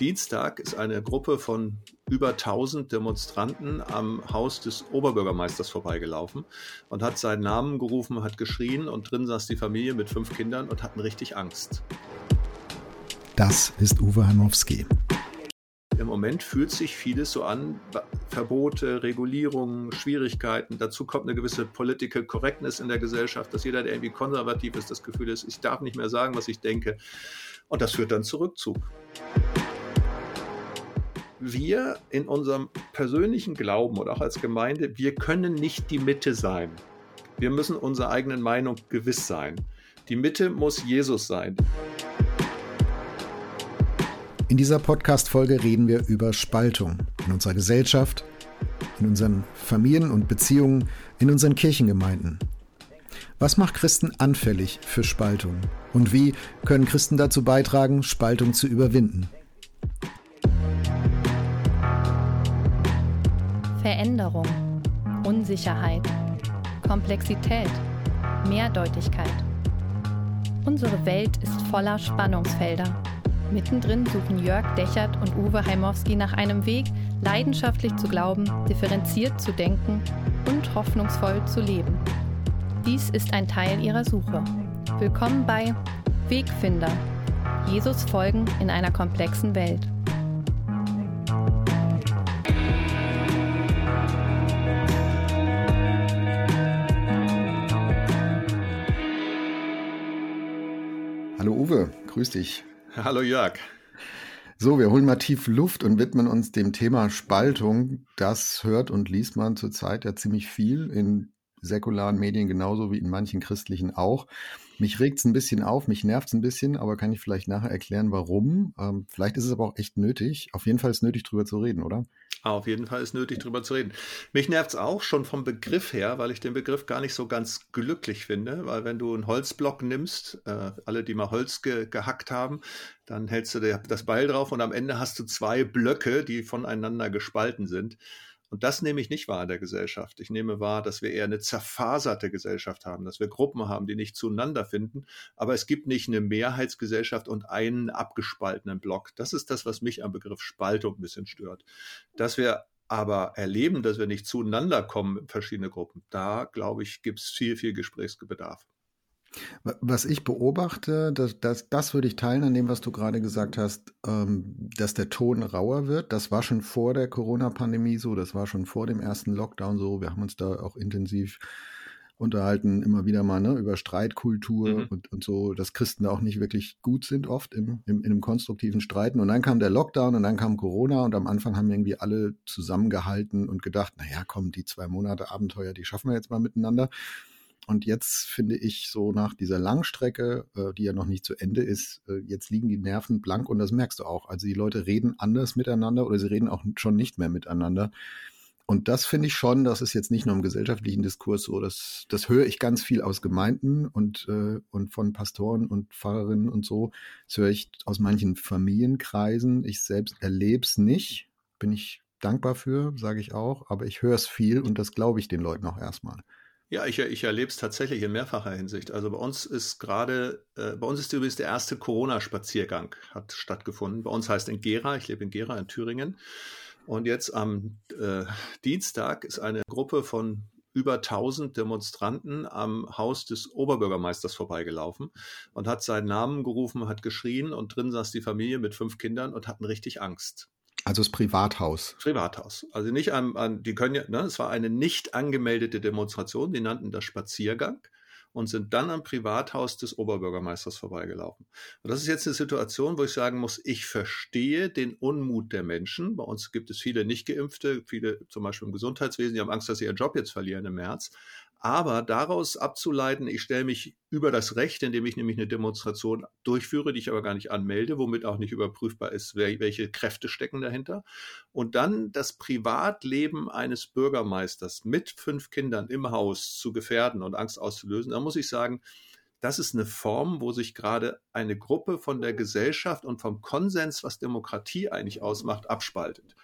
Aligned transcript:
Dienstag 0.00 0.58
ist 0.58 0.74
eine 0.76 1.00
Gruppe 1.02 1.38
von 1.38 1.78
über 2.10 2.30
1000 2.30 2.90
Demonstranten 2.90 3.80
am 3.80 4.22
Haus 4.32 4.60
des 4.60 4.84
Oberbürgermeisters 4.90 5.70
vorbeigelaufen 5.70 6.44
und 6.88 7.02
hat 7.02 7.16
seinen 7.16 7.42
Namen 7.42 7.78
gerufen, 7.78 8.24
hat 8.24 8.36
geschrien 8.36 8.88
und 8.88 9.10
drin 9.10 9.26
saß 9.26 9.46
die 9.46 9.56
Familie 9.56 9.94
mit 9.94 10.10
fünf 10.10 10.34
Kindern 10.36 10.68
und 10.68 10.82
hatten 10.82 10.98
richtig 10.98 11.36
Angst. 11.36 11.82
Das 13.36 13.72
ist 13.78 14.00
Uwe 14.00 14.26
Hanowski. 14.26 14.84
Im 15.96 16.08
Moment 16.08 16.42
fühlt 16.42 16.72
sich 16.72 16.96
vieles 16.96 17.30
so 17.30 17.44
an, 17.44 17.78
Verbote, 18.28 19.04
Regulierungen, 19.04 19.92
Schwierigkeiten. 19.92 20.76
Dazu 20.76 21.06
kommt 21.06 21.26
eine 21.26 21.36
gewisse 21.36 21.66
Political 21.66 22.24
Correctness 22.24 22.80
in 22.80 22.88
der 22.88 22.98
Gesellschaft, 22.98 23.54
dass 23.54 23.62
jeder, 23.62 23.84
der 23.84 23.92
irgendwie 23.92 24.10
konservativ 24.10 24.74
ist, 24.74 24.90
das 24.90 25.04
Gefühl 25.04 25.28
ist, 25.28 25.44
ich 25.46 25.60
darf 25.60 25.80
nicht 25.82 25.96
mehr 25.96 26.08
sagen, 26.08 26.34
was 26.34 26.48
ich 26.48 26.58
denke. 26.58 26.96
Und 27.68 27.80
das 27.80 27.92
führt 27.92 28.10
dann 28.10 28.24
zu 28.24 28.38
Rückzug. 28.38 28.78
Wir 31.46 31.98
in 32.08 32.26
unserem 32.26 32.70
persönlichen 32.94 33.52
Glauben 33.52 33.98
oder 33.98 34.12
auch 34.12 34.22
als 34.22 34.40
Gemeinde, 34.40 34.96
wir 34.96 35.14
können 35.14 35.52
nicht 35.52 35.90
die 35.90 35.98
Mitte 35.98 36.34
sein. 36.34 36.70
Wir 37.36 37.50
müssen 37.50 37.76
unserer 37.76 38.08
eigenen 38.08 38.40
Meinung 38.40 38.76
gewiss 38.88 39.26
sein. 39.26 39.56
Die 40.08 40.16
Mitte 40.16 40.48
muss 40.48 40.82
Jesus 40.86 41.26
sein. 41.26 41.54
In 44.48 44.56
dieser 44.56 44.78
Podcast-Folge 44.78 45.62
reden 45.62 45.86
wir 45.86 46.08
über 46.08 46.32
Spaltung 46.32 46.96
in 47.26 47.34
unserer 47.34 47.52
Gesellschaft, 47.52 48.24
in 48.98 49.08
unseren 49.08 49.44
Familien 49.52 50.12
und 50.12 50.28
Beziehungen, 50.28 50.88
in 51.18 51.30
unseren 51.30 51.54
Kirchengemeinden. 51.54 52.38
Was 53.38 53.58
macht 53.58 53.74
Christen 53.74 54.12
anfällig 54.16 54.80
für 54.80 55.04
Spaltung? 55.04 55.56
Und 55.92 56.10
wie 56.10 56.32
können 56.64 56.86
Christen 56.86 57.18
dazu 57.18 57.44
beitragen, 57.44 58.02
Spaltung 58.02 58.54
zu 58.54 58.66
überwinden? 58.66 59.28
Veränderung, 63.84 64.46
Unsicherheit, 65.26 66.00
Komplexität, 66.88 67.68
Mehrdeutigkeit. 68.48 69.28
Unsere 70.64 71.04
Welt 71.04 71.36
ist 71.42 71.60
voller 71.70 71.98
Spannungsfelder. 71.98 72.86
Mittendrin 73.52 74.06
suchen 74.06 74.42
Jörg 74.42 74.64
Dechert 74.74 75.14
und 75.18 75.36
Uwe 75.36 75.62
Heimowski 75.66 76.16
nach 76.16 76.32
einem 76.32 76.64
Weg, 76.64 76.86
leidenschaftlich 77.20 77.94
zu 77.96 78.08
glauben, 78.08 78.46
differenziert 78.66 79.38
zu 79.38 79.52
denken 79.52 80.00
und 80.48 80.74
hoffnungsvoll 80.74 81.44
zu 81.44 81.60
leben. 81.60 81.94
Dies 82.86 83.10
ist 83.10 83.34
ein 83.34 83.46
Teil 83.46 83.84
ihrer 83.84 84.06
Suche. 84.06 84.42
Willkommen 84.98 85.44
bei 85.44 85.74
Wegfinder. 86.30 86.90
Jesus 87.66 88.04
folgen 88.04 88.46
in 88.60 88.70
einer 88.70 88.90
komplexen 88.90 89.54
Welt. 89.54 89.86
Grüß 102.24 102.30
dich. 102.30 102.64
Hallo 102.96 103.20
Jörg. 103.20 103.58
So, 104.56 104.78
wir 104.78 104.90
holen 104.90 105.04
mal 105.04 105.16
tief 105.16 105.46
Luft 105.46 105.84
und 105.84 105.98
widmen 105.98 106.26
uns 106.26 106.52
dem 106.52 106.72
Thema 106.72 107.10
Spaltung. 107.10 108.06
Das 108.16 108.64
hört 108.64 108.90
und 108.90 109.10
liest 109.10 109.36
man 109.36 109.56
zurzeit 109.56 110.06
ja 110.06 110.16
ziemlich 110.16 110.46
viel 110.46 110.88
in 110.88 111.34
säkularen 111.60 112.18
Medien 112.18 112.48
genauso 112.48 112.90
wie 112.90 112.96
in 112.96 113.10
manchen 113.10 113.40
christlichen 113.40 113.90
auch. 113.90 114.26
Mich 114.78 115.00
regt 115.00 115.18
es 115.18 115.26
ein 115.26 115.34
bisschen 115.34 115.62
auf, 115.62 115.86
mich 115.86 116.02
nervt 116.02 116.28
es 116.28 116.32
ein 116.32 116.40
bisschen, 116.40 116.78
aber 116.78 116.96
kann 116.96 117.12
ich 117.12 117.20
vielleicht 117.20 117.46
nachher 117.46 117.70
erklären, 117.70 118.10
warum. 118.10 118.72
Ähm, 118.78 119.06
vielleicht 119.10 119.36
ist 119.36 119.44
es 119.44 119.52
aber 119.52 119.66
auch 119.66 119.76
echt 119.76 119.98
nötig. 119.98 120.48
Auf 120.54 120.64
jeden 120.64 120.78
Fall 120.78 120.92
ist 120.92 120.98
es 120.98 121.02
nötig, 121.02 121.24
drüber 121.24 121.44
zu 121.44 121.58
reden, 121.58 121.82
oder? 121.82 122.06
Auf 122.44 122.66
jeden 122.66 122.86
Fall 122.86 123.02
ist 123.02 123.14
nötig, 123.14 123.38
drüber 123.38 123.62
zu 123.62 123.72
reden. 123.72 123.92
Mich 124.34 124.50
nervt 124.50 124.70
es 124.70 124.76
auch 124.76 125.00
schon 125.02 125.24
vom 125.24 125.44
Begriff 125.44 125.94
her, 125.94 126.18
weil 126.18 126.30
ich 126.30 126.40
den 126.40 126.52
Begriff 126.52 126.84
gar 126.84 127.00
nicht 127.00 127.14
so 127.14 127.26
ganz 127.26 127.72
glücklich 127.72 128.26
finde, 128.26 128.66
weil 128.66 128.84
wenn 128.84 128.98
du 128.98 129.14
einen 129.14 129.26
Holzblock 129.26 129.82
nimmst, 129.82 130.42
äh, 130.44 130.72
alle, 130.84 131.04
die 131.04 131.14
mal 131.14 131.30
Holz 131.30 131.62
ge 131.62 131.86
gehackt 131.86 132.30
haben, 132.30 132.60
dann 133.06 133.28
hältst 133.28 133.54
du 133.54 133.60
das 133.60 134.04
Beil 134.04 134.26
drauf 134.26 134.52
und 134.52 134.60
am 134.60 134.72
Ende 134.72 134.98
hast 134.98 135.18
du 135.18 135.24
zwei 135.24 135.64
Blöcke, 135.64 136.22
die 136.22 136.42
voneinander 136.42 137.08
gespalten 137.08 137.66
sind. 137.66 137.96
Und 138.50 138.62
das 138.62 138.82
nehme 138.82 139.00
ich 139.00 139.10
nicht 139.10 139.26
wahr 139.28 139.42
in 139.42 139.48
der 139.48 139.58
Gesellschaft. 139.58 140.20
Ich 140.20 140.30
nehme 140.30 140.60
wahr, 140.60 140.82
dass 140.82 141.02
wir 141.02 141.10
eher 141.10 141.24
eine 141.24 141.38
zerfaserte 141.38 142.30
Gesellschaft 142.30 142.86
haben, 142.86 143.04
dass 143.04 143.20
wir 143.20 143.28
Gruppen 143.28 143.68
haben, 143.68 143.86
die 143.86 143.96
nicht 143.96 144.16
zueinander 144.16 144.64
finden. 144.64 145.06
Aber 145.36 145.54
es 145.54 145.66
gibt 145.66 145.86
nicht 145.86 146.08
eine 146.08 146.20
Mehrheitsgesellschaft 146.20 147.28
und 147.28 147.48
einen 147.48 147.90
abgespaltenen 147.90 148.80
Block. 148.80 149.10
Das 149.16 149.32
ist 149.32 149.50
das, 149.50 149.66
was 149.66 149.82
mich 149.82 150.04
am 150.04 150.12
Begriff 150.12 150.40
Spaltung 150.40 150.96
ein 150.98 151.00
bisschen 151.00 151.26
stört. 151.26 151.64
Dass 152.16 152.38
wir 152.38 152.64
aber 152.88 153.32
erleben, 153.36 153.82
dass 153.82 153.98
wir 153.98 154.06
nicht 154.06 154.26
zueinander 154.26 154.82
kommen, 154.82 155.26
verschiedene 155.26 155.70
Gruppen, 155.70 156.04
da 156.10 156.44
glaube 156.44 156.82
ich, 156.82 157.02
gibt 157.02 157.20
es 157.20 157.30
viel, 157.30 157.56
viel 157.56 157.72
Gesprächsbedarf. 157.72 158.66
Was 159.80 160.04
ich 160.04 160.24
beobachte, 160.24 161.12
das, 161.12 161.40
das, 161.40 161.68
das 161.68 161.94
würde 161.94 162.08
ich 162.08 162.16
teilen 162.16 162.44
an 162.44 162.54
dem, 162.54 162.68
was 162.68 162.80
du 162.80 162.92
gerade 162.92 163.20
gesagt 163.20 163.58
hast, 163.58 163.92
ähm, 164.06 164.68
dass 164.76 164.94
der 164.94 165.10
Ton 165.10 165.42
rauer 165.42 165.86
wird. 165.86 166.12
Das 166.12 166.30
war 166.30 166.42
schon 166.42 166.60
vor 166.60 166.94
der 166.94 167.08
Corona-Pandemie 167.08 167.98
so, 167.98 168.14
das 168.14 168.34
war 168.34 168.46
schon 168.46 168.66
vor 168.66 168.86
dem 168.86 169.00
ersten 169.00 169.32
Lockdown 169.32 169.78
so. 169.78 170.00
Wir 170.00 170.10
haben 170.10 170.22
uns 170.22 170.36
da 170.36 170.60
auch 170.60 170.76
intensiv 170.76 171.38
unterhalten, 172.16 172.82
immer 172.82 173.06
wieder 173.06 173.22
mal 173.22 173.40
ne, 173.40 173.54
über 173.54 173.76
Streitkultur 173.76 174.68
mhm. 174.68 174.86
und, 174.88 175.12
und 175.12 175.24
so, 175.24 175.52
dass 175.52 175.72
Christen 175.72 176.04
da 176.04 176.10
auch 176.10 176.20
nicht 176.20 176.38
wirklich 176.38 176.80
gut 176.80 177.04
sind, 177.04 177.26
oft 177.26 177.54
im, 177.54 177.82
im, 177.86 178.04
in 178.04 178.12
einem 178.12 178.20
konstruktiven 178.20 178.80
Streiten. 178.80 179.18
Und 179.20 179.28
dann 179.28 179.42
kam 179.42 179.58
der 179.58 179.70
Lockdown 179.70 180.14
und 180.14 180.22
dann 180.22 180.36
kam 180.36 180.56
Corona 180.56 181.02
und 181.02 181.14
am 181.14 181.26
Anfang 181.26 181.56
haben 181.56 181.70
irgendwie 181.70 181.98
alle 181.98 182.34
zusammengehalten 182.46 183.48
und 183.48 183.62
gedacht, 183.62 183.94
naja, 183.96 184.22
komm, 184.26 184.52
die 184.52 184.64
zwei 184.64 184.86
Monate 184.86 185.30
Abenteuer, 185.30 185.72
die 185.72 185.84
schaffen 185.84 186.10
wir 186.10 186.14
jetzt 186.14 186.30
mal 186.30 186.40
miteinander. 186.40 186.88
Und 187.66 187.86
jetzt 187.86 188.26
finde 188.26 188.56
ich 188.56 188.88
so 188.90 189.12
nach 189.12 189.34
dieser 189.34 189.58
Langstrecke, 189.58 190.46
äh, 190.54 190.72
die 190.74 190.84
ja 190.84 190.92
noch 190.92 191.06
nicht 191.06 191.24
zu 191.24 191.34
Ende 191.36 191.62
ist, 191.62 192.02
äh, 192.08 192.18
jetzt 192.26 192.50
liegen 192.50 192.68
die 192.68 192.78
Nerven 192.78 193.20
blank 193.20 193.48
und 193.48 193.58
das 193.58 193.72
merkst 193.72 194.00
du 194.00 194.04
auch. 194.04 194.28
Also 194.28 194.46
die 194.46 194.54
Leute 194.54 194.86
reden 194.86 195.14
anders 195.18 195.56
miteinander 195.56 196.06
oder 196.06 196.18
sie 196.18 196.30
reden 196.30 196.48
auch 196.48 196.64
schon 196.76 196.96
nicht 196.96 197.18
mehr 197.18 197.28
miteinander. 197.28 197.90
Und 198.66 198.88
das 198.88 199.04
finde 199.04 199.26
ich 199.26 199.34
schon, 199.34 199.64
das 199.64 199.82
ist 199.82 199.92
jetzt 199.92 200.10
nicht 200.10 200.24
nur 200.24 200.34
im 200.34 200.42
gesellschaftlichen 200.42 201.02
Diskurs 201.02 201.42
so, 201.42 201.60
das, 201.60 202.06
das 202.08 202.30
höre 202.30 202.46
ich 202.46 202.58
ganz 202.58 202.82
viel 202.82 203.02
aus 203.02 203.20
Gemeinden 203.20 203.86
und, 203.86 204.26
äh, 204.28 204.60
und 204.70 204.92
von 204.92 205.12
Pastoren 205.12 205.66
und 205.66 205.92
Pfarrerinnen 205.92 206.48
und 206.48 206.64
so. 206.64 206.90
Das 207.28 207.36
höre 207.36 207.50
ich 207.50 207.70
aus 207.84 207.98
manchen 207.98 208.36
Familienkreisen. 208.36 209.64
Ich 209.64 209.82
selbst 209.82 210.16
erlebe 210.20 210.64
es 210.64 210.78
nicht, 210.78 211.28
bin 211.58 211.72
ich 211.72 212.02
dankbar 212.20 212.54
für, 212.54 212.94
sage 212.96 213.20
ich 213.20 213.34
auch, 213.34 213.68
aber 213.70 213.84
ich 213.86 214.00
höre 214.00 214.14
es 214.14 214.26
viel 214.26 214.60
und 214.60 214.78
das 214.78 214.92
glaube 214.92 215.20
ich 215.20 215.28
den 215.28 215.40
Leuten 215.40 215.66
auch 215.66 215.78
erstmal. 215.78 216.22
Ja, 216.70 216.86
ich, 216.86 216.98
ich 216.98 217.24
erlebe 217.24 217.48
es 217.48 217.56
tatsächlich 217.56 218.02
in 218.02 218.12
mehrfacher 218.12 218.50
Hinsicht. 218.50 218.90
Also 218.90 219.10
bei 219.10 219.18
uns 219.18 219.44
ist 219.46 219.78
gerade, 219.78 220.44
äh, 220.56 220.72
bei 220.76 220.86
uns 220.86 220.98
ist 220.98 221.12
übrigens 221.12 221.36
der 221.36 221.46
erste 221.46 221.76
Corona-Spaziergang 221.76 222.96
hat 223.10 223.32
stattgefunden. 223.32 224.02
Bei 224.02 224.10
uns 224.10 224.28
heißt 224.28 224.48
in 224.48 224.60
Gera, 224.60 224.96
ich 224.96 225.08
lebe 225.08 225.24
in 225.24 225.30
Gera 225.30 225.58
in 225.58 225.68
Thüringen. 225.68 226.18
Und 226.86 227.06
jetzt 227.06 227.34
am 227.34 227.78
äh, 227.98 228.24
Dienstag 228.64 229.24
ist 229.24 229.38
eine 229.38 229.62
Gruppe 229.68 230.02
von 230.02 230.44
über 230.74 230.94
1000 230.94 231.56
Demonstranten 231.56 232.46
am 232.46 232.86
Haus 232.98 233.24
des 233.24 233.50
Oberbürgermeisters 233.52 234.34
vorbeigelaufen 234.34 235.10
und 235.52 235.68
hat 235.68 235.82
seinen 235.82 236.08
Namen 236.08 236.42
gerufen, 236.42 236.88
hat 236.88 237.02
geschrien 237.02 237.52
und 237.52 237.76
drin 237.76 237.92
saß 237.92 238.10
die 238.10 238.22
Familie 238.22 238.58
mit 238.58 238.74
fünf 238.74 238.98
Kindern 238.98 239.32
und 239.32 239.46
hatten 239.46 239.64
richtig 239.64 240.02
Angst. 240.02 240.48
Also 240.84 241.00
das 241.00 241.10
Privathaus. 241.10 241.96
Privathaus. 241.98 242.66
Also 242.72 242.90
nicht 242.90 243.12
an, 243.12 243.36
an 243.36 243.62
die 243.62 243.74
können 243.74 243.94
ja, 243.94 244.04
ne, 244.08 244.20
es 244.20 244.38
war 244.38 244.50
eine 244.50 244.68
nicht 244.68 245.14
angemeldete 245.14 245.80
Demonstration, 245.80 246.52
die 246.52 246.60
nannten 246.60 246.92
das 246.92 247.04
Spaziergang 247.04 247.80
und 248.34 248.48
sind 248.48 248.74
dann 248.74 248.90
am 248.90 249.02
Privathaus 249.02 249.76
des 249.78 249.96
Oberbürgermeisters 249.96 250.76
vorbeigelaufen. 250.76 251.46
Und 251.82 251.90
das 251.90 252.02
ist 252.02 252.08
jetzt 252.08 252.26
eine 252.26 252.34
Situation, 252.34 252.98
wo 252.98 253.04
ich 253.04 253.12
sagen 253.12 253.38
muss, 253.38 253.60
ich 253.64 253.86
verstehe 253.86 254.68
den 254.68 254.94
Unmut 254.94 255.52
der 255.52 255.62
Menschen. 255.62 256.16
Bei 256.16 256.24
uns 256.24 256.50
gibt 256.50 256.68
es 256.68 256.80
viele 256.80 257.04
Nicht-Geimpfte, 257.04 257.84
viele 257.86 258.26
zum 258.28 258.42
Beispiel 258.42 258.66
im 258.66 258.72
Gesundheitswesen, 258.72 259.34
die 259.34 259.40
haben 259.40 259.50
Angst, 259.50 259.68
dass 259.68 259.78
sie 259.78 259.84
ihren 259.84 259.96
Job 259.96 260.16
jetzt 260.16 260.32
verlieren 260.32 260.66
im 260.66 260.74
März. 260.74 261.12
Aber 261.64 262.02
daraus 262.02 262.58
abzuleiten, 262.58 263.26
ich 263.26 263.40
stelle 263.40 263.64
mich 263.64 263.96
über 264.10 264.30
das 264.30 264.54
Recht, 264.54 264.82
indem 264.82 265.06
ich 265.06 265.16
nämlich 265.16 265.38
eine 265.38 265.46
Demonstration 265.46 266.26
durchführe, 266.42 266.92
die 266.92 266.98
ich 266.98 267.08
aber 267.08 267.22
gar 267.22 267.32
nicht 267.32 267.50
anmelde, 267.50 267.96
womit 267.96 268.26
auch 268.26 268.36
nicht 268.36 268.52
überprüfbar 268.52 269.12
ist, 269.12 269.34
welche 269.34 269.90
Kräfte 269.90 270.28
stecken 270.28 270.60
dahinter. 270.60 271.04
Und 271.52 271.74
dann 271.74 272.12
das 272.12 272.34
Privatleben 272.34 273.50
eines 273.50 273.86
Bürgermeisters 273.86 274.84
mit 274.84 275.14
fünf 275.16 275.48
Kindern 275.48 275.88
im 275.88 276.10
Haus 276.10 276.58
zu 276.58 276.74
gefährden 276.74 277.22
und 277.22 277.34
Angst 277.34 277.58
auszulösen, 277.58 278.12
da 278.12 278.20
muss 278.20 278.36
ich 278.36 278.50
sagen, 278.50 278.82
das 279.40 279.58
ist 279.58 279.74
eine 279.74 279.86
Form, 279.86 280.42
wo 280.42 280.52
sich 280.52 280.74
gerade 280.74 281.18
eine 281.32 281.56
Gruppe 281.56 281.96
von 281.96 282.20
der 282.20 282.34
Gesellschaft 282.34 283.06
und 283.06 283.22
vom 283.22 283.40
Konsens, 283.40 284.04
was 284.04 284.18
Demokratie 284.18 284.90
eigentlich 284.90 285.22
ausmacht, 285.22 285.70
abspaltet. 285.70 286.36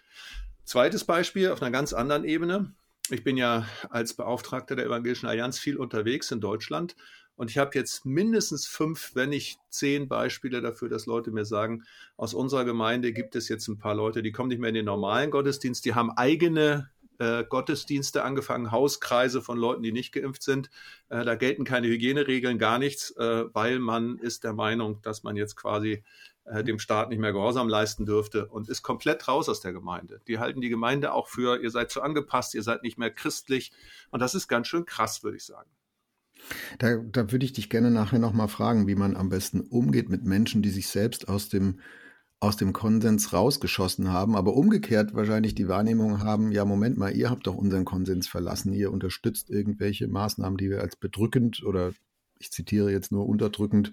Zweites 0.65 1.05
Beispiel 1.05 1.51
auf 1.51 1.61
einer 1.61 1.71
ganz 1.71 1.93
anderen 1.93 2.25
Ebene. 2.25 2.73
Ich 3.09 3.25
bin 3.25 3.37
ja 3.37 3.67
als 3.89 4.15
Beauftragter 4.15 4.77
der 4.77 4.87
Evangelischen 4.87 5.27
Allianz 5.27 5.59
viel 5.59 5.77
unterwegs 5.77 6.31
in 6.31 6.41
Deutschland 6.41 6.95
Und 7.37 7.51
ich 7.51 7.57
habe 7.57 7.71
jetzt 7.75 8.05
mindestens 8.05 8.67
fünf, 8.67 9.13
wenn 9.15 9.31
nicht 9.31 9.59
zehn 9.71 10.09
Beispiele 10.09 10.61
dafür, 10.61 10.91
dass 10.91 11.07
Leute 11.07 11.31
mir 11.31 11.47
sagen, 11.47 11.85
aus 12.19 12.35
unserer 12.35 12.67
Gemeinde 12.67 13.15
gibt 13.15 13.35
es 13.35 13.49
jetzt 13.49 13.67
ein 13.69 13.79
paar 13.79 13.95
Leute, 13.95 14.23
die 14.23 14.31
kommen 14.31 14.51
nicht 14.51 14.59
mehr 14.59 14.69
in 14.69 14.75
den 14.75 14.85
normalen 14.85 15.31
Gottesdienst, 15.31 15.87
die 15.87 15.95
haben 15.95 16.11
eigene 16.11 16.91
äh, 17.19 17.45
Gottesdienste 17.45 18.25
angefangen, 18.25 18.71
Hauskreise 18.71 19.41
von 19.41 19.57
Leuten, 19.59 19.83
die 19.83 19.93
nicht 19.93 20.13
geimpft 20.13 20.43
sind. 20.43 20.71
Äh, 21.09 21.25
da 21.25 21.35
gelten 21.35 21.65
keine 21.65 21.87
Hygieneregeln, 21.87 22.59
gar 22.59 22.79
nichts, 22.79 23.11
äh, 23.17 23.45
weil 23.55 23.79
man 23.79 24.19
ist 24.19 24.45
der 24.45 24.53
Meinung, 24.53 25.01
dass 25.03 25.23
man 25.23 25.37
jetzt 25.37 25.57
quasi 25.57 26.05
äh, 26.45 26.65
dem 26.65 26.79
Staat 26.79 27.11
nicht 27.11 27.19
mehr 27.19 27.33
Gehorsam 27.33 27.69
leisten 27.69 28.07
dürfte 28.07 28.47
und 28.47 28.69
ist 28.69 28.83
komplett 28.83 29.29
raus 29.29 29.49
aus 29.49 29.61
der 29.61 29.73
Gemeinde. 29.73 30.21
Die 30.27 30.39
halten 30.39 30.61
die 30.61 30.69
Gemeinde 30.69 31.13
auch 31.13 31.29
für, 31.29 31.61
ihr 31.61 31.71
seid 31.71 31.91
zu 31.91 32.03
angepasst, 32.03 32.55
ihr 32.55 32.63
seid 32.63 32.83
nicht 32.83 32.99
mehr 32.99 33.11
christlich. 33.11 33.73
Und 34.11 34.21
das 34.21 34.35
ist 34.35 34.49
ganz 34.49 34.67
schön 34.67 34.87
krass, 34.87 35.23
würde 35.23 35.37
ich 35.37 35.45
sagen. 35.45 35.71
Da, 36.79 36.97
da 36.97 37.31
würde 37.31 37.45
ich 37.45 37.53
dich 37.53 37.69
gerne 37.69 37.91
nachher 37.91 38.19
nochmal 38.19 38.49
fragen, 38.49 38.87
wie 38.87 38.95
man 38.95 39.17
am 39.17 39.29
besten 39.29 39.61
umgeht 39.61 40.09
mit 40.09 40.25
Menschen, 40.25 40.63
die 40.63 40.71
sich 40.71 40.89
selbst 40.89 41.29
aus 41.29 41.49
dem 41.49 41.81
aus 42.43 42.57
dem 42.57 42.73
Konsens 42.73 43.35
rausgeschossen 43.35 44.11
haben, 44.11 44.35
aber 44.35 44.55
umgekehrt 44.55 45.15
wahrscheinlich 45.15 45.55
die 45.55 45.69
Wahrnehmung 45.69 46.21
haben, 46.21 46.53
ja, 46.53 46.65
Moment 46.65 46.97
mal, 46.97 47.15
ihr 47.15 47.29
habt 47.29 47.47
doch 47.47 47.55
unseren 47.55 47.85
Konsens 47.85 48.29
verlassen, 48.29 48.73
ihr 48.73 48.91
unterstützt 48.91 49.51
irgendwelche 49.51 50.09
Maßnahmen, 50.09 50.57
die 50.57 50.71
wir 50.71 50.81
als 50.81 50.97
bedrückend 50.97 51.63
oder 51.63 51.93
ich 52.39 52.51
zitiere 52.51 52.91
jetzt 52.91 53.13
nur 53.13 53.29
unterdrückend 53.29 53.93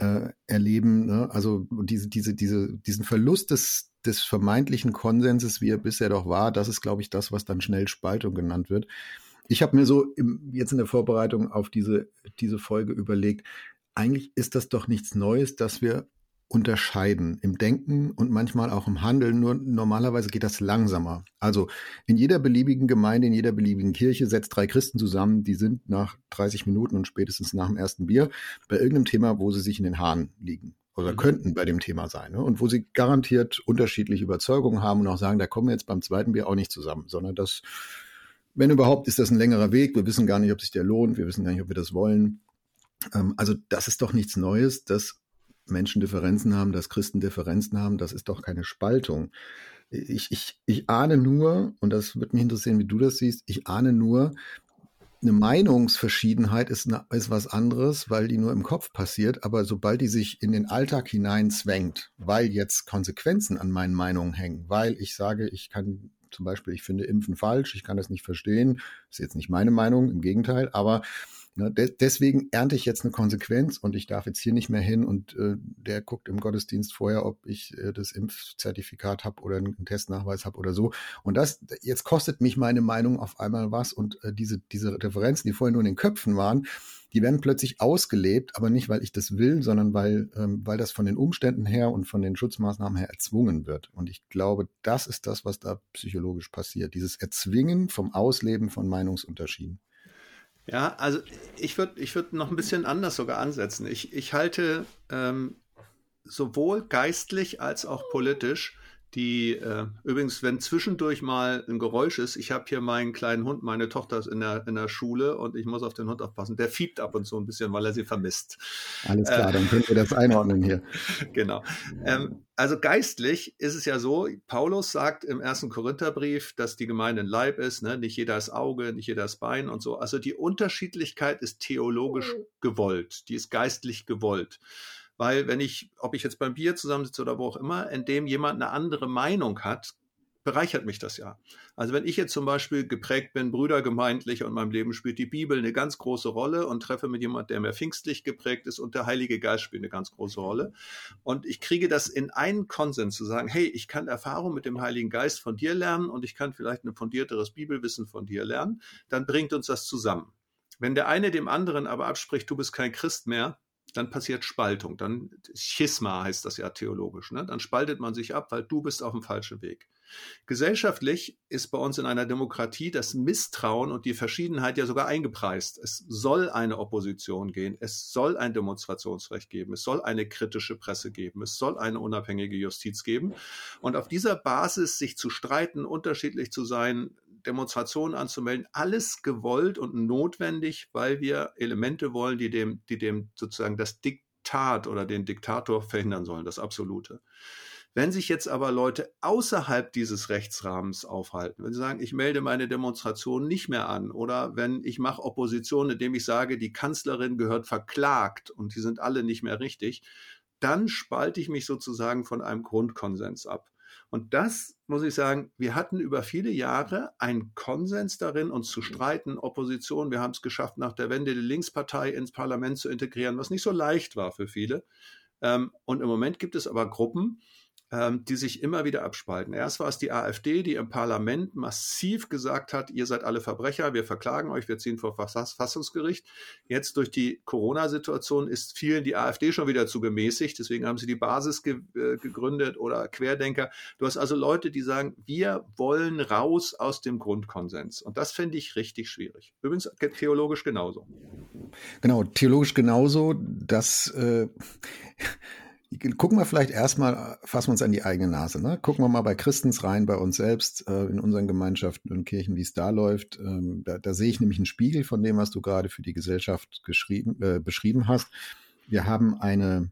äh, 0.00 0.32
erleben. 0.46 1.06
Ne? 1.06 1.28
Also 1.30 1.66
diese, 1.70 2.08
diese, 2.08 2.34
diese, 2.34 2.78
diesen 2.78 3.04
Verlust 3.04 3.50
des, 3.50 3.92
des 4.04 4.20
vermeintlichen 4.20 4.92
Konsenses, 4.92 5.60
wie 5.60 5.70
er 5.70 5.78
bisher 5.78 6.08
doch 6.08 6.26
war, 6.26 6.50
das 6.50 6.68
ist, 6.68 6.80
glaube 6.80 7.02
ich, 7.02 7.10
das, 7.10 7.30
was 7.30 7.44
dann 7.44 7.60
schnell 7.60 7.86
Spaltung 7.86 8.34
genannt 8.34 8.70
wird. 8.70 8.86
Ich 9.48 9.62
habe 9.62 9.76
mir 9.76 9.84
so 9.84 10.04
im, 10.16 10.50
jetzt 10.52 10.72
in 10.72 10.78
der 10.78 10.86
Vorbereitung 10.86 11.52
auf 11.52 11.70
diese, 11.70 12.08
diese 12.38 12.58
Folge 12.58 12.92
überlegt, 12.92 13.46
eigentlich 13.94 14.32
ist 14.36 14.54
das 14.54 14.68
doch 14.68 14.88
nichts 14.88 15.14
Neues, 15.14 15.56
dass 15.56 15.82
wir 15.82 16.08
unterscheiden 16.50 17.38
im 17.42 17.58
Denken 17.58 18.10
und 18.10 18.32
manchmal 18.32 18.70
auch 18.70 18.88
im 18.88 19.02
Handeln. 19.02 19.38
Nur 19.38 19.54
normalerweise 19.54 20.30
geht 20.30 20.42
das 20.42 20.58
langsamer. 20.58 21.24
Also 21.38 21.68
in 22.06 22.16
jeder 22.16 22.40
beliebigen 22.40 22.88
Gemeinde, 22.88 23.28
in 23.28 23.32
jeder 23.32 23.52
beliebigen 23.52 23.92
Kirche 23.92 24.26
setzt 24.26 24.56
drei 24.56 24.66
Christen 24.66 24.98
zusammen, 24.98 25.44
die 25.44 25.54
sind 25.54 25.88
nach 25.88 26.18
30 26.30 26.66
Minuten 26.66 26.96
und 26.96 27.06
spätestens 27.06 27.54
nach 27.54 27.68
dem 27.68 27.76
ersten 27.76 28.06
Bier 28.06 28.30
bei 28.68 28.76
irgendeinem 28.76 29.04
Thema, 29.04 29.38
wo 29.38 29.52
sie 29.52 29.60
sich 29.60 29.78
in 29.78 29.84
den 29.84 29.98
Haaren 29.98 30.30
liegen 30.40 30.74
oder 30.96 31.12
mhm. 31.12 31.16
könnten 31.16 31.54
bei 31.54 31.64
dem 31.64 31.78
Thema 31.78 32.08
sein. 32.08 32.32
Ne? 32.32 32.42
Und 32.42 32.60
wo 32.60 32.66
sie 32.66 32.84
garantiert 32.94 33.60
unterschiedliche 33.60 34.24
Überzeugungen 34.24 34.82
haben 34.82 35.00
und 35.00 35.06
auch 35.06 35.18
sagen, 35.18 35.38
da 35.38 35.46
kommen 35.46 35.68
wir 35.68 35.72
jetzt 35.72 35.86
beim 35.86 36.02
zweiten 36.02 36.32
Bier 36.32 36.48
auch 36.48 36.56
nicht 36.56 36.72
zusammen, 36.72 37.04
sondern 37.06 37.36
das, 37.36 37.62
wenn 38.56 38.70
überhaupt, 38.70 39.06
ist 39.06 39.20
das 39.20 39.30
ein 39.30 39.38
längerer 39.38 39.70
Weg. 39.70 39.94
Wir 39.94 40.04
wissen 40.04 40.26
gar 40.26 40.40
nicht, 40.40 40.50
ob 40.50 40.60
sich 40.60 40.72
der 40.72 40.82
lohnt. 40.82 41.16
Wir 41.16 41.28
wissen 41.28 41.44
gar 41.44 41.52
nicht, 41.52 41.62
ob 41.62 41.68
wir 41.68 41.76
das 41.76 41.94
wollen. 41.94 42.40
Ähm, 43.14 43.34
also 43.36 43.54
das 43.68 43.86
ist 43.86 44.02
doch 44.02 44.12
nichts 44.12 44.36
Neues, 44.36 44.84
dass 44.84 45.19
Menschen 45.70 46.00
Differenzen 46.00 46.54
haben, 46.54 46.72
dass 46.72 46.88
Christen 46.88 47.20
Differenzen 47.20 47.78
haben, 47.78 47.98
das 47.98 48.12
ist 48.12 48.28
doch 48.28 48.42
keine 48.42 48.64
Spaltung. 48.64 49.30
Ich, 49.90 50.30
ich, 50.30 50.60
ich 50.66 50.88
ahne 50.88 51.16
nur, 51.16 51.74
und 51.80 51.90
das 51.90 52.14
würde 52.16 52.30
mich 52.32 52.42
interessieren, 52.42 52.78
wie 52.78 52.86
du 52.86 52.98
das 52.98 53.18
siehst, 53.18 53.42
ich 53.46 53.66
ahne 53.66 53.92
nur, 53.92 54.34
eine 55.22 55.32
Meinungsverschiedenheit 55.32 56.70
ist, 56.70 56.88
ist 57.10 57.30
was 57.30 57.46
anderes, 57.46 58.08
weil 58.08 58.26
die 58.26 58.38
nur 58.38 58.52
im 58.52 58.62
Kopf 58.62 58.92
passiert, 58.92 59.44
aber 59.44 59.64
sobald 59.64 60.00
die 60.00 60.08
sich 60.08 60.40
in 60.40 60.52
den 60.52 60.66
Alltag 60.66 61.08
hineinzwängt, 61.08 62.10
weil 62.16 62.46
jetzt 62.46 62.86
Konsequenzen 62.86 63.58
an 63.58 63.70
meinen 63.70 63.94
Meinungen 63.94 64.32
hängen, 64.32 64.64
weil 64.68 64.96
ich 64.98 65.14
sage, 65.14 65.48
ich 65.48 65.68
kann 65.68 66.10
zum 66.30 66.44
Beispiel, 66.44 66.72
ich 66.72 66.82
finde 66.82 67.04
Impfen 67.04 67.36
falsch, 67.36 67.74
ich 67.74 67.84
kann 67.84 67.96
das 67.96 68.08
nicht 68.08 68.24
verstehen, 68.24 68.80
ist 69.10 69.18
jetzt 69.18 69.36
nicht 69.36 69.50
meine 69.50 69.70
Meinung, 69.70 70.10
im 70.10 70.20
Gegenteil, 70.20 70.70
aber 70.72 71.02
Ne, 71.60 71.70
de 71.70 71.94
deswegen 72.00 72.48
ernte 72.52 72.74
ich 72.74 72.86
jetzt 72.86 73.04
eine 73.04 73.10
Konsequenz 73.10 73.76
und 73.76 73.94
ich 73.94 74.06
darf 74.06 74.24
jetzt 74.24 74.38
hier 74.38 74.54
nicht 74.54 74.70
mehr 74.70 74.80
hin 74.80 75.04
und 75.04 75.36
äh, 75.36 75.56
der 75.58 76.00
guckt 76.00 76.26
im 76.28 76.40
Gottesdienst 76.40 76.94
vorher, 76.94 77.26
ob 77.26 77.44
ich 77.44 77.76
äh, 77.76 77.92
das 77.92 78.12
Impfzertifikat 78.12 79.24
habe 79.24 79.42
oder 79.42 79.58
einen 79.58 79.84
Testnachweis 79.84 80.46
habe 80.46 80.56
oder 80.56 80.72
so. 80.72 80.92
Und 81.22 81.34
das 81.36 81.60
jetzt 81.82 82.04
kostet 82.04 82.40
mich 82.40 82.56
meine 82.56 82.80
Meinung 82.80 83.20
auf 83.20 83.38
einmal 83.40 83.70
was 83.70 83.92
und 83.92 84.24
äh, 84.24 84.32
diese 84.32 84.58
diese 84.72 84.98
Differenzen, 84.98 85.48
die 85.48 85.52
vorher 85.52 85.72
nur 85.72 85.82
in 85.82 85.86
den 85.86 85.96
Köpfen 85.96 86.38
waren, 86.38 86.66
die 87.12 87.20
werden 87.20 87.42
plötzlich 87.42 87.80
ausgelebt, 87.80 88.56
aber 88.56 88.70
nicht, 88.70 88.88
weil 88.88 89.02
ich 89.02 89.12
das 89.12 89.36
will, 89.36 89.62
sondern 89.62 89.92
weil, 89.92 90.30
ähm, 90.36 90.62
weil 90.64 90.78
das 90.78 90.92
von 90.92 91.04
den 91.04 91.16
Umständen 91.16 91.66
her 91.66 91.90
und 91.90 92.06
von 92.06 92.22
den 92.22 92.36
Schutzmaßnahmen 92.36 92.96
her 92.96 93.10
erzwungen 93.10 93.66
wird. 93.66 93.90
Und 93.92 94.08
ich 94.08 94.26
glaube, 94.28 94.68
das 94.82 95.06
ist 95.06 95.26
das, 95.26 95.44
was 95.44 95.58
da 95.58 95.80
psychologisch 95.92 96.48
passiert. 96.48 96.94
Dieses 96.94 97.16
Erzwingen 97.16 97.88
vom 97.90 98.14
Ausleben 98.14 98.70
von 98.70 98.88
Meinungsunterschieden. 98.88 99.80
Ja, 100.66 100.94
also 100.98 101.20
ich 101.56 101.76
würde 101.78 102.00
ich 102.00 102.14
würd 102.14 102.32
noch 102.32 102.50
ein 102.50 102.56
bisschen 102.56 102.86
anders 102.86 103.16
sogar 103.16 103.38
ansetzen. 103.38 103.86
Ich, 103.86 104.12
ich 104.12 104.34
halte 104.34 104.86
ähm, 105.10 105.56
sowohl 106.24 106.82
geistlich 106.86 107.60
als 107.60 107.86
auch 107.86 108.08
politisch 108.10 108.78
die 109.14 109.56
äh, 109.56 109.86
übrigens, 110.04 110.42
wenn 110.42 110.60
zwischendurch 110.60 111.20
mal 111.20 111.64
ein 111.68 111.78
Geräusch 111.78 112.18
ist, 112.18 112.36
ich 112.36 112.52
habe 112.52 112.64
hier 112.68 112.80
meinen 112.80 113.12
kleinen 113.12 113.44
Hund, 113.44 113.62
meine 113.62 113.88
Tochter 113.88 114.18
ist 114.18 114.28
in 114.28 114.40
der, 114.40 114.66
in 114.68 114.76
der 114.76 114.88
Schule 114.88 115.36
und 115.36 115.56
ich 115.56 115.66
muss 115.66 115.82
auf 115.82 115.94
den 115.94 116.08
Hund 116.08 116.22
aufpassen. 116.22 116.56
Der 116.56 116.68
fiebt 116.68 117.00
ab 117.00 117.14
und 117.14 117.24
zu 117.24 117.36
ein 117.38 117.46
bisschen, 117.46 117.72
weil 117.72 117.86
er 117.86 117.92
sie 117.92 118.04
vermisst. 118.04 118.58
Alles 119.08 119.28
klar, 119.28 119.50
äh, 119.50 119.52
dann 119.52 119.68
könnt 119.68 119.88
ihr 119.88 119.96
das 119.96 120.12
einordnen 120.12 120.62
hier. 120.62 120.82
genau. 121.32 121.64
Ähm, 122.04 122.44
also 122.54 122.78
geistlich 122.78 123.54
ist 123.58 123.74
es 123.74 123.84
ja 123.84 123.98
so, 123.98 124.28
Paulus 124.46 124.92
sagt 124.92 125.24
im 125.24 125.40
ersten 125.40 125.70
Korintherbrief, 125.70 126.52
dass 126.54 126.76
die 126.76 126.86
Gemeinde 126.86 127.22
ein 127.22 127.26
Leib 127.26 127.58
ist, 127.58 127.82
ne? 127.82 127.98
nicht 127.98 128.16
jeder 128.16 128.36
ist 128.36 128.50
Auge, 128.50 128.92
nicht 128.92 129.06
jeder 129.06 129.24
ist 129.24 129.36
Bein 129.36 129.68
und 129.68 129.82
so. 129.82 129.98
Also 129.98 130.18
die 130.18 130.34
Unterschiedlichkeit 130.34 131.42
ist 131.42 131.60
theologisch 131.60 132.34
gewollt, 132.60 133.28
die 133.28 133.34
ist 133.34 133.50
geistlich 133.50 134.06
gewollt. 134.06 134.60
Weil 135.20 135.46
wenn 135.46 135.60
ich, 135.60 135.90
ob 135.98 136.14
ich 136.14 136.22
jetzt 136.22 136.38
beim 136.38 136.54
Bier 136.54 136.76
zusammensitze 136.76 137.20
oder 137.20 137.36
wo 137.36 137.44
auch 137.44 137.58
immer, 137.58 137.90
in 137.90 138.06
dem 138.06 138.26
jemand 138.26 138.54
eine 138.54 138.70
andere 138.70 139.06
Meinung 139.06 139.60
hat, 139.60 139.92
bereichert 140.44 140.86
mich 140.86 140.98
das 140.98 141.18
ja. 141.18 141.38
Also 141.76 141.92
wenn 141.92 142.06
ich 142.06 142.16
jetzt 142.16 142.32
zum 142.32 142.46
Beispiel 142.46 142.88
geprägt 142.88 143.34
bin, 143.34 143.50
brüdergemeindlich 143.50 144.42
und 144.42 144.48
in 144.48 144.54
meinem 144.54 144.70
Leben 144.70 144.94
spielt 144.94 145.18
die 145.18 145.26
Bibel 145.26 145.58
eine 145.58 145.74
ganz 145.74 145.98
große 145.98 146.30
Rolle 146.30 146.66
und 146.66 146.82
treffe 146.82 147.06
mit 147.06 147.20
jemandem, 147.20 147.48
der 147.48 147.60
mehr 147.60 147.74
pfingstlich 147.74 148.24
geprägt 148.24 148.66
ist 148.66 148.78
und 148.78 148.94
der 148.94 149.04
Heilige 149.04 149.38
Geist 149.38 149.62
spielt 149.62 149.82
eine 149.82 149.90
ganz 149.90 150.10
große 150.10 150.40
Rolle. 150.40 150.72
Und 151.22 151.44
ich 151.44 151.60
kriege 151.60 151.88
das 151.88 152.08
in 152.08 152.30
einen 152.30 152.66
Konsens 152.66 153.14
zu 153.14 153.26
sagen, 153.26 153.48
hey, 153.48 153.66
ich 153.66 153.88
kann 153.88 154.08
Erfahrung 154.08 154.54
mit 154.54 154.64
dem 154.64 154.80
Heiligen 154.80 155.10
Geist 155.10 155.40
von 155.40 155.54
dir 155.54 155.74
lernen 155.74 156.08
und 156.08 156.24
ich 156.24 156.34
kann 156.34 156.54
vielleicht 156.54 156.84
ein 156.84 156.94
fundierteres 156.94 157.50
Bibelwissen 157.50 158.06
von 158.06 158.24
dir 158.24 158.46
lernen, 158.46 158.80
dann 159.10 159.26
bringt 159.26 159.52
uns 159.52 159.66
das 159.66 159.84
zusammen. 159.84 160.32
Wenn 160.78 160.94
der 160.94 161.08
eine 161.08 161.30
dem 161.30 161.46
anderen 161.46 161.86
aber 161.86 162.06
abspricht, 162.06 162.48
du 162.48 162.56
bist 162.56 162.72
kein 162.72 162.90
Christ 162.90 163.26
mehr, 163.26 163.58
dann 163.92 164.10
passiert 164.10 164.44
Spaltung. 164.44 164.96
Dann 164.96 165.30
Schisma 165.54 166.24
heißt 166.24 166.44
das 166.44 166.56
ja 166.56 166.70
theologisch. 166.70 167.32
Ne? 167.32 167.44
Dann 167.44 167.60
spaltet 167.60 168.00
man 168.00 168.14
sich 168.14 168.34
ab, 168.34 168.50
weil 168.52 168.62
du 168.62 168.82
bist 168.82 169.02
auf 169.02 169.12
dem 169.12 169.22
falschen 169.22 169.62
Weg. 169.62 169.88
Gesellschaftlich 170.46 171.38
ist 171.48 171.68
bei 171.68 171.78
uns 171.78 171.98
in 171.98 172.06
einer 172.06 172.26
Demokratie 172.26 172.90
das 172.90 173.14
Misstrauen 173.14 173.92
und 173.92 174.04
die 174.04 174.14
Verschiedenheit 174.14 174.78
ja 174.78 174.86
sogar 174.86 175.06
eingepreist. 175.06 175.78
Es 175.78 176.04
soll 176.08 176.50
eine 176.50 176.78
Opposition 176.78 177.52
gehen, 177.52 177.76
es 177.80 178.10
soll 178.10 178.36
ein 178.36 178.52
Demonstrationsrecht 178.52 179.50
geben, 179.50 179.74
es 179.74 179.82
soll 179.82 180.02
eine 180.02 180.28
kritische 180.28 180.76
Presse 180.76 181.12
geben, 181.12 181.42
es 181.42 181.56
soll 181.56 181.78
eine 181.78 182.00
unabhängige 182.00 182.56
Justiz 182.56 183.04
geben. 183.04 183.34
Und 183.80 183.96
auf 183.96 184.08
dieser 184.08 184.36
Basis 184.36 184.98
sich 184.98 185.16
zu 185.16 185.30
streiten, 185.30 185.84
unterschiedlich 185.84 186.50
zu 186.50 186.64
sein, 186.64 187.10
Demonstrationen 187.46 188.14
anzumelden, 188.14 188.66
alles 188.72 189.22
gewollt 189.22 189.78
und 189.78 189.94
notwendig, 189.94 190.88
weil 190.92 191.20
wir 191.20 191.52
Elemente 191.56 192.12
wollen, 192.12 192.38
die 192.38 192.50
dem, 192.50 192.82
die 192.88 192.98
dem 192.98 193.30
sozusagen 193.34 193.76
das 193.76 194.00
Diktat 194.00 194.86
oder 194.86 195.04
den 195.04 195.24
Diktator 195.24 195.82
verhindern 195.82 196.24
sollen, 196.24 196.44
das 196.44 196.58
Absolute. 196.58 197.20
Wenn 197.92 198.12
sich 198.12 198.28
jetzt 198.28 198.46
aber 198.46 198.70
Leute 198.70 199.12
außerhalb 199.20 199.92
dieses 199.92 200.28
Rechtsrahmens 200.28 201.04
aufhalten, 201.04 201.64
wenn 201.64 201.72
sie 201.72 201.80
sagen, 201.80 202.00
ich 202.00 202.12
melde 202.12 202.40
meine 202.40 202.68
Demonstration 202.68 203.48
nicht 203.48 203.68
mehr 203.68 203.88
an 203.88 204.12
oder 204.12 204.54
wenn 204.54 204.84
ich 204.84 205.00
mache 205.00 205.22
Opposition, 205.22 205.90
indem 205.90 206.14
ich 206.14 206.24
sage, 206.24 206.56
die 206.56 206.72
Kanzlerin 206.72 207.36
gehört 207.36 207.66
verklagt 207.66 208.50
und 208.50 208.76
die 208.76 208.80
sind 208.80 209.00
alle 209.00 209.24
nicht 209.24 209.42
mehr 209.42 209.58
richtig, 209.58 210.02
dann 210.60 210.86
spalte 210.86 211.40
ich 211.40 211.48
mich 211.48 211.66
sozusagen 211.66 212.24
von 212.24 212.42
einem 212.42 212.62
Grundkonsens 212.62 213.46
ab. 213.46 213.70
Und 214.10 214.34
das 214.34 214.76
muss 214.88 215.04
ich 215.04 215.14
sagen, 215.14 215.52
wir 215.56 215.76
hatten 215.76 216.00
über 216.00 216.24
viele 216.24 216.50
Jahre 216.50 217.12
einen 217.18 217.54
Konsens 217.54 218.18
darin, 218.18 218.50
uns 218.50 218.68
zu 218.68 218.82
streiten, 218.82 219.38
Opposition. 219.38 220.10
Wir 220.10 220.20
haben 220.20 220.32
es 220.32 220.42
geschafft, 220.42 220.78
nach 220.78 220.92
der 220.92 221.10
Wende 221.10 221.32
die 221.32 221.40
Linkspartei 221.40 222.10
ins 222.10 222.32
Parlament 222.32 222.78
zu 222.78 222.90
integrieren, 222.90 223.38
was 223.38 223.50
nicht 223.50 223.62
so 223.62 223.70
leicht 223.70 224.16
war 224.16 224.32
für 224.32 224.48
viele. 224.48 224.84
Ähm, 225.42 225.70
und 225.84 226.02
im 226.02 226.08
Moment 226.08 226.40
gibt 226.40 226.56
es 226.56 226.66
aber 226.66 226.90
Gruppen, 226.90 227.40
ähm, 227.92 228.24
die 228.24 228.36
sich 228.36 228.62
immer 228.62 228.84
wieder 228.84 229.02
abspalten. 229.02 229.52
Erst 229.52 229.80
war 229.80 229.88
es 229.88 229.98
die 229.98 230.12
AfD, 230.12 230.62
die 230.62 230.74
im 230.74 230.88
Parlament 230.88 231.54
massiv 231.54 232.28
gesagt 232.28 232.72
hat, 232.72 232.90
ihr 232.90 233.06
seid 233.06 233.24
alle 233.24 233.40
Verbrecher, 233.40 233.94
wir 233.94 234.04
verklagen 234.04 234.50
euch, 234.50 234.68
wir 234.68 234.78
ziehen 234.78 234.98
vor 234.98 235.14
Verfassungsgericht. 235.14 236.24
Jetzt 236.68 236.96
durch 236.96 237.10
die 237.10 237.40
Corona-Situation 237.44 238.48
ist 238.48 238.78
vielen 238.78 239.02
die 239.02 239.16
AfD 239.16 239.52
schon 239.52 239.66
wieder 239.66 239.86
zu 239.86 240.00
gemäßigt, 240.00 240.58
deswegen 240.58 240.86
haben 240.86 240.98
sie 240.98 241.06
die 241.06 241.16
Basis 241.16 241.62
ge 241.62 241.80
äh, 241.94 242.16
gegründet 242.16 242.76
oder 242.78 243.08
Querdenker. 243.08 243.70
Du 243.98 244.06
hast 244.06 244.16
also 244.16 244.36
Leute, 244.36 244.70
die 244.70 244.82
sagen, 244.82 245.16
wir 245.26 245.64
wollen 245.76 246.20
raus 246.20 246.74
aus 246.74 247.00
dem 247.00 247.18
Grundkonsens. 247.18 248.02
Und 248.02 248.18
das 248.18 248.32
finde 248.32 248.58
ich 248.58 248.76
richtig 248.76 249.10
schwierig. 249.10 249.52
Übrigens 249.62 249.90
theologisch 250.16 250.64
genauso. 250.64 251.06
Genau, 252.00 252.24
theologisch 252.24 252.74
genauso. 252.74 253.34
Das 253.36 254.08
äh, 254.08 254.48
gucken 256.16 256.38
wir 256.38 256.44
vielleicht 256.44 256.70
erstmal, 256.70 257.38
fassen 257.42 257.68
wir 257.68 257.72
uns 257.72 257.82
an 257.82 257.92
die 257.92 258.04
eigene 258.04 258.30
Nase. 258.30 258.62
Ne? 258.62 258.78
Gucken 258.80 259.04
wir 259.04 259.08
mal 259.08 259.22
bei 259.22 259.34
Christens 259.34 259.82
rein, 259.82 260.06
bei 260.06 260.16
uns 260.16 260.36
selbst, 260.36 260.88
äh, 260.88 261.06
in 261.06 261.18
unseren 261.18 261.48
Gemeinschaften 261.48 262.12
und 262.12 262.24
Kirchen, 262.24 262.54
wie 262.54 262.62
es 262.62 262.74
da 262.74 262.90
läuft. 262.90 263.38
Ähm, 263.40 263.82
da, 263.84 263.98
da 263.98 264.14
sehe 264.14 264.30
ich 264.30 264.40
nämlich 264.40 264.58
einen 264.58 264.66
Spiegel 264.66 265.02
von 265.02 265.22
dem, 265.22 265.36
was 265.36 265.50
du 265.50 265.60
gerade 265.60 265.88
für 265.88 266.02
die 266.02 266.12
Gesellschaft 266.12 266.82
geschrieben, 266.84 267.36
äh, 267.42 267.58
beschrieben 267.58 268.06
hast. 268.06 268.28
Wir 268.86 269.06
haben 269.06 269.34
eine 269.40 269.90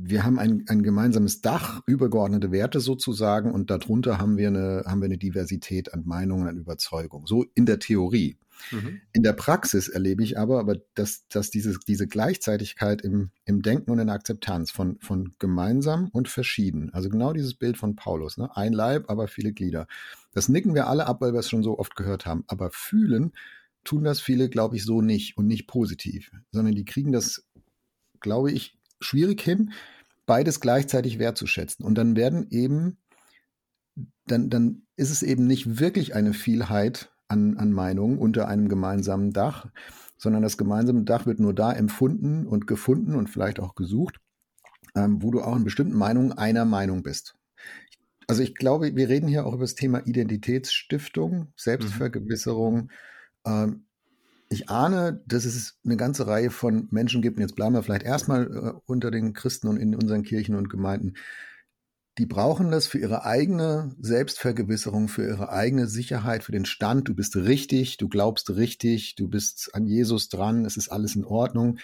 wir 0.00 0.24
haben 0.24 0.38
ein, 0.38 0.64
ein 0.68 0.82
gemeinsames 0.82 1.40
Dach, 1.40 1.82
übergeordnete 1.86 2.52
Werte 2.52 2.78
sozusagen, 2.78 3.52
und 3.52 3.70
darunter 3.70 4.18
haben 4.18 4.36
wir 4.36 4.48
eine, 4.48 4.84
haben 4.86 5.00
wir 5.00 5.06
eine 5.06 5.18
Diversität 5.18 5.92
an 5.92 6.04
Meinungen, 6.04 6.46
an 6.46 6.56
Überzeugungen. 6.56 7.26
So 7.26 7.44
in 7.54 7.66
der 7.66 7.78
Theorie. 7.78 8.36
Mhm. 8.70 9.00
In 9.12 9.22
der 9.22 9.32
Praxis 9.32 9.88
erlebe 9.88 10.22
ich 10.22 10.38
aber, 10.38 10.58
aber 10.58 10.76
dass, 10.94 11.26
dass 11.28 11.50
diese, 11.50 11.78
diese 11.86 12.06
Gleichzeitigkeit 12.06 13.02
im, 13.02 13.30
im 13.44 13.62
Denken 13.62 13.90
und 13.90 13.98
in 13.98 14.06
der 14.06 14.16
Akzeptanz 14.16 14.70
von, 14.70 14.98
von 15.00 15.34
gemeinsam 15.38 16.08
und 16.12 16.28
verschieden, 16.28 16.90
also 16.92 17.08
genau 17.08 17.32
dieses 17.32 17.54
Bild 17.54 17.76
von 17.76 17.96
Paulus, 17.96 18.36
ne? 18.36 18.54
ein 18.56 18.72
Leib, 18.72 19.10
aber 19.10 19.28
viele 19.28 19.52
Glieder. 19.52 19.86
Das 20.32 20.48
nicken 20.48 20.74
wir 20.74 20.86
alle 20.86 21.06
ab, 21.06 21.20
weil 21.20 21.32
wir 21.32 21.40
es 21.40 21.48
schon 21.48 21.62
so 21.62 21.78
oft 21.78 21.96
gehört 21.96 22.26
haben. 22.26 22.44
Aber 22.46 22.70
fühlen 22.70 23.32
tun 23.84 24.04
das 24.04 24.20
viele, 24.20 24.48
glaube 24.48 24.76
ich, 24.76 24.84
so 24.84 25.00
nicht 25.00 25.36
und 25.36 25.46
nicht 25.46 25.66
positiv, 25.66 26.30
sondern 26.52 26.74
die 26.74 26.84
kriegen 26.84 27.12
das, 27.12 27.46
glaube 28.20 28.52
ich, 28.52 28.76
schwierig 29.00 29.40
hin, 29.40 29.72
beides 30.26 30.60
gleichzeitig 30.60 31.18
wertzuschätzen. 31.18 31.84
Und 31.84 31.96
dann 31.96 32.14
werden 32.14 32.46
eben, 32.50 32.98
dann, 34.26 34.50
dann 34.50 34.82
ist 34.96 35.10
es 35.10 35.22
eben 35.22 35.46
nicht 35.46 35.78
wirklich 35.78 36.14
eine 36.14 36.34
Vielheit 36.34 37.10
an, 37.28 37.56
an 37.58 37.72
Meinungen 37.72 38.18
unter 38.18 38.48
einem 38.48 38.68
gemeinsamen 38.68 39.32
Dach, 39.32 39.68
sondern 40.16 40.42
das 40.42 40.58
gemeinsame 40.58 41.04
Dach 41.04 41.26
wird 41.26 41.40
nur 41.40 41.54
da 41.54 41.72
empfunden 41.72 42.46
und 42.46 42.66
gefunden 42.66 43.14
und 43.14 43.28
vielleicht 43.28 43.60
auch 43.60 43.74
gesucht, 43.74 44.20
ähm, 44.94 45.22
wo 45.22 45.30
du 45.30 45.40
auch 45.40 45.56
in 45.56 45.64
bestimmten 45.64 45.96
Meinungen 45.96 46.32
einer 46.32 46.64
Meinung 46.64 47.02
bist. 47.02 47.36
Also 48.26 48.42
ich 48.42 48.54
glaube, 48.54 48.94
wir 48.94 49.08
reden 49.08 49.28
hier 49.28 49.46
auch 49.46 49.54
über 49.54 49.64
das 49.64 49.74
Thema 49.74 50.06
Identitätsstiftung, 50.06 51.52
Selbstvergewisserung. 51.56 52.90
Ähm, 53.46 53.84
ich 54.50 54.68
ahne, 54.70 55.22
dass 55.26 55.44
es 55.44 55.78
eine 55.84 55.96
ganze 55.96 56.26
Reihe 56.26 56.50
von 56.50 56.88
Menschen 56.90 57.22
gibt, 57.22 57.36
und 57.36 57.42
jetzt 57.42 57.54
bleiben 57.54 57.74
wir 57.74 57.82
vielleicht 57.82 58.04
erstmal 58.04 58.46
äh, 58.46 58.80
unter 58.86 59.10
den 59.10 59.34
Christen 59.34 59.68
und 59.68 59.76
in 59.76 59.94
unseren 59.94 60.22
Kirchen 60.22 60.56
und 60.56 60.68
Gemeinden, 60.68 61.14
die 62.18 62.26
brauchen 62.26 62.70
das 62.70 62.88
für 62.88 62.98
ihre 62.98 63.24
eigene 63.24 63.94
Selbstvergewisserung, 64.00 65.08
für 65.08 65.26
ihre 65.26 65.50
eigene 65.50 65.86
Sicherheit, 65.86 66.42
für 66.42 66.52
den 66.52 66.64
Stand. 66.64 67.08
Du 67.08 67.14
bist 67.14 67.36
richtig, 67.36 67.96
du 67.96 68.08
glaubst 68.08 68.50
richtig, 68.50 69.14
du 69.14 69.28
bist 69.28 69.74
an 69.74 69.86
Jesus 69.86 70.28
dran, 70.28 70.64
es 70.64 70.76
ist 70.76 70.88
alles 70.88 71.14
in 71.14 71.24
Ordnung. 71.24 71.78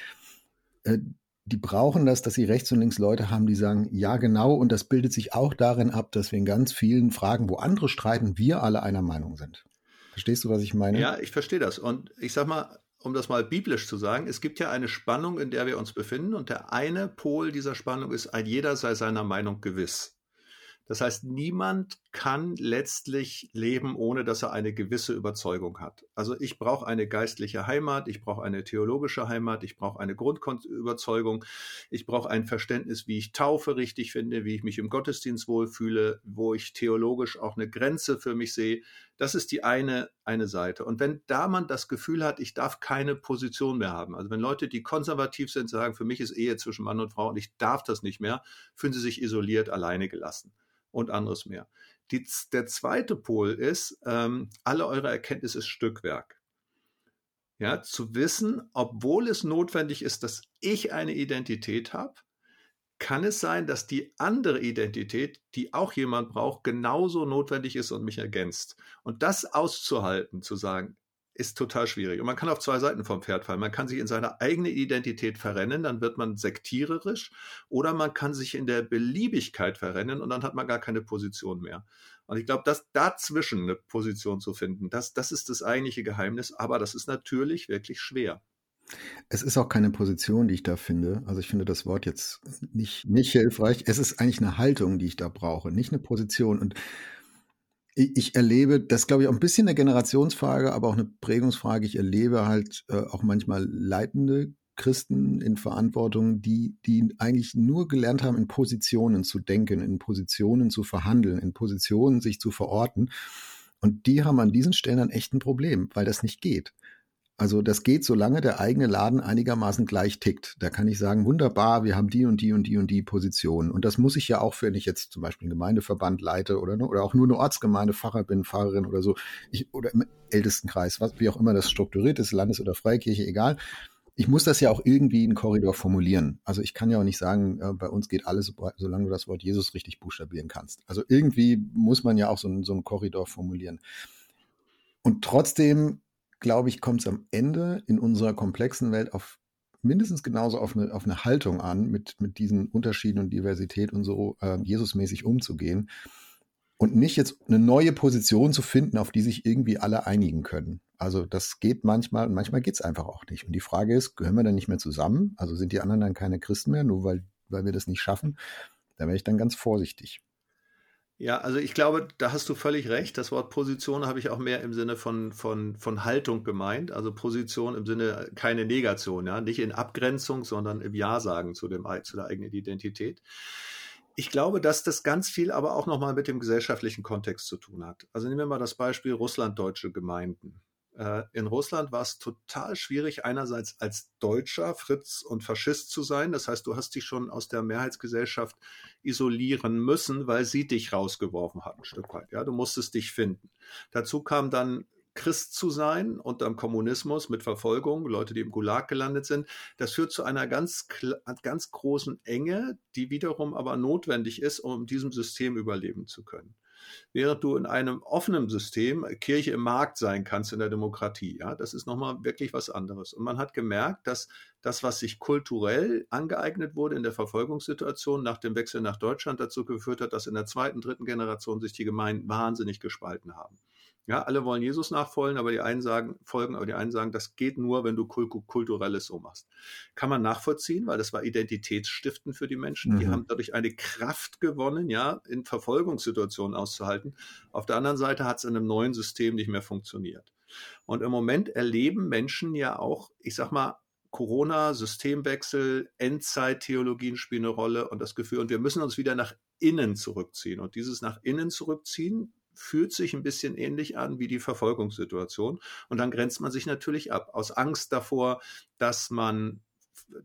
Äh, 0.83 0.99
die 1.47 1.57
brauchen 1.57 2.07
das, 2.07 2.23
dass 2.23 2.35
sie 2.35 2.45
rechts 2.45 2.73
und 2.73 2.81
links 2.81 2.99
Leute 2.99 3.31
haben, 3.31 3.47
die 3.47 3.55
sagen, 3.55 3.89
ja 3.93 4.17
genau, 4.17 4.55
und 4.55 4.73
das 4.73 4.85
bildet 4.85 5.13
sich 5.13 5.35
auch 5.35 5.55
darin 5.55 5.91
ab, 5.91 6.11
dass 6.11 6.33
wir 6.33 6.39
in 6.39 6.47
ganz 6.47 6.73
vielen 6.73 7.11
Fragen, 7.11 7.49
wo 7.49 7.57
andere 7.57 7.89
streiten, 7.89 8.39
wir 8.39 8.63
alle 8.63 8.83
einer 8.83 9.03
Meinung 9.03 9.37
sind. 9.37 9.65
Verstehst 10.13 10.45
du, 10.45 10.49
was 10.49 10.63
ich 10.63 10.75
meine? 10.75 10.99
Ja, 10.99 11.19
ich 11.19 11.31
verstehe 11.31 11.59
das. 11.59 11.79
Und 11.79 12.13
ich 12.19 12.33
sag 12.33 12.47
mal, 12.47 12.79
um 12.99 13.13
das 13.13 13.29
mal 13.29 13.45
biblisch 13.45 13.87
zu 13.87 13.99
sagen, 13.99 14.27
es 14.27 14.41
gibt 14.41 14.59
ja 14.59 14.71
eine 14.71 14.89
Spannung, 14.89 15.39
in 15.39 15.51
der 15.51 15.67
wir 15.67 15.77
uns 15.79 15.93
befinden. 15.93 16.33
Und 16.35 16.49
der 16.49 16.73
eine 16.73 17.09
Pol 17.09 17.53
dieser 17.53 17.75
Spannung 17.75 18.13
ist, 18.13 18.29
ein 18.29 18.47
jeder 18.47 18.77
sei 18.77 18.95
seiner 18.95 19.25
Meinung 19.25 19.61
gewiss. 19.61 20.14
Das 20.87 21.01
heißt, 21.01 21.25
niemand 21.25 21.97
kann 22.13 22.57
letztlich 22.57 23.49
leben, 23.55 23.97
ohne 23.97 24.23
dass 24.23 24.43
er 24.43 24.53
eine 24.53 24.75
gewisse 24.75 25.15
Überzeugung 25.15 25.81
hat. 25.81 26.05
Also 26.15 26.39
ich 26.39 26.59
brauche 26.59 26.87
eine 26.87 27.09
geistliche 27.09 27.67
Heimat, 27.67 28.07
ich 28.07 28.21
brauche 28.21 28.43
eine 28.43 28.65
theologische 28.65 29.27
Heimat, 29.27 29.65
ich 29.65 29.77
brauche 29.77 29.99
eine 29.99 30.15
Grundüberzeugung, 30.15 31.45
ich 31.91 32.05
brauche 32.05 32.29
ein 32.29 32.45
Verständnis, 32.45 33.07
wie 33.07 33.17
ich 33.17 33.33
Taufe 33.33 33.77
richtig 33.77 34.13
finde, 34.13 34.45
wie 34.45 34.55
ich 34.55 34.63
mich 34.63 34.79
im 34.79 34.91
Gottesdienst 34.91 35.49
wohlfühle, 35.49 36.21
wo 36.23 36.53
ich 36.53 36.75
theologisch 36.75 37.39
auch 37.39 37.57
eine 37.57 37.69
Grenze 37.69 38.19
für 38.19 38.35
mich 38.35 38.53
sehe. 38.53 38.83
Das 39.17 39.35
ist 39.35 39.53
die 39.53 39.65
eine, 39.65 40.11
eine 40.25 40.49
Seite. 40.49 40.85
Und 40.85 41.01
wenn 41.01 41.23
da 41.29 41.49
man 41.49 41.67
das 41.67 41.89
Gefühl 41.89 42.23
hat, 42.23 42.41
ich 42.41 42.53
darf 42.53 42.81
keine 42.81 43.17
Position 43.17 43.79
mehr 43.79 43.93
haben, 43.93 44.15
also 44.15 44.29
wenn 44.29 44.41
Leute, 44.41 44.69
die 44.69 44.83
konservativ 44.83 45.51
sind, 45.51 45.71
sagen, 45.71 45.95
für 45.95 46.05
mich 46.05 46.21
ist 46.21 46.33
Ehe 46.33 46.57
zwischen 46.59 46.85
Mann 46.85 47.01
und 47.01 47.11
Frau 47.11 47.31
und 47.31 47.39
ich 47.39 47.57
darf 47.57 47.83
das 47.83 48.03
nicht 48.03 48.21
mehr, 48.21 48.43
fühlen 48.75 48.93
sie 48.93 49.01
sich 49.01 49.23
isoliert, 49.23 49.71
alleine 49.71 50.09
gelassen 50.09 50.53
und 50.95 51.11
anderes 51.11 51.47
mehr. 51.47 51.69
Die, 52.11 52.27
der 52.53 52.67
zweite 52.67 53.17
Pol 53.17 53.53
ist, 53.53 53.99
ähm, 54.07 54.51
alle 54.63 54.87
eure 54.87 55.09
Erkenntnis 55.09 55.55
ist 55.55 55.67
Stückwerk. 55.67 56.41
Ja, 57.59 57.83
zu 57.83 58.15
wissen, 58.15 58.69
obwohl 58.73 59.29
es 59.29 59.45
notwendig 59.45 60.03
ist, 60.03 60.23
dass 60.23 60.43
ich 60.61 60.93
eine 60.93 61.15
Identität 61.15 61.93
habe, 61.93 62.15
kann 62.99 63.25
es 63.25 63.41
sein, 63.41 63.67
dass 63.67 63.87
die 63.87 64.13
andere 64.19 64.61
Identität, 64.61 65.41
die 65.55 65.75
auch 65.75 65.93
jemand 65.93 66.31
braucht, 66.31 66.65
genauso 66.65 67.25
notwendig 67.25 67.77
ist 67.77 67.91
und 67.91 68.05
mich 68.05 68.19
ergänzt. 68.19 68.77
Und 69.03 69.23
das 69.23 69.45
auszuhalten, 69.45 70.43
zu 70.43 70.57
sagen, 70.57 70.97
ist 71.35 71.59
total 71.59 71.87
schwierig. 71.87 72.21
Und 72.21 72.27
man 72.27 72.37
kann 72.37 72.49
auf 72.49 72.61
zwei 72.61 72.79
Seiten 72.79 73.05
vom 73.05 73.23
Pferd 73.23 73.45
fallen. 73.45 73.61
Man 73.61 73.73
kann 73.73 73.89
sich 73.89 73.99
in 73.99 74.07
seine 74.07 74.41
eigene 74.41 74.71
Identität 74.71 75.37
verrennen, 75.37 75.83
dann 75.83 76.01
wird 76.01 76.17
man 76.17 76.37
sektiererisch, 76.37 77.33
oder 77.69 77.93
man 77.93 78.15
kann 78.15 78.35
sich 78.35 78.55
in 78.55 78.67
der 78.67 78.83
Beliebigkeit 78.83 79.77
verrennen 79.77 80.21
und 80.21 80.31
dann 80.31 80.43
hat 80.43 80.55
man 80.55 80.67
gar 80.67 80.79
keine 80.79 81.03
Position 81.03 81.61
mehr. 81.61 81.85
Und 82.27 82.39
ich 82.39 82.47
glaube, 82.47 82.63
dass 82.65 82.91
dazwischen 82.93 83.65
eine 83.65 83.75
Position 83.75 84.41
zu 84.41 84.55
finden, 84.55 84.89
das, 84.91 85.13
das 85.13 85.33
ist 85.33 85.51
das 85.51 85.63
eigentliche 85.63 86.05
Geheimnis, 86.05 86.53
aber 86.53 86.79
das 86.79 86.95
ist 86.95 87.07
natürlich 87.07 87.69
wirklich 87.69 88.01
schwer. 88.01 88.41
Es 89.29 89.43
ist 89.43 89.57
auch 89.57 89.69
keine 89.69 89.91
Position, 89.91 90.47
die 90.47 90.55
ich 90.55 90.63
da 90.63 90.77
finde. 90.77 91.23
Also 91.27 91.41
ich 91.41 91.49
finde 91.49 91.65
das 91.65 91.87
Wort 91.87 92.07
jetzt 92.07 92.41
nicht, 92.73 93.07
nicht 93.07 93.33
hilfreich. 93.33 93.85
Es 93.87 93.99
ist 93.99 94.21
eigentlich 94.21 94.41
eine 94.41 94.59
Haltung, 94.59 94.99
die 94.99 95.07
ich 95.07 95.17
da 95.17 95.29
brauche, 95.29 95.71
nicht 95.71 95.93
eine 95.93 96.03
Position. 96.03 96.59
Und 96.59 96.75
ich 97.95 98.35
erlebe, 98.35 98.81
das 98.81 99.07
glaube 99.07 99.23
ich 99.23 99.29
auch 99.29 99.33
ein 99.33 99.41
bisschen 99.41 99.69
eine 99.69 99.75
Generationsfrage, 99.75 100.73
aber 100.73 100.89
auch 100.89 100.95
eine 100.95 101.11
Prägungsfrage. 101.21 101.87
Ich 101.87 101.97
erlebe 101.97 102.47
halt 102.47 102.85
äh, 102.89 102.97
auch 102.97 103.23
manchmal 103.23 103.65
leitende 103.71 104.53
Christen 104.77 105.41
in 105.41 105.57
Verantwortung, 105.57 106.43
die, 106.43 106.77
die 106.85 107.15
eigentlich 107.19 107.55
nur 107.55 107.87
gelernt 107.87 108.23
haben, 108.23 108.37
in 108.37 108.49
Positionen 108.49 109.23
zu 109.23 109.39
denken, 109.39 109.81
in 109.81 109.99
Positionen 109.99 110.71
zu 110.71 110.83
verhandeln, 110.83 111.39
in 111.39 111.53
Positionen 111.53 112.21
sich 112.21 112.41
zu 112.41 112.51
verorten. 112.51 113.11
Und 113.81 114.07
die 114.07 114.25
haben 114.25 114.41
an 114.41 114.51
diesen 114.51 114.73
Stellen 114.73 114.99
dann 114.99 115.11
echt 115.11 115.33
ein 115.33 115.39
Problem, 115.39 115.89
weil 115.95 116.05
das 116.05 116.23
nicht 116.23 116.41
geht. 116.41 116.73
Also 117.37 117.63
das 117.63 117.83
geht, 117.83 118.05
solange 118.05 118.41
der 118.41 118.61
eigene 118.61 118.87
Laden 118.87 119.21
einigermaßen 119.21 119.87
gleich 119.87 120.21
tickt. 120.21 120.55
Da 120.61 120.71
kann 120.71 120.87
ich 120.87 120.99
sagen, 120.99 121.25
wunderbar, 121.25 121.83
wir 121.83 121.97
haben 121.97 122.09
die 122.09 122.27
und 122.27 122.41
die 122.41 122.53
und 122.53 122.65
die 122.65 122.77
und 122.77 122.89
die 122.93 123.03
Position. 123.03 123.73
Und 123.73 123.85
das 123.85 123.99
muss 123.99 124.15
ich 124.15 124.29
ja 124.29 124.41
auch, 124.41 124.55
wenn 124.63 124.75
ich 124.75 124.85
jetzt 124.85 125.11
zum 125.11 125.23
Beispiel 125.23 125.47
einen 125.47 125.51
Gemeindeverband 125.51 126.21
leite 126.21 126.61
oder, 126.61 126.79
oder 126.89 127.03
auch 127.03 127.13
nur 127.13 127.27
eine 127.27 127.37
Ortsgemeinde, 127.37 127.93
Pfarrer 127.93 128.23
bin, 128.23 128.45
Pfarrerin 128.45 128.87
oder 128.87 129.03
so, 129.03 129.17
ich, 129.51 129.67
oder 129.75 129.93
im 129.93 130.05
Ältestenkreis, 130.31 131.01
was, 131.01 131.19
wie 131.19 131.29
auch 131.29 131.37
immer 131.37 131.53
das 131.55 131.69
strukturiert 131.69 132.21
ist, 132.21 132.31
Landes- 132.31 132.61
oder 132.61 132.75
Freikirche, 132.75 133.27
egal. 133.27 133.57
Ich 134.15 134.29
muss 134.29 134.45
das 134.45 134.61
ja 134.61 134.71
auch 134.71 134.83
irgendwie 134.85 135.25
in 135.25 135.35
Korridor 135.35 135.75
formulieren. 135.75 136.39
Also 136.45 136.63
ich 136.63 136.73
kann 136.73 136.89
ja 136.89 137.01
auch 137.01 137.05
nicht 137.05 137.19
sagen, 137.19 137.59
äh, 137.61 137.73
bei 137.73 137.89
uns 137.89 138.09
geht 138.09 138.29
alles, 138.29 138.55
solange 138.77 139.07
du 139.07 139.11
das 139.11 139.27
Wort 139.27 139.43
Jesus 139.43 139.75
richtig 139.75 139.99
buchstabieren 139.99 140.47
kannst. 140.47 140.85
Also 140.87 141.03
irgendwie 141.09 141.61
muss 141.73 142.05
man 142.05 142.17
ja 142.17 142.29
auch 142.29 142.39
so, 142.39 142.63
so 142.63 142.75
einen 142.75 142.85
Korridor 142.85 143.27
formulieren. 143.27 143.81
Und 145.03 145.25
trotzdem 145.25 145.99
glaube 146.45 146.69
ich, 146.69 146.83
kommt 146.83 147.01
es 147.01 147.09
am 147.09 147.27
Ende 147.31 147.83
in 147.87 147.99
unserer 147.99 148.35
komplexen 148.35 148.93
Welt 148.93 149.15
auf 149.15 149.39
mindestens 149.81 150.23
genauso 150.23 150.59
auf 150.59 150.77
eine, 150.77 150.93
auf 150.93 151.05
eine 151.05 151.25
Haltung 151.25 151.63
an, 151.63 151.91
mit, 151.91 152.17
mit 152.21 152.37
diesen 152.39 152.67
Unterschieden 152.69 153.19
und 153.19 153.31
Diversität 153.31 153.93
und 153.95 154.05
so 154.05 154.37
äh, 154.43 154.59
Jesusmäßig 154.63 155.25
umzugehen. 155.25 155.89
Und 156.77 156.95
nicht 156.95 157.17
jetzt 157.17 157.39
eine 157.49 157.59
neue 157.59 157.93
Position 157.93 158.53
zu 158.53 158.61
finden, 158.61 158.99
auf 158.99 159.11
die 159.11 159.23
sich 159.23 159.47
irgendwie 159.47 159.79
alle 159.79 160.07
einigen 160.07 160.43
können. 160.43 160.81
Also 160.99 161.25
das 161.25 161.61
geht 161.61 161.83
manchmal 161.83 162.27
und 162.27 162.35
manchmal 162.35 162.61
geht 162.61 162.75
es 162.75 162.83
einfach 162.83 163.07
auch 163.07 163.25
nicht. 163.31 163.47
Und 163.47 163.53
die 163.53 163.61
Frage 163.61 163.97
ist, 163.97 164.15
gehören 164.15 164.35
wir 164.35 164.45
dann 164.45 164.55
nicht 164.55 164.69
mehr 164.69 164.79
zusammen? 164.79 165.33
Also 165.39 165.55
sind 165.57 165.73
die 165.73 165.81
anderen 165.81 166.03
dann 166.03 166.13
keine 166.13 166.39
Christen 166.39 166.73
mehr, 166.73 166.85
nur 166.85 167.05
weil, 167.05 167.25
weil 167.49 167.65
wir 167.65 167.73
das 167.73 167.87
nicht 167.87 168.03
schaffen? 168.03 168.39
Da 168.97 169.07
wäre 169.07 169.17
ich 169.17 169.25
dann 169.25 169.39
ganz 169.39 169.55
vorsichtig. 169.55 170.21
Ja, 171.25 171.39
also 171.39 171.59
ich 171.59 171.73
glaube, 171.73 172.07
da 172.19 172.33
hast 172.33 172.47
du 172.51 172.55
völlig 172.55 172.91
recht. 172.91 173.17
Das 173.17 173.33
Wort 173.33 173.49
Position 173.49 174.05
habe 174.05 174.19
ich 174.19 174.29
auch 174.29 174.37
mehr 174.37 174.61
im 174.61 174.75
Sinne 174.75 174.95
von, 174.95 175.33
von, 175.33 175.75
von 175.75 176.05
Haltung 176.05 176.45
gemeint. 176.45 176.93
Also 176.93 177.15
Position 177.15 177.75
im 177.75 177.87
Sinne 177.87 178.31
keine 178.35 178.67
Negation, 178.67 179.27
ja, 179.27 179.41
nicht 179.41 179.59
in 179.59 179.73
Abgrenzung, 179.73 180.45
sondern 180.45 180.83
im 180.83 180.93
Ja 180.93 181.21
sagen 181.21 181.55
zu, 181.55 181.67
zu 181.67 182.17
der 182.17 182.27
eigenen 182.27 182.53
Identität. 182.53 183.23
Ich 184.17 184.29
glaube, 184.29 184.61
dass 184.61 184.83
das 184.83 185.03
ganz 185.03 185.31
viel 185.31 185.51
aber 185.51 185.75
auch 185.75 185.87
nochmal 185.87 186.13
mit 186.13 186.29
dem 186.29 186.41
gesellschaftlichen 186.41 187.03
Kontext 187.03 187.47
zu 187.47 187.57
tun 187.57 187.87
hat. 187.87 188.07
Also 188.13 188.29
nehmen 188.29 188.41
wir 188.41 188.47
mal 188.47 188.59
das 188.59 188.75
Beispiel 188.75 189.15
russlanddeutsche 189.15 189.93
Gemeinden. 189.93 190.61
Äh, 190.97 191.25
in 191.33 191.47
Russland 191.47 191.91
war 191.93 192.03
es 192.03 192.19
total 192.19 192.77
schwierig, 192.77 193.25
einerseits 193.25 193.81
als 193.81 194.13
Deutscher 194.21 194.75
Fritz 194.75 195.23
und 195.23 195.43
Faschist 195.43 195.91
zu 195.91 196.03
sein. 196.03 196.33
Das 196.33 196.49
heißt, 196.49 196.67
du 196.67 196.77
hast 196.77 196.95
dich 196.95 197.05
schon 197.05 197.31
aus 197.31 197.49
der 197.49 197.63
Mehrheitsgesellschaft 197.63 198.57
isolieren 199.03 199.79
müssen, 199.79 200.27
weil 200.27 200.45
sie 200.45 200.67
dich 200.67 200.93
rausgeworfen 200.93 201.65
hat, 201.65 201.79
ein 201.79 201.85
Stück 201.85 202.13
weit. 202.15 202.31
Ja, 202.33 202.45
du 202.45 202.53
musstest 202.53 202.95
dich 202.95 203.13
finden. 203.13 203.51
Dazu 203.91 204.23
kam 204.23 204.51
dann 204.51 204.87
Christ 205.15 205.55
zu 205.55 205.71
sein 205.71 206.19
unterm 206.19 206.57
Kommunismus 206.57 207.29
mit 207.29 207.45
Verfolgung, 207.45 208.07
Leute, 208.07 208.35
die 208.35 208.41
im 208.41 208.51
Gulag 208.51 208.89
gelandet 208.89 209.27
sind, 209.27 209.49
das 209.77 209.93
führt 209.93 210.11
zu 210.11 210.25
einer 210.25 210.49
ganz, 210.49 210.89
ganz 211.43 211.71
großen 211.71 212.21
Enge, 212.25 212.79
die 212.97 213.11
wiederum 213.11 213.55
aber 213.55 213.77
notwendig 213.77 214.43
ist, 214.43 214.59
um 214.59 214.87
diesem 214.87 215.13
System 215.13 215.57
überleben 215.57 216.09
zu 216.09 216.25
können 216.25 216.57
während 217.13 217.43
du 217.45 217.57
in 217.57 217.67
einem 217.67 218.03
offenen 218.03 218.49
System 218.49 219.07
Kirche 219.21 219.53
im 219.53 219.61
Markt 219.61 219.99
sein 219.99 220.25
kannst 220.25 220.53
in 220.53 220.59
der 220.59 220.69
Demokratie. 220.69 221.39
Ja, 221.41 221.55
das 221.55 221.75
ist 221.75 221.87
nochmal 221.87 222.23
wirklich 222.23 222.53
was 222.53 222.71
anderes. 222.71 223.13
Und 223.13 223.25
man 223.25 223.39
hat 223.39 223.55
gemerkt, 223.55 224.07
dass 224.07 224.29
das, 224.63 224.83
was 224.83 224.99
sich 224.99 225.19
kulturell 225.19 226.07
angeeignet 226.11 226.75
wurde 226.75 226.97
in 226.97 227.03
der 227.03 227.13
Verfolgungssituation 227.13 228.23
nach 228.23 228.39
dem 228.39 228.55
Wechsel 228.55 228.81
nach 228.81 228.97
Deutschland 228.97 229.41
dazu 229.41 229.65
geführt 229.65 230.01
hat, 230.01 230.13
dass 230.13 230.27
in 230.27 230.35
der 230.35 230.47
zweiten, 230.47 230.81
dritten 230.81 231.05
Generation 231.05 231.61
sich 231.61 231.73
die 231.73 231.85
Gemeinden 231.85 232.29
wahnsinnig 232.29 232.81
gespalten 232.81 233.37
haben. 233.37 233.59
Ja, 234.07 234.23
alle 234.23 234.45
wollen 234.45 234.63
Jesus 234.63 234.91
nachfolgen, 234.91 235.39
aber 235.39 235.51
die 235.51 235.61
einen 235.61 235.81
sagen, 235.81 236.19
folgen, 236.25 236.57
aber 236.57 236.67
die 236.67 236.75
einen 236.75 236.91
sagen, 236.91 237.11
das 237.11 237.37
geht 237.37 237.57
nur, 237.57 237.85
wenn 237.85 237.97
du 237.97 238.07
kulturelles 238.07 239.07
so 239.07 239.19
machst. 239.19 239.49
Kann 239.95 240.11
man 240.11 240.21
nachvollziehen, 240.21 240.87
weil 240.87 240.99
das 240.99 241.15
war 241.15 241.25
Identitätsstiften 241.25 242.35
für 242.35 242.47
die 242.47 242.57
Menschen. 242.57 242.95
Mhm. 242.95 242.99
Die 242.99 243.09
haben 243.09 243.25
dadurch 243.27 243.55
eine 243.55 243.75
Kraft 243.75 244.41
gewonnen, 244.41 244.91
ja, 244.91 245.23
in 245.27 245.45
Verfolgungssituationen 245.45 246.55
auszuhalten. 246.55 247.17
Auf 247.51 247.65
der 247.65 247.77
anderen 247.77 247.97
Seite 247.97 248.25
hat 248.25 248.39
es 248.39 248.45
in 248.45 248.57
einem 248.57 248.67
neuen 248.67 248.93
System 248.93 249.37
nicht 249.37 249.49
mehr 249.49 249.63
funktioniert. 249.63 250.35
Und 250.85 251.03
im 251.03 251.11
Moment 251.11 251.49
erleben 251.49 252.09
Menschen 252.09 252.55
ja 252.55 252.79
auch, 252.79 253.11
ich 253.21 253.35
sag 253.35 253.53
mal, 253.53 253.79
Corona, 254.11 254.75
Systemwechsel, 254.75 255.91
Endzeittheologien 255.99 257.17
spielen 257.17 257.47
eine 257.47 257.55
Rolle 257.55 257.89
und 257.89 257.99
das 257.99 258.15
Gefühl, 258.15 258.39
und 258.39 258.49
wir 258.49 258.61
müssen 258.61 258.81
uns 258.81 258.97
wieder 258.97 259.17
nach 259.17 259.35
innen 259.59 259.97
zurückziehen. 259.97 260.61
Und 260.61 260.77
dieses 260.77 261.03
nach 261.03 261.19
innen 261.23 261.51
zurückziehen 261.51 262.33
fühlt 262.55 262.93
sich 262.93 263.15
ein 263.15 263.23
bisschen 263.23 263.57
ähnlich 263.57 263.99
an 263.99 264.19
wie 264.19 264.29
die 264.29 264.39
Verfolgungssituation. 264.39 265.61
Und 265.89 265.99
dann 265.99 266.11
grenzt 266.11 266.41
man 266.41 266.51
sich 266.51 266.67
natürlich 266.67 267.13
ab, 267.13 267.31
aus 267.33 267.51
Angst 267.51 267.93
davor, 267.93 268.41
dass 268.79 269.11
man 269.11 269.61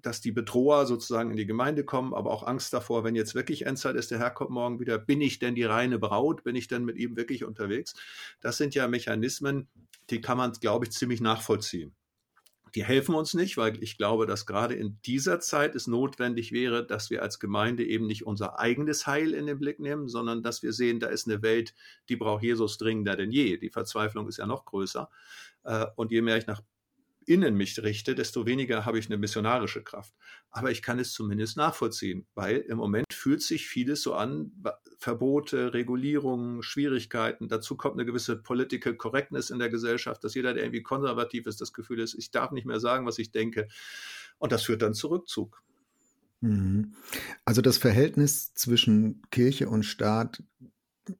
dass 0.02 0.20
die 0.20 0.32
Bedroher 0.32 0.86
sozusagen 0.86 1.32
in 1.32 1.38
die 1.38 1.46
Gemeinde 1.46 1.86
kommen, 1.86 2.14
aber 2.14 2.32
auch 2.32 2.44
Angst 2.44 2.74
davor, 2.74 3.04
wenn 3.04 3.16
jetzt 3.16 3.34
wirklich 3.34 3.66
Endzeit 3.66 3.96
ist, 3.96 4.12
der 4.12 4.20
Herr 4.20 4.32
kommt 4.32 4.50
morgen 4.50 4.80
wieder, 4.80 4.98
bin 4.98 5.22
ich 5.22 5.40
denn 5.40 5.56
die 5.56 5.64
reine 5.64 6.00
Braut, 6.00 6.44
bin 6.44 6.56
ich 6.56 6.68
denn 6.68 6.84
mit 6.84 6.98
ihm 6.98 7.16
wirklich 7.16 7.46
unterwegs? 7.46 7.94
Das 8.42 8.58
sind 8.58 8.76
ja 8.76 8.88
Mechanismen, 8.88 9.70
die 10.10 10.22
kann 10.22 10.38
man, 10.38 10.52
glaube 10.54 10.86
ich, 10.86 10.92
ziemlich 10.92 11.22
nachvollziehen 11.22 11.96
die 12.76 12.84
helfen 12.84 13.16
uns 13.16 13.34
nicht, 13.34 13.58
weil 13.58 13.82
ich 13.84 13.98
glaube, 13.98 14.26
dass 14.26 14.46
gerade 14.46 14.76
in 14.76 15.00
dieser 15.06 15.40
Zeit 15.40 15.76
es 15.76 15.88
notwendig 15.88 16.52
wäre, 16.52 16.86
dass 16.86 17.10
wir 17.10 17.22
als 17.22 17.40
Gemeinde 17.40 17.86
eben 17.86 18.08
nicht 18.08 18.26
unser 18.26 18.60
eigenes 18.60 19.08
Heil 19.08 19.34
in 19.34 19.48
den 19.48 19.60
Blick 19.60 19.80
nehmen, 19.80 20.08
sondern 20.08 20.44
dass 20.44 20.64
wir 20.64 20.74
sehen, 20.74 21.00
da 21.00 21.08
ist 21.08 21.28
eine 21.28 21.42
Welt, 21.42 21.74
die 22.10 22.16
braucht 22.16 22.44
Jesus 22.44 22.78
dringender 22.78 23.16
denn 23.16 23.32
je. 23.32 23.58
Die 23.58 23.70
Verzweiflung 23.70 24.28
ist 24.28 24.38
ja 24.38 24.46
noch 24.46 24.66
größer. 24.66 25.10
Äh, 25.64 25.86
und 25.96 26.12
je 26.12 26.22
mehr 26.22 26.38
ich 26.38 26.48
nach 26.48 26.62
innen 27.30 27.56
mich 27.56 27.82
richte, 27.82 28.16
desto 28.16 28.48
weniger 28.48 28.86
habe 28.86 28.98
ich 28.98 29.06
eine 29.06 29.18
missionarische 29.18 29.84
Kraft. 29.84 30.14
Aber 30.50 30.72
ich 30.72 30.82
kann 30.82 30.98
es 30.98 31.14
zumindest 31.14 31.58
nachvollziehen, 31.58 32.26
weil 32.34 32.58
im 32.58 32.78
Moment 32.78 33.14
fühlt 33.14 33.44
sich 33.44 33.68
vieles 33.68 34.02
so 34.02 34.16
an, 34.16 34.52
Verbote, 34.98 35.74
Regulierungen, 35.74 36.64
Schwierigkeiten. 36.64 37.48
Dazu 37.48 37.78
kommt 37.78 37.96
eine 37.96 38.06
gewisse 38.06 38.36
Political 38.36 38.96
Correctness 38.96 39.52
in 39.52 39.60
der 39.60 39.70
Gesellschaft, 39.70 40.24
dass 40.24 40.34
jeder, 40.34 40.56
der 40.56 40.64
irgendwie 40.64 40.82
konservativ 40.82 41.46
ist, 41.46 41.62
das 41.62 41.72
Gefühl 41.72 42.00
ist, 42.00 42.16
ich 42.16 42.32
darf 42.32 42.52
nicht 42.52 42.66
mehr 42.66 42.80
sagen, 42.80 43.06
was 43.06 43.20
ich 43.20 43.32
denke. 43.32 43.68
Und 44.40 44.52
das 44.52 44.64
führt 44.64 44.82
dann 44.82 44.96
zu 44.96 45.08
Rückzug. 45.08 45.62
Mhm. 46.42 46.96
Also 47.46 47.62
das 47.62 47.78
Verhältnis 47.78 48.54
zwischen 48.56 49.22
Kirche 49.30 49.70
und 49.70 49.84
Staat, 49.84 50.44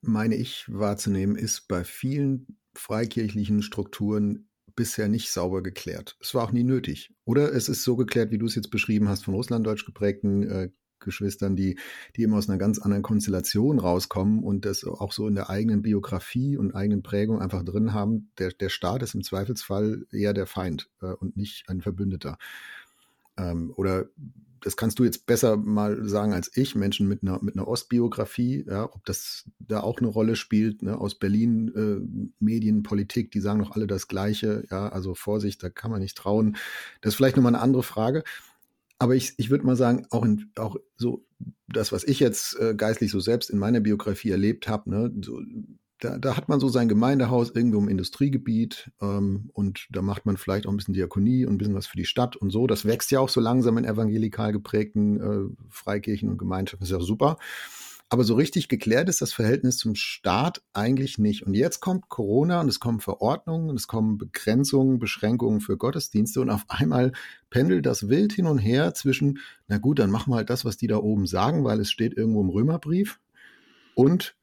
meine 0.02 0.36
ich 0.36 0.66
wahrzunehmen, 0.68 1.36
ist 1.36 1.68
bei 1.68 1.84
vielen 1.84 2.58
freikirchlichen 2.74 3.62
Strukturen 3.62 4.49
bisher 4.80 5.10
nicht 5.10 5.30
sauber 5.30 5.62
geklärt. 5.62 6.16
Es 6.22 6.34
war 6.34 6.46
auch 6.46 6.54
nie 6.54 6.64
nötig. 6.64 7.14
Oder 7.26 7.54
es 7.54 7.68
ist 7.68 7.84
so 7.84 7.98
geklärt, 7.98 8.32
wie 8.32 8.38
du 8.38 8.46
es 8.46 8.56
jetzt 8.56 8.72
beschrieben 8.72 9.10
hast, 9.10 9.26
von 9.26 9.34
russlanddeutsch 9.34 9.86
geprägten 9.86 10.44
äh, 10.44 10.70
Geschwistern, 11.00 11.58
die, 11.58 11.78
die 12.16 12.22
eben 12.22 12.34
aus 12.34 12.48
einer 12.48 12.58
ganz 12.58 12.80
anderen 12.80 13.04
Konstellation 13.04 13.78
rauskommen 13.78 14.42
und 14.42 14.64
das 14.64 14.86
auch 14.86 15.12
so 15.12 15.28
in 15.28 15.36
der 15.36 15.50
eigenen 15.50 15.82
Biografie 15.82 16.56
und 16.56 16.76
eigenen 16.76 17.04
Prägung 17.04 17.42
einfach 17.42 17.64
drin 17.64 17.94
haben. 17.94 18.32
Der, 18.38 18.52
der 18.52 18.70
Staat 18.70 19.04
ist 19.04 19.16
im 19.16 19.24
Zweifelsfall 19.24 20.06
eher 20.14 20.34
der 20.34 20.48
Feind 20.48 20.90
äh, 21.02 21.08
und 21.08 21.36
nicht 21.36 21.68
ein 21.68 21.82
Verbündeter. 21.82 22.38
Ähm, 23.38 23.74
oder 23.76 24.06
das 24.62 24.78
kannst 24.78 25.00
du 25.00 25.04
jetzt 25.04 25.26
besser 25.26 25.58
mal 25.58 26.08
sagen 26.08 26.34
als 26.34 26.56
ich, 26.56 26.76
Menschen 26.76 27.08
mit 27.08 27.24
einer, 27.24 27.42
mit 27.42 27.56
einer 27.56 27.68
Ostbiografie, 27.68 28.66
ja, 28.68 28.86
ob 28.86 29.06
das 29.06 29.50
da 29.60 29.82
auch 29.82 30.00
eine 30.00 30.08
Rolle 30.08 30.36
spielt, 30.36 30.82
ne, 30.82 30.98
aus 30.98 31.16
Berlin, 31.16 31.72
äh, 31.76 32.34
Medien, 32.40 32.84
Politik, 32.84 33.32
die 33.32 33.42
sagen 33.42 33.60
doch 33.60 33.72
alle 33.72 33.88
das 33.88 34.08
Gleiche, 34.08 34.66
ja, 34.70 34.90
also 34.90 35.16
Vorsicht, 35.16 35.64
da 35.64 35.70
kann 35.70 35.92
man 35.92 36.02
nicht 36.02 36.18
trauen. 36.18 36.58
Das 37.02 37.14
ist 37.14 37.16
vielleicht 37.16 37.36
nochmal 37.36 37.56
eine 37.56 37.64
andere 37.64 37.84
Frage. 37.84 38.24
Aber 39.00 39.16
ich, 39.16 39.34
ich 39.38 39.50
würde 39.50 39.66
mal 39.66 39.78
sagen, 39.78 40.06
auch, 40.10 40.26
in, 40.26 40.52
auch 40.58 40.76
so 40.98 41.26
das, 41.68 41.92
was 41.92 42.04
ich 42.04 42.20
jetzt 42.20 42.60
äh, 42.60 42.76
geistlich 42.76 43.12
so 43.12 43.22
selbst 43.22 43.50
in 43.50 43.58
meiner 43.58 43.80
Biografie 43.80 44.32
erlebt 44.32 44.68
habe, 44.68 44.90
ne, 44.90 45.12
so, 45.22 45.42
da, 46.00 46.18
da 46.18 46.38
hat 46.38 46.50
man 46.50 46.60
so 46.60 46.70
sein 46.70 46.88
Gemeindehaus 46.88 47.52
irgendwo 47.52 47.80
im 47.80 47.90
Industriegebiet 47.90 48.92
ähm, 49.02 49.50
und 49.54 49.88
da 49.92 50.02
macht 50.02 50.26
man 50.26 50.38
vielleicht 50.38 50.66
auch 50.66 50.72
ein 50.72 50.78
bisschen 50.78 50.94
Diakonie 50.94 51.46
und 51.46 51.54
ein 51.54 51.58
bisschen 51.58 51.76
was 51.76 51.88
für 51.88 51.98
die 51.98 52.06
Stadt 52.06 52.36
und 52.36 52.52
so. 52.52 52.68
Das 52.68 52.86
wächst 52.86 53.12
ja 53.12 53.20
auch 53.20 53.30
so 53.30 53.42
langsam 53.42 53.78
in 53.78 53.86
evangelikal 53.86 54.52
geprägten 54.52 55.20
äh, 55.20 55.66
Freikirchen 55.70 56.30
und 56.30 56.38
Gemeinschaften. 56.38 56.84
Ist 56.84 56.92
ja 56.92 57.00
super. 57.00 57.38
Aber 58.12 58.24
so 58.24 58.34
richtig 58.34 58.70
geklärt 58.70 59.08
ist 59.08 59.22
das 59.22 59.34
Verhältnis 59.34 59.78
zum 59.78 59.94
Staat 59.94 60.64
eigentlich 60.74 61.20
nicht. 61.20 61.46
Und 61.46 61.54
jetzt 61.54 61.80
kommt 61.80 62.10
Corona 62.10 62.60
und 62.60 62.68
es 62.68 62.80
kommen 62.80 63.02
Verordnungen 63.02 63.70
und 63.70 63.76
es 63.76 63.88
kommen 63.88 64.18
Begrenzungen, 64.18 64.98
Beschränkungen 64.98 65.62
für 65.62 65.78
Gottesdienste 65.78 66.42
und 66.42 66.50
auf 66.50 66.66
einmal 66.70 67.12
pendelt 67.52 67.86
das 67.86 68.10
wild 68.10 68.34
hin 68.34 68.48
und 68.48 68.58
her 68.58 68.96
zwischen, 68.96 69.40
na 69.68 69.78
gut, 69.78 70.00
dann 70.00 70.10
machen 70.10 70.32
wir 70.32 70.38
halt 70.38 70.50
das, 70.50 70.66
was 70.66 70.76
die 70.76 70.88
da 70.88 70.98
oben 70.98 71.28
sagen, 71.28 71.64
weil 71.64 71.80
es 71.80 71.92
steht 71.92 72.18
irgendwo 72.18 72.42
im 72.42 72.50
Römerbrief 72.50 73.20
und 73.94 74.36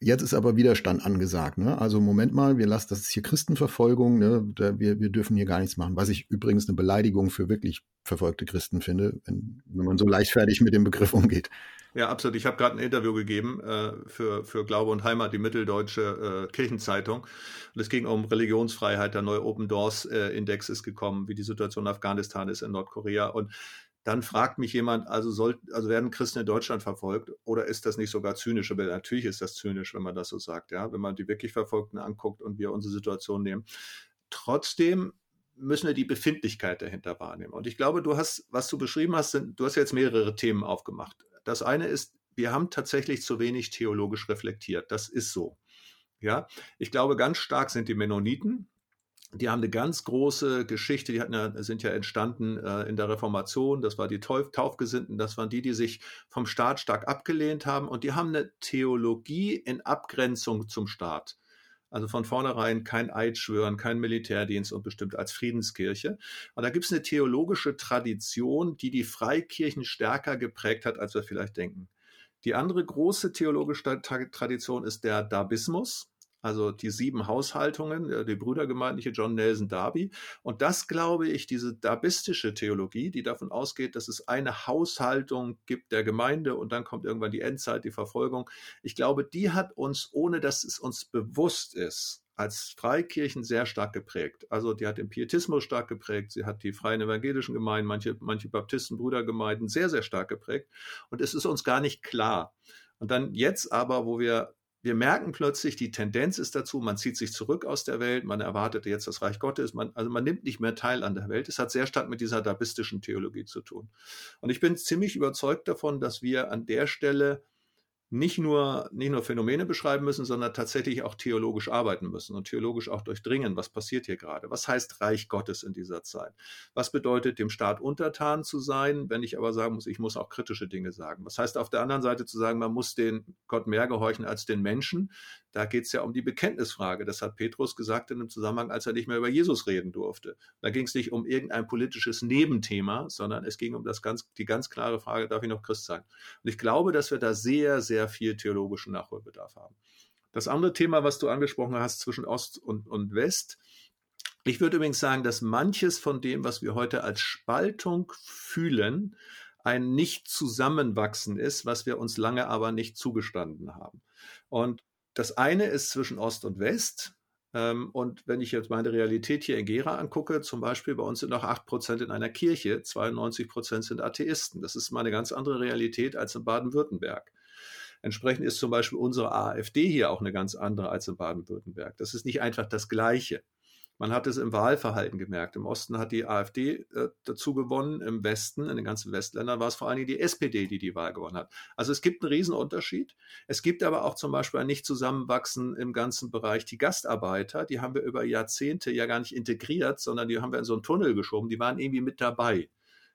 Jetzt 0.00 0.22
ist 0.22 0.32
aber 0.32 0.56
Widerstand 0.56 1.04
angesagt. 1.04 1.58
Ne? 1.58 1.76
Also 1.80 2.00
Moment 2.00 2.32
mal, 2.32 2.56
wir 2.56 2.66
lassen, 2.66 2.86
das 2.90 3.00
ist 3.00 3.10
hier 3.10 3.22
Christenverfolgung, 3.22 4.18
ne? 4.18 4.46
Da, 4.54 4.78
wir, 4.78 5.00
wir 5.00 5.10
dürfen 5.10 5.36
hier 5.36 5.44
gar 5.44 5.58
nichts 5.58 5.76
machen. 5.76 5.96
Was 5.96 6.08
ich 6.08 6.30
übrigens 6.30 6.68
eine 6.68 6.76
Beleidigung 6.76 7.30
für 7.30 7.48
wirklich 7.48 7.82
verfolgte 8.04 8.44
Christen 8.44 8.80
finde, 8.80 9.20
wenn, 9.24 9.60
wenn 9.66 9.84
man 9.84 9.98
so 9.98 10.06
leichtfertig 10.06 10.60
mit 10.60 10.72
dem 10.72 10.84
Begriff 10.84 11.14
umgeht. 11.14 11.50
Ja, 11.94 12.10
absolut. 12.10 12.36
Ich 12.36 12.46
habe 12.46 12.56
gerade 12.56 12.76
ein 12.76 12.84
Interview 12.84 13.12
gegeben 13.12 13.60
äh, 13.60 13.92
für, 14.06 14.44
für 14.44 14.64
Glaube 14.64 14.92
und 14.92 15.02
Heimat, 15.02 15.32
die 15.32 15.38
mitteldeutsche 15.38 16.46
äh, 16.46 16.52
Kirchenzeitung. 16.52 17.22
Und 17.74 17.80
es 17.80 17.88
ging 17.88 18.06
um 18.06 18.24
Religionsfreiheit. 18.26 19.14
Der 19.14 19.22
neue 19.22 19.44
Open 19.44 19.66
Doors 19.66 20.04
äh, 20.04 20.28
Index 20.28 20.68
ist 20.68 20.84
gekommen, 20.84 21.26
wie 21.26 21.34
die 21.34 21.42
Situation 21.42 21.86
in 21.86 21.90
Afghanistan 21.90 22.48
ist, 22.48 22.62
in 22.62 22.70
Nordkorea. 22.70 23.26
Und 23.26 23.52
dann 24.08 24.22
fragt 24.22 24.56
mich 24.56 24.72
jemand, 24.72 25.06
also, 25.06 25.30
soll, 25.30 25.60
also 25.70 25.90
werden 25.90 26.10
Christen 26.10 26.38
in 26.38 26.46
Deutschland 26.46 26.82
verfolgt 26.82 27.30
oder 27.44 27.66
ist 27.66 27.84
das 27.84 27.98
nicht 27.98 28.08
sogar 28.08 28.36
zynisch? 28.36 28.70
Aber 28.70 28.86
natürlich 28.86 29.26
ist 29.26 29.42
das 29.42 29.54
zynisch, 29.54 29.92
wenn 29.92 30.00
man 30.00 30.14
das 30.14 30.28
so 30.28 30.38
sagt, 30.38 30.70
ja, 30.70 30.90
wenn 30.90 31.00
man 31.02 31.14
die 31.14 31.28
wirklich 31.28 31.52
Verfolgten 31.52 31.98
anguckt 31.98 32.40
und 32.40 32.58
wir 32.58 32.72
unsere 32.72 32.94
Situation 32.94 33.42
nehmen. 33.42 33.66
Trotzdem 34.30 35.12
müssen 35.56 35.88
wir 35.88 35.92
die 35.92 36.06
Befindlichkeit 36.06 36.80
dahinter 36.80 37.20
wahrnehmen. 37.20 37.52
Und 37.52 37.66
ich 37.66 37.76
glaube, 37.76 38.00
du 38.00 38.16
hast, 38.16 38.46
was 38.48 38.68
du 38.68 38.78
beschrieben 38.78 39.14
hast, 39.14 39.32
sind, 39.32 39.60
du 39.60 39.66
hast 39.66 39.74
jetzt 39.74 39.92
mehrere 39.92 40.34
Themen 40.34 40.64
aufgemacht. 40.64 41.26
Das 41.44 41.62
eine 41.62 41.86
ist, 41.86 42.14
wir 42.34 42.50
haben 42.50 42.70
tatsächlich 42.70 43.20
zu 43.20 43.38
wenig 43.38 43.68
theologisch 43.68 44.26
reflektiert. 44.30 44.90
Das 44.90 45.10
ist 45.10 45.34
so. 45.34 45.58
Ja, 46.18 46.46
ich 46.78 46.90
glaube, 46.90 47.14
ganz 47.14 47.36
stark 47.36 47.68
sind 47.68 47.88
die 47.88 47.94
Mennoniten, 47.94 48.70
die 49.32 49.48
haben 49.48 49.60
eine 49.60 49.70
ganz 49.70 50.04
große 50.04 50.64
Geschichte, 50.64 51.12
die 51.12 51.18
ja, 51.18 51.62
sind 51.62 51.82
ja 51.82 51.90
entstanden 51.90 52.56
äh, 52.58 52.84
in 52.84 52.96
der 52.96 53.08
Reformation, 53.08 53.82
das 53.82 53.98
war 53.98 54.08
die 54.08 54.20
Tauf 54.20 54.50
Taufgesinnten, 54.52 55.18
das 55.18 55.36
waren 55.36 55.50
die, 55.50 55.60
die 55.60 55.74
sich 55.74 56.00
vom 56.28 56.46
Staat 56.46 56.80
stark 56.80 57.06
abgelehnt 57.08 57.66
haben 57.66 57.88
und 57.88 58.04
die 58.04 58.12
haben 58.12 58.28
eine 58.28 58.50
Theologie 58.60 59.54
in 59.54 59.82
Abgrenzung 59.82 60.68
zum 60.68 60.86
Staat. 60.86 61.36
Also 61.90 62.08
von 62.08 62.24
vornherein 62.24 62.84
kein 62.84 63.10
Eid 63.10 63.38
schwören, 63.38 63.76
kein 63.76 63.98
Militärdienst 63.98 64.72
und 64.72 64.82
bestimmt 64.82 65.16
als 65.16 65.32
Friedenskirche. 65.32 66.18
Und 66.54 66.62
da 66.62 66.70
gibt 66.70 66.84
es 66.84 66.92
eine 66.92 67.02
theologische 67.02 67.76
Tradition, 67.76 68.76
die 68.76 68.90
die 68.90 69.04
Freikirchen 69.04 69.84
stärker 69.84 70.36
geprägt 70.36 70.84
hat, 70.84 70.98
als 70.98 71.14
wir 71.14 71.22
vielleicht 71.22 71.56
denken. 71.56 71.88
Die 72.44 72.54
andere 72.54 72.84
große 72.84 73.32
theologische 73.32 74.00
Tradition 74.02 74.84
ist 74.84 75.02
der 75.02 75.22
Dabismus 75.22 76.10
also 76.48 76.72
die 76.72 76.90
sieben 76.90 77.26
Haushaltungen, 77.26 78.10
äh, 78.10 78.24
die 78.24 78.36
Brüdergemeindliche 78.36 79.10
John 79.10 79.34
Nelson 79.34 79.68
Darby. 79.68 80.10
Und 80.42 80.62
das 80.62 80.88
glaube 80.88 81.28
ich, 81.28 81.46
diese 81.46 81.74
dabistische 81.74 82.54
Theologie, 82.54 83.10
die 83.10 83.22
davon 83.22 83.52
ausgeht, 83.52 83.94
dass 83.96 84.08
es 84.08 84.26
eine 84.28 84.66
Haushaltung 84.66 85.58
gibt 85.66 85.92
der 85.92 86.04
Gemeinde 86.04 86.54
und 86.54 86.72
dann 86.72 86.84
kommt 86.84 87.04
irgendwann 87.04 87.32
die 87.32 87.42
Endzeit, 87.42 87.84
die 87.84 87.90
Verfolgung. 87.90 88.48
Ich 88.82 88.96
glaube, 88.96 89.24
die 89.24 89.50
hat 89.50 89.76
uns, 89.76 90.08
ohne 90.12 90.40
dass 90.40 90.64
es 90.64 90.78
uns 90.78 91.04
bewusst 91.04 91.74
ist, 91.74 92.24
als 92.34 92.74
Freikirchen 92.78 93.44
sehr 93.44 93.66
stark 93.66 93.92
geprägt. 93.92 94.46
Also 94.48 94.72
die 94.72 94.86
hat 94.86 94.96
den 94.96 95.10
Pietismus 95.10 95.64
stark 95.64 95.88
geprägt, 95.88 96.32
sie 96.32 96.46
hat 96.46 96.62
die 96.62 96.72
freien 96.72 97.02
evangelischen 97.02 97.52
Gemeinden, 97.52 97.88
manche, 97.88 98.16
manche 98.20 98.48
Baptisten, 98.48 98.96
Brüdergemeinden 98.96 99.68
sehr, 99.68 99.90
sehr 99.90 100.02
stark 100.02 100.28
geprägt. 100.28 100.68
Und 101.10 101.20
es 101.20 101.34
ist 101.34 101.44
uns 101.44 101.62
gar 101.62 101.80
nicht 101.80 102.02
klar. 102.02 102.54
Und 103.00 103.10
dann 103.10 103.34
jetzt 103.34 103.72
aber, 103.72 104.06
wo 104.06 104.18
wir 104.18 104.54
wir 104.82 104.94
merken 104.94 105.32
plötzlich, 105.32 105.76
die 105.76 105.90
Tendenz 105.90 106.38
ist 106.38 106.54
dazu, 106.54 106.78
man 106.78 106.96
zieht 106.96 107.16
sich 107.16 107.32
zurück 107.32 107.64
aus 107.64 107.84
der 107.84 107.98
Welt, 107.98 108.24
man 108.24 108.40
erwartet 108.40 108.86
jetzt 108.86 109.06
das 109.08 109.22
Reich 109.22 109.38
Gottes, 109.40 109.74
man, 109.74 109.90
also 109.94 110.08
man 110.08 110.22
nimmt 110.22 110.44
nicht 110.44 110.60
mehr 110.60 110.74
teil 110.76 111.02
an 111.02 111.14
der 111.14 111.28
Welt. 111.28 111.48
Es 111.48 111.58
hat 111.58 111.70
sehr 111.70 111.86
stark 111.86 112.08
mit 112.08 112.20
dieser 112.20 112.42
dabistischen 112.42 113.02
Theologie 113.02 113.44
zu 113.44 113.60
tun. 113.60 113.88
Und 114.40 114.50
ich 114.50 114.60
bin 114.60 114.76
ziemlich 114.76 115.16
überzeugt 115.16 115.66
davon, 115.66 116.00
dass 116.00 116.22
wir 116.22 116.52
an 116.52 116.64
der 116.66 116.86
Stelle 116.86 117.42
nicht 118.10 118.38
nur, 118.38 118.88
nicht 118.92 119.10
nur 119.10 119.22
Phänomene 119.22 119.66
beschreiben 119.66 120.04
müssen, 120.04 120.24
sondern 120.24 120.54
tatsächlich 120.54 121.02
auch 121.02 121.14
theologisch 121.14 121.68
arbeiten 121.68 122.08
müssen 122.08 122.34
und 122.36 122.48
theologisch 122.48 122.88
auch 122.88 123.02
durchdringen, 123.02 123.56
was 123.56 123.68
passiert 123.68 124.06
hier 124.06 124.16
gerade. 124.16 124.50
Was 124.50 124.66
heißt 124.66 125.00
Reich 125.02 125.28
Gottes 125.28 125.62
in 125.62 125.74
dieser 125.74 126.02
Zeit? 126.02 126.32
Was 126.72 126.90
bedeutet, 126.90 127.38
dem 127.38 127.50
Staat 127.50 127.80
untertan 127.80 128.44
zu 128.44 128.60
sein, 128.60 129.10
wenn 129.10 129.22
ich 129.22 129.36
aber 129.36 129.52
sagen 129.52 129.74
muss, 129.74 129.86
ich 129.86 129.98
muss 129.98 130.16
auch 130.16 130.30
kritische 130.30 130.68
Dinge 130.68 130.92
sagen? 130.92 131.24
Was 131.26 131.36
heißt 131.36 131.58
auf 131.58 131.68
der 131.68 131.82
anderen 131.82 132.02
Seite 132.02 132.24
zu 132.24 132.38
sagen, 132.38 132.58
man 132.58 132.72
muss 132.72 132.94
den 132.94 133.36
Gott 133.46 133.66
mehr 133.66 133.86
gehorchen 133.86 134.24
als 134.24 134.46
den 134.46 134.62
Menschen? 134.62 135.12
Da 135.58 135.64
geht 135.64 135.86
es 135.86 135.92
ja 135.92 136.02
um 136.02 136.12
die 136.12 136.22
Bekenntnisfrage. 136.22 137.04
Das 137.04 137.20
hat 137.20 137.34
Petrus 137.34 137.74
gesagt 137.74 138.12
in 138.12 138.20
einem 138.20 138.28
Zusammenhang, 138.28 138.70
als 138.70 138.86
er 138.86 138.92
nicht 138.92 139.08
mehr 139.08 139.16
über 139.16 139.28
Jesus 139.28 139.66
reden 139.66 139.90
durfte. 139.90 140.36
Da 140.60 140.70
ging 140.70 140.86
es 140.86 140.94
nicht 140.94 141.10
um 141.10 141.26
irgendein 141.26 141.66
politisches 141.66 142.22
Nebenthema, 142.22 143.10
sondern 143.10 143.44
es 143.44 143.58
ging 143.58 143.74
um 143.74 143.82
das 143.82 144.00
ganz, 144.00 144.32
die 144.34 144.44
ganz 144.44 144.70
klare 144.70 145.00
Frage, 145.00 145.26
darf 145.26 145.42
ich 145.42 145.48
noch 145.48 145.64
Christ 145.64 145.86
sein? 145.86 146.02
Und 146.44 146.50
ich 146.50 146.58
glaube, 146.58 146.92
dass 146.92 147.10
wir 147.10 147.18
da 147.18 147.34
sehr, 147.34 147.80
sehr 147.80 148.08
viel 148.08 148.36
theologischen 148.36 148.92
Nachholbedarf 148.92 149.56
haben. 149.56 149.74
Das 150.30 150.46
andere 150.46 150.72
Thema, 150.72 151.02
was 151.02 151.18
du 151.18 151.28
angesprochen 151.28 151.74
hast 151.74 151.98
zwischen 151.98 152.24
Ost 152.24 152.58
und, 152.58 152.86
und 152.86 153.12
West, 153.12 153.58
ich 154.44 154.60
würde 154.60 154.76
übrigens 154.76 155.00
sagen, 155.00 155.24
dass 155.24 155.42
manches 155.42 155.98
von 155.98 156.20
dem, 156.20 156.44
was 156.44 156.62
wir 156.62 156.76
heute 156.76 157.02
als 157.02 157.18
Spaltung 157.18 158.12
fühlen, 158.22 159.16
ein 159.64 159.96
Nicht-Zusammenwachsen 159.96 161.36
ist, 161.36 161.66
was 161.66 161.84
wir 161.84 161.98
uns 161.98 162.16
lange 162.16 162.46
aber 162.46 162.70
nicht 162.70 162.96
zugestanden 162.96 163.74
haben. 163.74 164.02
Und 164.48 164.84
das 165.18 165.36
eine 165.36 165.64
ist 165.64 165.90
zwischen 165.90 166.16
Ost 166.16 166.44
und 166.44 166.60
West. 166.60 167.14
Ähm, 167.52 167.90
und 167.90 168.22
wenn 168.28 168.40
ich 168.40 168.52
jetzt 168.52 168.70
meine 168.70 168.92
Realität 168.92 169.42
hier 169.42 169.58
in 169.58 169.66
Gera 169.66 169.98
angucke, 169.98 170.42
zum 170.42 170.60
Beispiel 170.60 170.94
bei 170.94 171.02
uns 171.02 171.18
sind 171.18 171.30
noch 171.30 171.42
8 171.42 171.66
Prozent 171.66 172.02
in 172.02 172.12
einer 172.12 172.28
Kirche, 172.28 172.82
92 172.82 173.48
Prozent 173.48 173.84
sind 173.84 174.00
Atheisten. 174.00 174.62
Das 174.62 174.76
ist 174.76 174.92
mal 174.92 175.00
eine 175.00 175.10
ganz 175.10 175.32
andere 175.32 175.58
Realität 175.58 176.14
als 176.14 176.36
in 176.36 176.44
Baden-Württemberg. 176.44 177.32
Entsprechend 178.00 178.46
ist 178.46 178.58
zum 178.58 178.70
Beispiel 178.70 178.96
unsere 178.96 179.32
AfD 179.32 179.88
hier 179.88 180.10
auch 180.10 180.20
eine 180.20 180.30
ganz 180.30 180.54
andere 180.54 180.90
als 180.90 181.08
in 181.08 181.16
Baden-Württemberg. 181.16 181.96
Das 181.96 182.14
ist 182.14 182.24
nicht 182.24 182.40
einfach 182.40 182.66
das 182.66 182.88
Gleiche. 182.88 183.42
Man 183.98 184.12
hat 184.12 184.28
es 184.28 184.36
im 184.36 184.52
Wahlverhalten 184.52 185.18
gemerkt. 185.18 185.56
Im 185.56 185.66
Osten 185.66 185.98
hat 185.98 186.12
die 186.12 186.24
AfD 186.24 186.86
äh, 186.94 187.08
dazu 187.24 187.52
gewonnen, 187.52 188.00
im 188.00 188.22
Westen, 188.22 188.68
in 188.68 188.76
den 188.76 188.84
ganzen 188.84 189.10
Westländern 189.10 189.58
war 189.58 189.66
es 189.66 189.74
vor 189.74 189.88
allen 189.88 189.96
Dingen 189.96 190.06
die 190.06 190.20
SPD, 190.20 190.68
die 190.68 190.78
die 190.78 190.94
Wahl 190.94 191.12
gewonnen 191.12 191.36
hat. 191.36 191.52
Also 191.76 191.90
es 191.90 192.00
gibt 192.00 192.22
einen 192.22 192.32
Riesenunterschied. 192.32 193.16
Es 193.48 193.62
gibt 193.62 193.82
aber 193.82 194.04
auch 194.04 194.14
zum 194.14 194.30
Beispiel 194.30 194.60
ein 194.60 194.68
Nicht-Zusammenwachsen 194.68 195.76
im 195.76 195.92
ganzen 195.92 196.30
Bereich. 196.30 196.64
Die 196.64 196.78
Gastarbeiter, 196.78 197.64
die 197.64 197.80
haben 197.80 197.94
wir 197.94 198.02
über 198.02 198.24
Jahrzehnte 198.24 198.92
ja 198.92 199.06
gar 199.06 199.18
nicht 199.18 199.34
integriert, 199.34 199.98
sondern 199.98 200.28
die 200.28 200.38
haben 200.38 200.52
wir 200.52 200.60
in 200.60 200.64
so 200.64 200.74
einen 200.74 200.84
Tunnel 200.84 201.14
geschoben. 201.14 201.48
Die 201.48 201.58
waren 201.58 201.80
irgendwie 201.80 202.00
mit 202.00 202.20
dabei. 202.20 202.70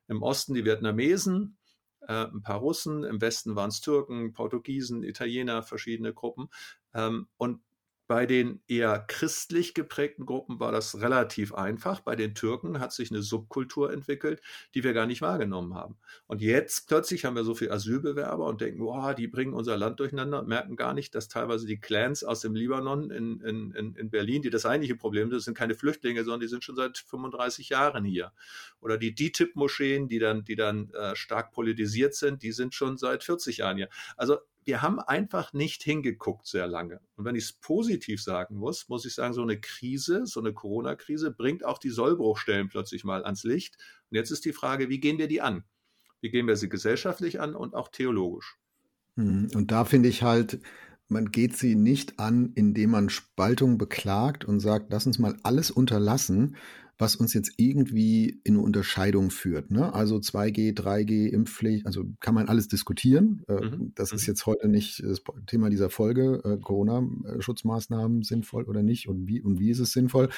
Im 0.10 0.22
Osten 0.22 0.54
die 0.54 0.66
Vietnamesen, 0.66 1.58
äh, 2.02 2.26
ein 2.26 2.42
paar 2.42 2.58
Russen, 2.58 3.06
im 3.06 3.22
Westen 3.22 3.56
waren 3.56 3.70
es 3.70 3.80
Türken, 3.80 4.34
Portugiesen, 4.34 5.04
Italiener, 5.04 5.64
verschiedene 5.64 6.14
Gruppen. 6.14 6.50
Ähm, 6.94 7.28
und 7.38 7.62
bei 8.08 8.26
den 8.26 8.62
eher 8.68 9.00
christlich 9.00 9.74
geprägten 9.74 10.26
Gruppen 10.26 10.60
war 10.60 10.72
das 10.72 11.00
relativ 11.00 11.54
einfach. 11.54 12.02
Bei 12.02 12.16
den 12.16 12.36
Türken 12.36 12.80
hat 12.80 12.92
sich 12.92 13.12
eine 13.12 13.22
Subkultur 13.22 13.94
entwickelt, 13.94 14.42
die 14.76 14.84
wir 14.84 14.94
gar 14.94 15.06
nicht 15.06 15.22
wahrgenommen 15.22 15.74
haben. 15.74 15.98
Und 16.28 16.42
jetzt 16.42 16.88
plötzlich 16.88 17.24
haben 17.24 17.36
wir 17.36 17.44
so 17.44 17.56
viele 17.56 17.72
Asylbewerber 17.72 18.46
und 18.46 18.62
denken, 18.62 18.82
wow, 18.82 19.16
die 19.16 19.28
bringen 19.28 19.54
unser 19.54 19.78
Land 19.78 20.00
durcheinander 20.00 20.44
merken 20.44 20.76
gar 20.76 20.94
nicht, 20.94 21.16
dass 21.16 21.28
teilweise 21.28 21.66
die 21.66 21.80
Clans 21.80 22.24
aus 22.24 22.42
dem 22.42 22.56
Libanon 22.56 23.10
in, 23.10 23.40
in, 23.40 23.96
in 23.96 24.10
Berlin, 24.10 24.42
die 24.42 24.50
das 24.50 24.66
eigentliche 24.66 24.96
Problem 24.96 25.30
sind, 25.30 25.40
sind 25.40 25.58
keine 25.58 25.76
Flüchtlinge, 25.76 26.24
sondern 26.24 26.42
die 26.42 26.48
sind 26.48 26.64
schon 26.64 26.76
seit 26.76 26.98
35 26.98 27.70
Jahren 27.70 28.04
hier. 28.04 28.34
Oder 28.82 28.98
die 28.98 29.16
DITIB-Moscheen, 29.16 30.08
die 30.08 30.20
dann, 30.20 30.44
die 30.44 30.56
dann 30.56 30.90
äh, 30.92 31.16
stark 31.16 31.52
politisiert 31.52 32.16
sind, 32.16 32.44
die 32.44 32.52
sind 32.52 32.76
schon 32.76 32.98
seit 32.98 33.24
40 33.24 33.58
Jahren 33.58 33.78
hier. 33.78 33.90
Also 34.18 34.40
wir 34.66 34.82
haben 34.82 35.00
einfach 35.00 35.54
nicht 35.54 35.84
hingeguckt 35.84 36.48
sehr 36.48 36.68
lange. 36.68 37.00
Und 37.16 37.26
wenn 37.26 37.36
ich 37.36 37.46
es 37.46 37.54
positiv 37.54 38.22
sagen 38.22 38.56
muss, 38.56 38.88
muss 38.90 39.06
ich 39.06 39.14
sagen, 39.14 39.34
so 39.34 39.42
eine 39.42 39.60
Krise, 39.60 40.26
so 40.26 40.40
eine 40.40 40.54
Corona-Krise 40.54 41.32
bringt 41.32 41.66
auch 41.66 41.78
die 41.78 41.90
Sollbruchstellen 41.90 42.70
plötzlich 42.70 43.04
mal 43.04 43.24
ans 43.24 43.44
Licht. 43.44 43.78
Und 44.10 44.18
jetzt 44.18 44.32
ist 44.32 44.46
die 44.46 44.54
Frage, 44.54 44.90
wie 44.90 45.00
gehen 45.00 45.18
wir 45.18 45.28
die 45.28 45.42
an? 45.42 45.64
Wie 46.22 46.30
gehen 46.30 46.48
wir 46.48 46.56
sie 46.56 46.70
gesellschaftlich 46.70 47.42
an 47.42 47.56
und 47.56 47.76
auch 47.76 47.90
theologisch? 47.90 48.58
Mhm. 49.16 49.50
Und 49.54 49.72
da 49.72 49.86
finde 49.86 50.10
ich 50.10 50.24
halt, 50.24 50.60
man 51.08 51.32
geht 51.32 51.56
sie 51.56 51.76
nicht 51.76 52.20
an, 52.20 52.52
indem 52.56 52.92
man 52.92 53.10
Spaltung 53.10 53.78
beklagt 53.78 54.46
und 54.46 54.60
sagt, 54.60 54.88
lass 54.92 55.06
uns 55.06 55.20
mal 55.20 55.38
alles 55.44 55.72
unterlassen, 55.72 56.56
was 56.98 57.16
uns 57.16 57.34
jetzt 57.34 57.54
irgendwie 57.58 58.40
in 58.44 58.56
eine 58.56 58.64
Unterscheidung 58.64 59.32
führt. 59.32 59.72
Ne? 59.72 59.94
Also 59.94 60.18
2G, 60.18 60.76
3G, 60.78 61.28
Impfpflicht, 61.28 61.86
also 61.86 62.06
kann 62.20 62.36
man 62.36 62.48
alles 62.48 62.68
diskutieren. 62.68 63.44
Äh, 63.48 63.66
mhm. 63.66 63.92
Das 63.96 64.12
ist 64.12 64.28
mhm. 64.28 64.32
jetzt 64.32 64.46
heute 64.46 64.68
nicht 64.68 65.04
das 65.04 65.22
Thema 65.48 65.70
dieser 65.70 65.90
Folge, 65.90 66.42
äh, 66.44 66.58
Corona-Schutzmaßnahmen 66.58 68.22
sinnvoll 68.22 68.64
oder 68.66 68.84
nicht 68.84 69.08
und 69.08 69.28
wie, 69.28 69.42
und 69.42 69.60
wie 69.60 69.72
ist 69.72 69.80
es 69.80 69.92
sinnvoll. 69.92 70.30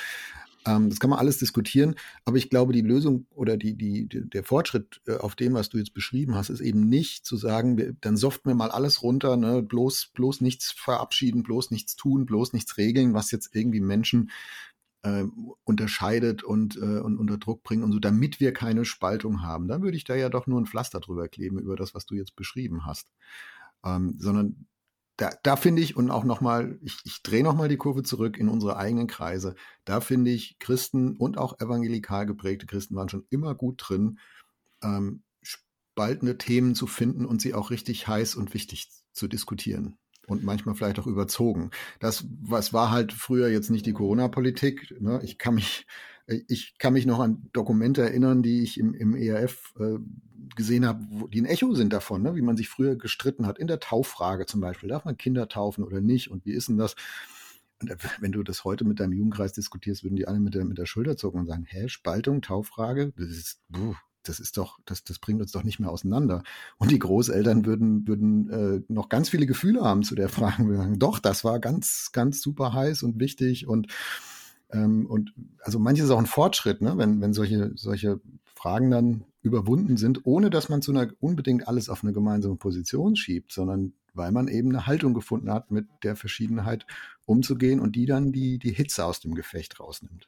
Ähm, 0.66 0.90
das 0.90 1.00
kann 1.00 1.10
man 1.10 1.20
alles 1.20 1.38
diskutieren, 1.38 1.96
aber 2.24 2.38
ich 2.38 2.50
glaube, 2.50 2.74
die 2.74 2.82
Lösung 2.82 3.28
oder 3.36 3.58
die, 3.58 3.76
die, 3.76 4.08
der 4.08 4.44
Fortschritt 4.44 5.02
äh, 5.08 5.18
auf 5.18 5.36
dem, 5.36 5.54
was 5.54 5.70
du 5.70 5.78
jetzt 5.78 5.94
beschrieben 5.94 6.36
hast, 6.36 6.50
ist 6.50 6.62
eben 6.62 6.88
nicht 6.88 7.26
zu 7.26 7.38
sagen, 7.38 7.78
wir, 7.78 7.94
dann 8.02 8.18
soften 8.18 8.50
wir 8.50 8.56
mal 8.56 8.72
alles 8.72 9.04
runter, 9.04 9.38
ne? 9.38 9.62
bloß, 9.62 10.12
bloß 10.14 10.42
nichts 10.42 10.72
verabschieden, 10.72 11.44
bloß 11.44 11.72
nichts 11.72 11.96
tun, 11.96 12.26
bloß 12.26 12.54
nichts 12.54 12.78
regeln, 12.78 13.14
was 13.14 13.32
jetzt 13.32 13.56
irgendwie 13.56 13.82
Menschen 13.82 14.32
äh, 15.06 15.26
unterscheidet 15.64 16.44
und, 16.44 16.78
äh, 16.78 17.00
und 17.00 17.18
unter 17.18 17.38
Druck 17.38 17.64
bringen 17.64 17.84
und 17.84 17.92
so, 17.92 18.00
damit 18.00 18.40
wir 18.40 18.54
keine 18.54 18.86
Spaltung 18.86 19.44
haben. 19.44 19.68
Dann 19.68 19.84
würde 19.84 19.98
ich 19.98 20.04
da 20.04 20.16
ja 20.16 20.30
doch 20.30 20.48
nur 20.48 20.60
ein 20.60 20.66
Pflaster 20.66 21.00
drüber 21.00 21.28
kleben 21.28 21.60
über 21.60 21.76
das, 21.76 21.94
was 21.94 22.06
du 22.06 22.16
jetzt 22.16 22.36
beschrieben 22.36 22.86
hast. 22.86 23.08
Ähm, 23.86 24.16
sondern 24.18 24.66
da, 25.18 25.32
da 25.44 25.56
finde 25.56 25.84
ich, 25.84 25.96
und 25.96 26.10
auch 26.10 26.24
nochmal, 26.24 26.80
ich, 26.82 26.98
ich 27.06 27.22
drehe 27.22 27.44
nochmal 27.44 27.70
die 27.70 27.78
Kurve 27.78 28.04
zurück 28.04 28.38
in 28.38 28.50
unsere 28.50 28.78
eigenen 28.78 29.08
Kreise, 29.08 29.56
da 29.86 30.02
finde 30.02 30.32
ich, 30.32 30.58
Christen 30.60 31.16
und 31.18 31.38
auch 31.38 31.60
evangelikal 31.60 32.26
geprägte 32.26 32.66
Christen 32.66 32.96
waren 32.96 33.08
schon 33.08 33.26
immer 33.30 33.54
gut 33.56 33.76
drin, 33.78 34.20
ähm, 34.82 35.22
spaltende 35.42 36.38
Themen 36.38 36.76
zu 36.76 36.88
finden 36.88 37.26
und 37.26 37.42
sie 37.42 37.54
auch 37.54 37.70
richtig 37.70 38.08
heiß 38.08 38.36
und 38.36 38.54
wichtig 38.54 38.90
zu 39.14 39.28
diskutieren 39.28 39.98
und 40.28 40.44
manchmal 40.44 40.76
vielleicht 40.76 41.00
auch 41.00 41.08
überzogen. 41.08 41.72
Das, 42.00 42.26
was 42.42 42.74
war 42.74 42.92
halt 42.92 43.14
früher 43.14 43.48
jetzt 43.48 43.70
nicht 43.70 43.86
die 43.86 43.94
Corona-Politik. 43.94 44.96
Ne? 45.00 45.22
Ich 45.24 45.38
kann 45.38 45.56
mich, 45.56 45.86
ich 46.48 46.78
kann 46.78 46.94
mich 46.94 47.06
noch 47.06 47.20
an 47.20 47.50
Dokumente 47.54 48.02
erinnern, 48.02 48.44
die 48.44 48.64
ich 48.64 48.80
im, 48.80 48.94
im 48.94 49.16
ERF 49.16 49.74
äh, 49.80 50.00
gesehen 50.56 50.86
habe, 50.86 51.04
die 51.32 51.42
ein 51.42 51.46
Echo 51.46 51.74
sind 51.74 51.94
davon, 51.94 52.22
ne? 52.22 52.36
wie 52.36 52.42
man 52.42 52.58
sich 52.58 52.70
früher 52.70 52.96
gestritten 52.96 53.46
hat. 53.46 53.60
In 53.60 53.68
der 53.68 53.80
Tauffrage 53.80 54.46
zum 54.46 54.62
Beispiel. 54.62 54.90
Darf 54.90 55.06
man 55.06 55.18
Kinder 55.18 55.48
taufen 55.48 55.84
oder 55.84 56.02
nicht? 56.02 56.32
Und 56.32 56.46
wie 56.46 56.54
ist 56.54 56.68
denn 56.68 56.78
das? 56.78 56.96
Und 57.82 57.96
wenn 58.22 58.32
du 58.32 58.44
das 58.44 58.64
heute 58.64 58.86
mit 58.86 59.00
deinem 59.00 59.14
Jugendkreis 59.14 59.52
diskutierst, 59.54 60.04
würden 60.04 60.16
die 60.16 60.28
alle 60.28 60.40
mit 60.40 60.56
der, 60.56 60.66
mit 60.66 60.78
der 60.78 60.86
Schulter 60.86 61.18
zucken 61.18 61.42
und 61.42 61.48
sagen, 61.48 61.66
hä, 61.68 61.90
Spaltung, 61.90 62.42
Tauffrage? 62.42 63.12
Das 63.18 63.28
ist, 63.28 63.60
puh, 63.72 63.96
das 64.28 64.40
ist 64.40 64.58
doch, 64.58 64.80
das, 64.86 65.04
das 65.04 65.20
bringt 65.20 65.42
uns 65.42 65.52
doch 65.52 65.64
nicht 65.64 65.80
mehr 65.80 65.92
auseinander. 65.92 66.44
Und 66.78 66.92
die 66.92 67.00
Großeltern 67.00 67.66
würden, 67.66 68.08
würden 68.08 68.50
äh, 68.50 68.82
noch 68.88 69.10
ganz 69.10 69.30
viele 69.30 69.46
Gefühle 69.46 69.82
haben 69.82 70.04
zu 70.04 70.16
der 70.16 70.30
Frage. 70.30 70.68
Wir 70.68 70.78
sagen, 70.78 71.00
doch, 71.00 71.20
das 71.20 71.44
war 71.44 71.60
ganz, 71.60 72.10
ganz 72.12 72.42
super 72.42 72.74
heiß 72.74 73.04
und 73.04 73.20
wichtig 73.20 73.68
und 73.68 73.88
ähm, 74.72 75.06
und 75.06 75.34
also 75.62 75.80
manches 75.80 76.06
ist 76.06 76.12
auch 76.12 76.20
ein 76.20 76.26
Fortschritt, 76.26 76.82
ne? 76.82 76.98
wenn, 76.98 77.22
wenn 77.22 77.34
solche, 77.34 77.72
solche 77.76 78.20
Fragen 78.56 78.90
dann 78.90 79.26
überwunden 79.42 79.96
sind, 79.98 80.26
ohne 80.26 80.50
dass 80.50 80.70
man 80.70 80.82
zu 80.82 80.92
einer 80.92 81.12
unbedingt 81.20 81.68
alles 81.68 81.88
auf 81.90 82.04
eine 82.04 82.14
gemeinsame 82.14 82.56
Position 82.56 83.16
schiebt, 83.16 83.52
sondern 83.52 83.94
weil 84.14 84.32
man 84.32 84.48
eben 84.48 84.70
eine 84.70 84.88
Haltung 84.88 85.14
gefunden 85.14 85.52
hat, 85.52 85.72
mit 85.72 85.86
der 86.04 86.16
Verschiedenheit 86.16 86.86
umzugehen 87.26 87.80
und 87.80 87.96
die 87.96 88.06
dann 88.06 88.32
die, 88.32 88.58
die 88.58 88.72
Hitze 88.72 89.06
aus 89.06 89.20
dem 89.20 89.36
Gefecht 89.36 89.80
rausnimmt. 89.80 90.28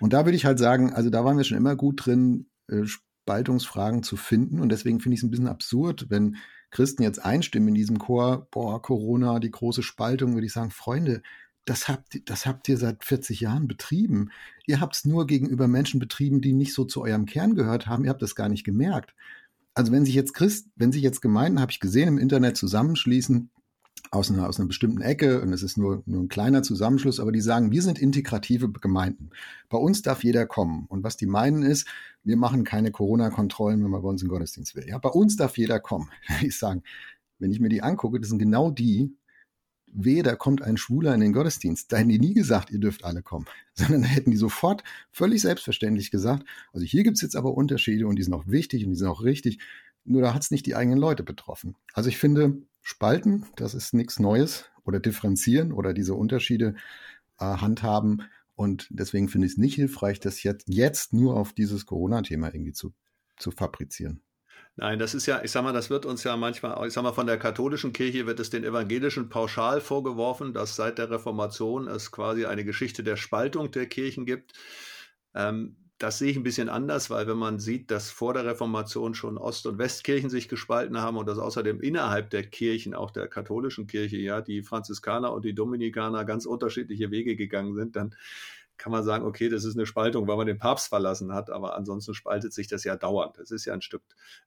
Und 0.00 0.12
da 0.12 0.24
würde 0.24 0.36
ich 0.36 0.44
halt 0.44 0.58
sagen, 0.58 0.92
also 0.92 1.10
da 1.10 1.24
waren 1.24 1.36
wir 1.36 1.44
schon 1.44 1.56
immer 1.56 1.76
gut 1.76 2.04
drin, 2.06 2.46
äh, 2.68 2.84
Spaltungsfragen 2.84 4.02
zu 4.02 4.16
finden. 4.16 4.60
Und 4.60 4.70
deswegen 4.70 5.00
finde 5.00 5.14
ich 5.14 5.20
es 5.20 5.24
ein 5.24 5.30
bisschen 5.30 5.48
absurd, 5.48 6.06
wenn 6.08 6.36
Christen 6.70 7.02
jetzt 7.02 7.24
einstimmen 7.24 7.68
in 7.68 7.74
diesem 7.74 7.98
Chor, 7.98 8.48
boah, 8.50 8.80
Corona, 8.80 9.38
die 9.38 9.50
große 9.50 9.82
Spaltung, 9.82 10.34
würde 10.34 10.46
ich 10.46 10.52
sagen, 10.52 10.70
Freunde, 10.70 11.22
das 11.64 11.88
habt, 11.88 12.28
das 12.28 12.46
habt 12.46 12.68
ihr 12.68 12.78
seit 12.78 13.04
40 13.04 13.40
Jahren 13.40 13.68
betrieben. 13.68 14.30
Ihr 14.66 14.80
habt 14.80 14.96
es 14.96 15.04
nur 15.04 15.26
gegenüber 15.26 15.68
Menschen 15.68 16.00
betrieben, 16.00 16.40
die 16.40 16.54
nicht 16.54 16.72
so 16.72 16.84
zu 16.84 17.02
eurem 17.02 17.26
Kern 17.26 17.54
gehört 17.54 17.86
haben. 17.86 18.04
Ihr 18.04 18.10
habt 18.10 18.22
das 18.22 18.34
gar 18.34 18.48
nicht 18.48 18.64
gemerkt. 18.64 19.14
Also 19.74 19.92
wenn 19.92 20.04
sich 20.04 20.14
jetzt 20.14 20.34
Christ, 20.34 20.68
wenn 20.76 20.92
sich 20.92 21.02
jetzt 21.02 21.20
Gemeinden, 21.20 21.60
habe 21.60 21.70
ich 21.70 21.80
gesehen, 21.80 22.08
im 22.08 22.18
Internet 22.18 22.56
zusammenschließen, 22.56 23.50
aus 24.10 24.30
einer, 24.30 24.48
aus 24.48 24.58
einer 24.58 24.68
bestimmten 24.68 25.00
Ecke 25.00 25.40
und 25.40 25.52
es 25.52 25.62
ist 25.62 25.76
nur, 25.76 26.02
nur 26.06 26.22
ein 26.22 26.28
kleiner 26.28 26.62
Zusammenschluss, 26.62 27.20
aber 27.20 27.32
die 27.32 27.40
sagen, 27.40 27.70
wir 27.70 27.82
sind 27.82 27.98
integrative 27.98 28.70
Gemeinden. 28.70 29.30
Bei 29.68 29.78
uns 29.78 30.02
darf 30.02 30.24
jeder 30.24 30.46
kommen. 30.46 30.86
Und 30.88 31.04
was 31.04 31.16
die 31.16 31.26
meinen 31.26 31.62
ist, 31.62 31.86
wir 32.24 32.36
machen 32.36 32.64
keine 32.64 32.90
Corona-Kontrollen, 32.90 33.82
wenn 33.82 33.90
man 33.90 34.02
bei 34.02 34.08
uns 34.08 34.22
einen 34.22 34.30
Gottesdienst 34.30 34.74
will. 34.74 34.86
Ja, 34.88 34.98
bei 34.98 35.10
uns 35.10 35.36
darf 35.36 35.56
jeder 35.56 35.80
kommen. 35.80 36.10
Ich 36.42 36.58
sagen, 36.58 36.82
wenn 37.38 37.50
ich 37.50 37.60
mir 37.60 37.68
die 37.68 37.82
angucke, 37.82 38.20
das 38.20 38.28
sind 38.28 38.38
genau 38.38 38.70
die, 38.70 39.16
wehe, 39.92 40.22
da 40.22 40.36
kommt 40.36 40.62
ein 40.62 40.76
Schwuler 40.76 41.14
in 41.14 41.20
den 41.20 41.32
Gottesdienst, 41.32 41.92
da 41.92 41.98
hätten 41.98 42.08
die 42.08 42.18
nie 42.18 42.34
gesagt, 42.34 42.70
ihr 42.70 42.78
dürft 42.78 43.04
alle 43.04 43.22
kommen, 43.22 43.46
sondern 43.74 44.02
da 44.02 44.08
hätten 44.08 44.30
die 44.30 44.36
sofort 44.36 44.82
völlig 45.10 45.42
selbstverständlich 45.42 46.10
gesagt, 46.10 46.44
also 46.72 46.84
hier 46.84 47.04
gibt's 47.04 47.22
jetzt 47.22 47.36
aber 47.36 47.54
Unterschiede 47.54 48.06
und 48.06 48.16
die 48.16 48.22
sind 48.22 48.34
auch 48.34 48.46
wichtig 48.46 48.84
und 48.84 48.90
die 48.90 48.96
sind 48.96 49.08
auch 49.08 49.22
richtig, 49.22 49.58
nur 50.04 50.22
da 50.22 50.34
hat's 50.34 50.50
nicht 50.50 50.66
die 50.66 50.74
eigenen 50.74 50.98
Leute 50.98 51.22
betroffen. 51.22 51.76
Also 51.92 52.08
ich 52.08 52.18
finde, 52.18 52.62
spalten, 52.82 53.46
das 53.56 53.74
ist 53.74 53.94
nichts 53.94 54.18
Neues 54.18 54.66
oder 54.84 55.00
differenzieren 55.00 55.72
oder 55.72 55.92
diese 55.92 56.14
Unterschiede 56.14 56.74
äh, 57.38 57.44
handhaben. 57.44 58.22
Und 58.54 58.88
deswegen 58.90 59.28
finde 59.28 59.46
ich 59.46 59.52
es 59.52 59.58
nicht 59.58 59.74
hilfreich, 59.74 60.20
das 60.20 60.42
jetzt, 60.42 60.66
jetzt 60.68 61.12
nur 61.12 61.36
auf 61.36 61.52
dieses 61.52 61.86
Corona-Thema 61.86 62.52
irgendwie 62.52 62.72
zu, 62.72 62.92
zu 63.36 63.50
fabrizieren. 63.50 64.20
Nein, 64.80 65.00
das 65.00 65.12
ist 65.12 65.26
ja, 65.26 65.42
ich 65.42 65.50
sag 65.50 65.64
mal, 65.64 65.72
das 65.72 65.90
wird 65.90 66.06
uns 66.06 66.22
ja 66.22 66.36
manchmal, 66.36 66.86
ich 66.86 66.92
sag 66.92 67.02
mal, 67.02 67.12
von 67.12 67.26
der 67.26 67.36
katholischen 67.36 67.92
Kirche 67.92 68.26
wird 68.26 68.38
es 68.38 68.50
den 68.50 68.62
Evangelischen 68.62 69.28
pauschal 69.28 69.80
vorgeworfen, 69.80 70.54
dass 70.54 70.76
seit 70.76 70.98
der 70.98 71.10
Reformation 71.10 71.88
es 71.88 72.12
quasi 72.12 72.46
eine 72.46 72.64
Geschichte 72.64 73.02
der 73.02 73.16
Spaltung 73.16 73.72
der 73.72 73.86
Kirchen 73.86 74.24
gibt. 74.24 74.52
Ähm, 75.34 75.76
das 75.98 76.18
sehe 76.18 76.30
ich 76.30 76.36
ein 76.36 76.44
bisschen 76.44 76.68
anders, 76.68 77.10
weil 77.10 77.26
wenn 77.26 77.36
man 77.36 77.58
sieht, 77.58 77.90
dass 77.90 78.10
vor 78.10 78.32
der 78.32 78.44
Reformation 78.44 79.14
schon 79.14 79.36
Ost- 79.36 79.66
und 79.66 79.78
Westkirchen 79.78 80.30
sich 80.30 80.48
gespalten 80.48 81.00
haben 81.00 81.16
und 81.16 81.26
dass 81.26 81.38
außerdem 81.38 81.80
innerhalb 81.80 82.30
der 82.30 82.44
Kirchen, 82.44 82.94
auch 82.94 83.10
der 83.10 83.26
katholischen 83.26 83.88
Kirche, 83.88 84.16
ja, 84.16 84.40
die 84.40 84.62
Franziskaner 84.62 85.32
und 85.32 85.44
die 85.44 85.54
Dominikaner 85.54 86.24
ganz 86.24 86.46
unterschiedliche 86.46 87.10
Wege 87.10 87.34
gegangen 87.34 87.74
sind, 87.74 87.96
dann 87.96 88.14
kann 88.76 88.92
man 88.92 89.02
sagen, 89.02 89.26
okay, 89.26 89.48
das 89.48 89.64
ist 89.64 89.76
eine 89.76 89.86
Spaltung, 89.86 90.28
weil 90.28 90.36
man 90.36 90.46
den 90.46 90.58
Papst 90.58 90.88
verlassen 90.88 91.34
hat, 91.34 91.50
aber 91.50 91.76
ansonsten 91.76 92.14
spaltet 92.14 92.52
sich 92.52 92.68
das 92.68 92.84
ja 92.84 92.94
dauernd. 92.94 93.36
Das 93.36 93.50
ist 93.50 93.64
ja 93.64 93.74
ein 93.74 93.82
Stück. 93.82 94.02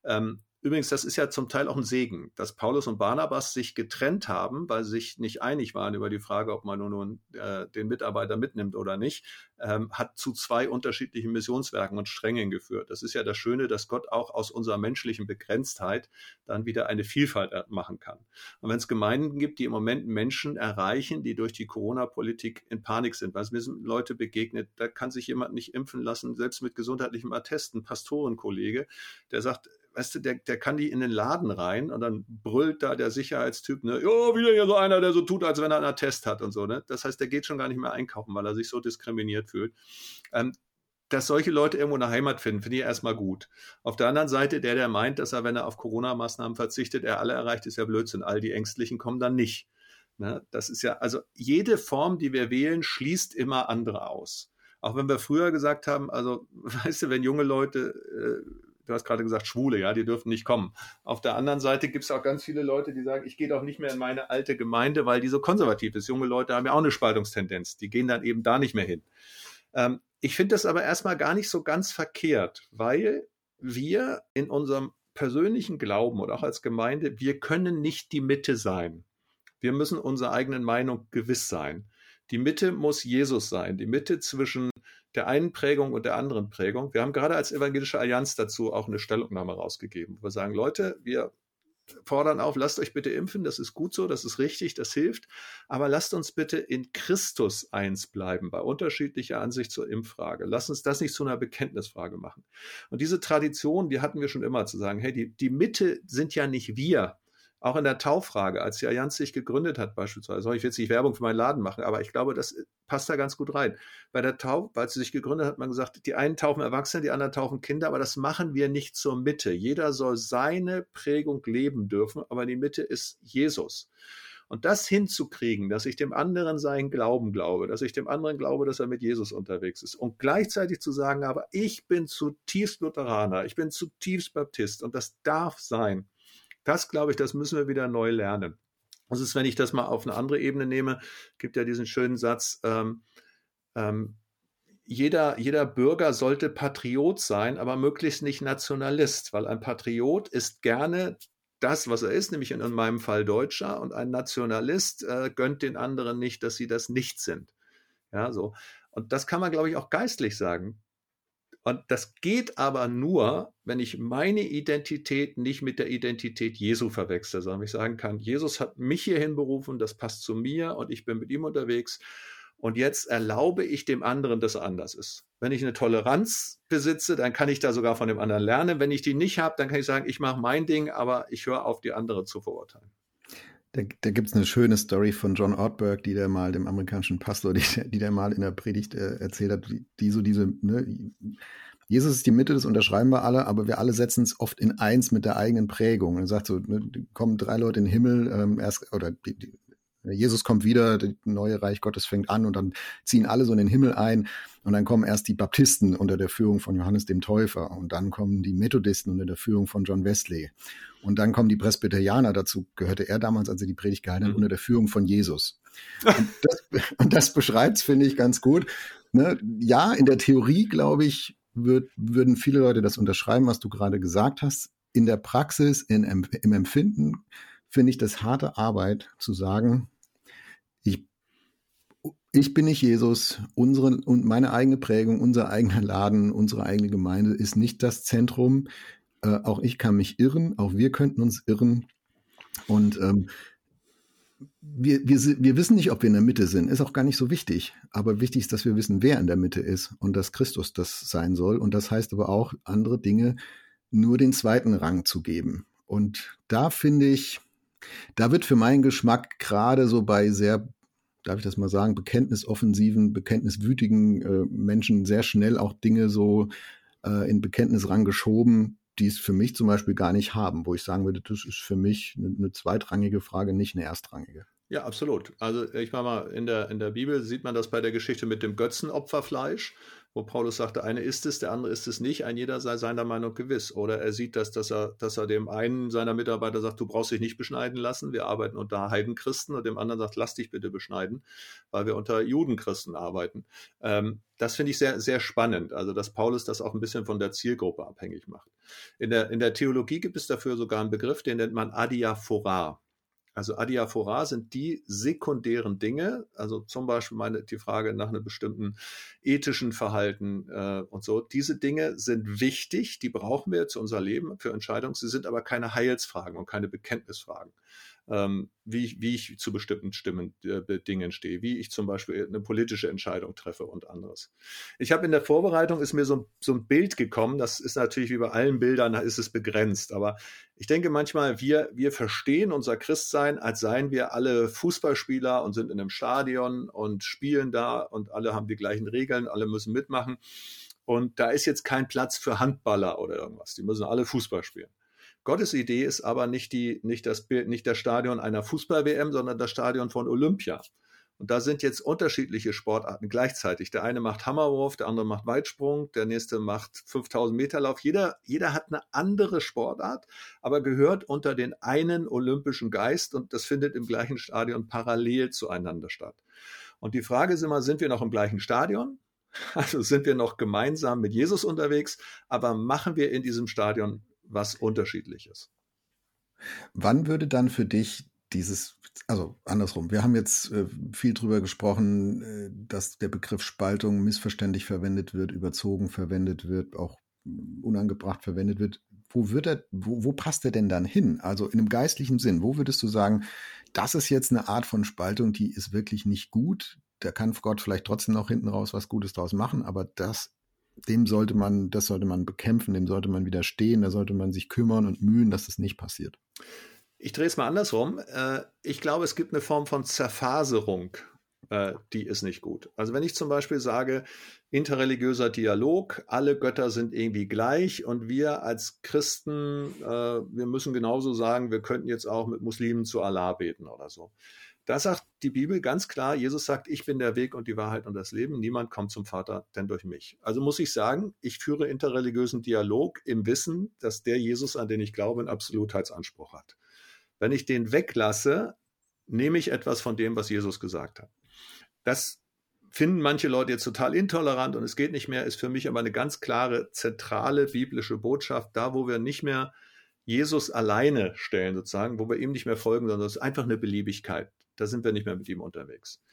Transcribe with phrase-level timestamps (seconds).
[0.06, 3.74] Ähm, Übrigens, das ist ja zum Teil auch ein Segen, dass Paulus und Barnabas sich
[3.74, 7.68] getrennt haben, weil sie sich nicht einig waren über die Frage, ob man nun äh,
[7.70, 9.26] den Mitarbeiter mitnimmt oder nicht,
[9.60, 12.92] ähm, hat zu zwei unterschiedlichen Missionswerken und Strängen geführt.
[12.92, 16.12] Das ist ja das Schöne, dass Gott auch aus unserer menschlichen Begrenztheit
[16.46, 18.20] dann wieder eine Vielfalt machen kann.
[18.60, 22.84] Und wenn es Gemeinden gibt, die im Moment Menschen erreichen, die durch die Corona-Politik in
[22.84, 26.36] Panik sind, weil es mir sind Leute begegnet, da kann sich jemand nicht impfen lassen,
[26.36, 28.86] selbst mit gesundheitlichem Attest, ein Pastorenkollege,
[29.32, 32.84] der sagt, weißt du, der, der kann die in den Laden rein und dann brüllt
[32.84, 35.78] da der Sicherheitstyp, ne, oh, wieder hier so einer, der so tut, als wenn er
[35.78, 36.84] einen Attest hat und so, ne.
[36.88, 39.74] Das heißt, der geht schon gar nicht mehr einkaufen, weil er sich so diskriminiert fühlt.
[40.34, 40.54] Ähm,
[41.12, 43.50] dass solche Leute irgendwo eine Heimat finden, finde ich erstmal gut.
[43.84, 47.20] Auf der anderen Seite, der, der meint, dass er, wenn er auf Corona-Maßnahmen verzichtet, er
[47.20, 48.24] alle erreicht, ist ja Blödsinn.
[48.24, 49.68] All die Ängstlichen kommen dann nicht.
[50.18, 50.46] Ne?
[50.52, 54.52] Das ist ja, also jede Form, die wir wählen, schließt immer andere aus.
[54.80, 57.94] Auch wenn wir früher gesagt haben, also, weißt du, wenn junge Leute
[58.46, 60.74] äh, du hast gerade gesagt, Schwule, ja, die dürfen nicht kommen.
[61.04, 63.64] Auf der anderen Seite gibt es auch ganz viele Leute, die sagen, ich gehe doch
[63.64, 66.08] nicht mehr in meine alte Gemeinde, weil die so konservativ ist.
[66.08, 67.78] Junge Leute haben ja auch eine Spaltungstendenz.
[67.78, 69.04] Die gehen dann eben da nicht mehr hin.
[69.74, 73.28] Ähm, ich finde das aber erstmal gar nicht so ganz verkehrt, weil
[73.60, 79.04] wir in unserem persönlichen Glauben oder auch als Gemeinde, wir können nicht die Mitte sein.
[79.60, 81.86] Wir müssen unserer eigenen Meinung gewiss sein.
[82.32, 83.78] Die Mitte muss Jesus sein.
[83.78, 84.71] Die Mitte zwischen
[85.16, 86.94] der einen Prägung und der anderen Prägung.
[86.94, 90.98] Wir haben gerade als Evangelische Allianz dazu auch eine Stellungnahme rausgegeben, wo wir sagen, Leute,
[91.04, 91.32] wir
[92.06, 95.28] fordern auf, lasst euch bitte impfen, das ist gut so, das ist richtig, das hilft,
[95.68, 100.46] aber lasst uns bitte in Christus eins bleiben, bei unterschiedlicher Ansicht zur Impffrage.
[100.46, 102.44] Lasst uns das nicht zu einer Bekenntnisfrage machen.
[102.90, 106.36] Und diese Tradition, die hatten wir schon immer zu sagen, hey, die, die Mitte sind
[106.36, 107.18] ja nicht wir,
[107.62, 110.90] auch in der Tauffrage, als die Allianz sich gegründet hat beispielsweise, ich will jetzt nicht
[110.90, 112.56] Werbung für meinen Laden machen, aber ich glaube, das
[112.88, 113.78] passt da ganz gut rein.
[114.12, 117.04] Bei der Taufe, als sie sich gegründet hat, hat man gesagt, die einen taufen Erwachsene,
[117.04, 119.52] die anderen taufen Kinder, aber das machen wir nicht zur Mitte.
[119.52, 123.90] Jeder soll seine Prägung leben dürfen, aber die Mitte ist Jesus.
[124.48, 128.66] Und das hinzukriegen, dass ich dem anderen seinen Glauben glaube, dass ich dem anderen glaube,
[128.66, 133.46] dass er mit Jesus unterwegs ist und gleichzeitig zu sagen, aber ich bin zutiefst Lutheraner,
[133.46, 136.10] ich bin zutiefst Baptist und das darf sein.
[136.64, 138.58] Das, glaube ich, das müssen wir wieder neu lernen.
[139.10, 141.00] Das ist, wenn ich das mal auf eine andere Ebene nehme,
[141.38, 143.04] gibt ja diesen schönen Satz, ähm,
[143.76, 144.18] ähm,
[144.86, 151.18] jeder, jeder Bürger sollte Patriot sein, aber möglichst nicht Nationalist, weil ein Patriot ist gerne
[151.60, 155.78] das, was er ist, nämlich in meinem Fall Deutscher, und ein Nationalist äh, gönnt den
[155.78, 157.54] anderen nicht, dass sie das nicht sind.
[158.12, 158.54] Ja, so.
[158.90, 160.82] Und das kann man, glaube ich, auch geistlich sagen.
[161.64, 167.42] Und das geht aber nur, wenn ich meine Identität nicht mit der Identität Jesu verwechsel,
[167.42, 171.06] sondern ich sagen kann, Jesus hat mich hierhin berufen, das passt zu mir und ich
[171.06, 172.00] bin mit ihm unterwegs.
[172.58, 175.26] Und jetzt erlaube ich dem anderen, dass er anders ist.
[175.40, 178.80] Wenn ich eine Toleranz besitze, dann kann ich da sogar von dem anderen lernen.
[178.80, 181.46] Wenn ich die nicht habe, dann kann ich sagen, ich mache mein Ding, aber ich
[181.48, 182.92] höre auf, die andere zu verurteilen.
[183.74, 187.20] Da, da gibt es eine schöne Story von John Ortberg, die der mal dem amerikanischen
[187.20, 190.52] Pastor, die, die der mal in der Predigt äh, erzählt hat, die, die so diese,
[190.62, 191.12] ne,
[191.88, 194.80] Jesus ist die Mitte, das unterschreiben wir alle, aber wir alle setzen es oft in
[194.80, 196.18] eins mit der eigenen Prägung.
[196.18, 199.60] Er sagt so, ne, kommen drei Leute in den Himmel, ähm, erst, oder die, die,
[200.04, 203.60] Jesus kommt wieder, das neue Reich Gottes fängt an und dann ziehen alle so in
[203.60, 204.28] den Himmel ein
[204.64, 208.10] und dann kommen erst die Baptisten unter der Führung von Johannes dem Täufer und dann
[208.10, 210.50] kommen die Methodisten unter der Führung von John Wesley
[211.04, 214.32] und dann kommen die Presbyterianer, dazu gehörte er damals, als er die Predigt gehalten hat,
[214.32, 214.38] mhm.
[214.38, 215.62] unter der Führung von Jesus.
[216.04, 216.64] Und das,
[216.98, 218.66] und das beschreibt finde ich, ganz gut.
[219.12, 219.38] Ne?
[219.60, 224.00] Ja, in der Theorie, glaube ich, würd, würden viele Leute das unterschreiben, was du gerade
[224.00, 224.70] gesagt hast.
[224.94, 227.24] In der Praxis, in, im Empfinden,
[227.70, 229.88] finde ich das harte Arbeit zu sagen,
[230.84, 231.06] ich,
[232.34, 237.34] ich bin nicht Jesus, unsere und meine eigene Prägung, unser eigener Laden, unsere eigene Gemeinde
[237.34, 238.68] ist nicht das Zentrum.
[239.22, 241.88] Äh, auch ich kann mich irren, auch wir könnten uns irren.
[242.68, 243.28] Und ähm,
[244.62, 246.70] wir, wir, wir wissen nicht, ob wir in der Mitte sind.
[246.70, 247.74] Ist auch gar nicht so wichtig.
[247.92, 251.02] Aber wichtig ist, dass wir wissen, wer in der Mitte ist und dass Christus das
[251.02, 251.58] sein soll.
[251.58, 253.36] Und das heißt aber auch, andere Dinge
[253.92, 255.66] nur den zweiten Rang zu geben.
[255.86, 257.42] Und da finde ich,
[258.16, 260.68] da wird für meinen Geschmack gerade so bei sehr,
[261.24, 266.48] darf ich das mal sagen, bekenntnisoffensiven, bekenntniswütigen äh, Menschen sehr schnell auch Dinge so
[267.06, 270.84] äh, in Bekenntnisrang geschoben, die es für mich zum Beispiel gar nicht haben, wo ich
[270.84, 274.46] sagen würde, das ist für mich eine, eine zweitrangige Frage, nicht eine erstrangige.
[274.70, 275.34] Ja, absolut.
[275.40, 278.26] Also ich meine mal, in der, in der Bibel sieht man das bei der Geschichte
[278.26, 279.76] mit dem Götzenopferfleisch
[280.14, 282.76] wo Paulus sagt, der eine ist es, der andere ist es nicht, ein jeder sei
[282.76, 283.72] seiner Meinung gewiss.
[283.74, 287.12] Oder er sieht das, dass er, dass er dem einen seiner Mitarbeiter sagt, du brauchst
[287.12, 290.70] dich nicht beschneiden lassen, wir arbeiten unter Heidenchristen und dem anderen sagt, lass dich bitte
[290.70, 291.24] beschneiden,
[291.72, 293.46] weil wir unter Judenchristen arbeiten.
[293.82, 297.20] Ähm, das finde ich sehr, sehr spannend, also dass Paulus das auch ein bisschen von
[297.20, 298.50] der Zielgruppe abhängig macht.
[299.00, 302.82] In der, in der Theologie gibt es dafür sogar einen Begriff, den nennt man Adiaphora.
[303.34, 308.76] Also Adiaphora sind die sekundären Dinge, also zum Beispiel meine, die Frage nach einem bestimmten
[309.24, 311.22] ethischen Verhalten äh, und so.
[311.22, 314.96] Diese Dinge sind wichtig, die brauchen wir zu unser Leben für Entscheidungen.
[314.96, 317.54] Sie sind aber keine Heilsfragen und keine Bekenntnisfragen
[318.10, 322.26] ähm, wie, ich, wie ich zu bestimmten Stimmen, äh, Dingen stehe, wie ich zum Beispiel
[322.28, 324.32] eine politische Entscheidung treffe und anderes.
[324.80, 328.10] Ich habe in der Vorbereitung ist mir so, so ein Bild gekommen, das ist natürlich
[328.10, 330.18] wie bei allen Bildern, ist es begrenzt, aber
[330.56, 335.72] ich denke manchmal, wir, wir verstehen unser Christsein, als seien wir alle Fußballspieler und sind
[335.72, 340.18] in einem Stadion und spielen da und alle haben die gleichen Regeln, alle müssen mitmachen.
[340.86, 343.56] Und da ist jetzt kein Platz für Handballer oder irgendwas.
[343.56, 344.70] Die müssen alle Fußball spielen.
[345.24, 349.52] Gottes Idee ist aber nicht, die, nicht, das, nicht das Stadion einer Fußball-WM, sondern das
[349.52, 350.62] Stadion von Olympia.
[351.22, 353.70] Und da sind jetzt unterschiedliche Sportarten gleichzeitig.
[353.70, 357.80] Der eine macht Hammerwurf, der andere macht Weitsprung, der nächste macht 5000 Meter Lauf.
[357.82, 360.08] Jeder, jeder hat eine andere Sportart,
[360.42, 365.92] aber gehört unter den einen olympischen Geist und das findet im gleichen Stadion parallel zueinander
[365.92, 366.16] statt.
[366.80, 368.98] Und die Frage ist immer, sind wir noch im gleichen Stadion?
[369.54, 374.02] Also sind wir noch gemeinsam mit Jesus unterwegs, aber machen wir in diesem Stadion
[374.34, 375.52] was Unterschiedliches.
[376.74, 382.22] Wann würde dann für dich dieses, also andersrum, wir haben jetzt äh, viel drüber gesprochen,
[382.22, 386.98] äh, dass der Begriff Spaltung missverständlich verwendet wird, überzogen verwendet wird, auch
[387.62, 388.82] unangebracht verwendet wird.
[389.10, 391.20] Wo wird er, wo, wo passt er denn dann hin?
[391.22, 393.26] Also in einem geistlichen Sinn, wo würdest du sagen,
[393.74, 396.80] das ist jetzt eine Art von Spaltung, die ist wirklich nicht gut?
[397.00, 400.34] Da kann Gott vielleicht trotzdem noch hinten raus was Gutes draus machen, aber das
[400.88, 404.50] dem sollte man, das sollte man bekämpfen, dem sollte man widerstehen, da sollte man sich
[404.50, 406.18] kümmern und mühen, dass das nicht passiert.
[406.98, 408.00] Ich drehe es mal andersrum.
[408.00, 410.96] Äh, ich glaube, es gibt eine Form von Zerfaserung,
[411.50, 412.70] äh, die ist nicht gut.
[412.76, 414.04] Also wenn ich zum Beispiel sage,
[414.52, 421.14] interreligiöser Dialog, alle Götter sind irgendwie gleich und wir als Christen, äh, wir müssen genauso
[421.14, 424.12] sagen, wir könnten jetzt auch mit Muslimen zu Allah beten oder so.
[424.66, 427.88] Da sagt die Bibel ganz klar, Jesus sagt, ich bin der Weg und die Wahrheit
[427.88, 428.40] und das Leben.
[428.40, 430.18] Niemand kommt zum Vater denn durch mich.
[430.22, 434.80] Also muss ich sagen, ich führe interreligiösen Dialog im Wissen, dass der Jesus, an den
[434.80, 436.58] ich glaube, einen Absolutheitsanspruch hat.
[437.20, 438.56] Wenn ich den weglasse,
[439.08, 441.10] nehme ich etwas von dem, was Jesus gesagt hat.
[441.84, 442.22] Das
[442.70, 445.80] finden manche Leute jetzt total intolerant und es geht nicht mehr, ist für mich aber
[445.80, 449.54] eine ganz klare, zentrale biblische Botschaft, da wo wir nicht mehr
[450.06, 453.58] Jesus alleine stellen, sozusagen, wo wir ihm nicht mehr folgen, sondern es ist einfach eine
[453.58, 454.32] Beliebigkeit.
[454.62, 456.04] Da sind wir nicht mehr mit ihm unterwegs.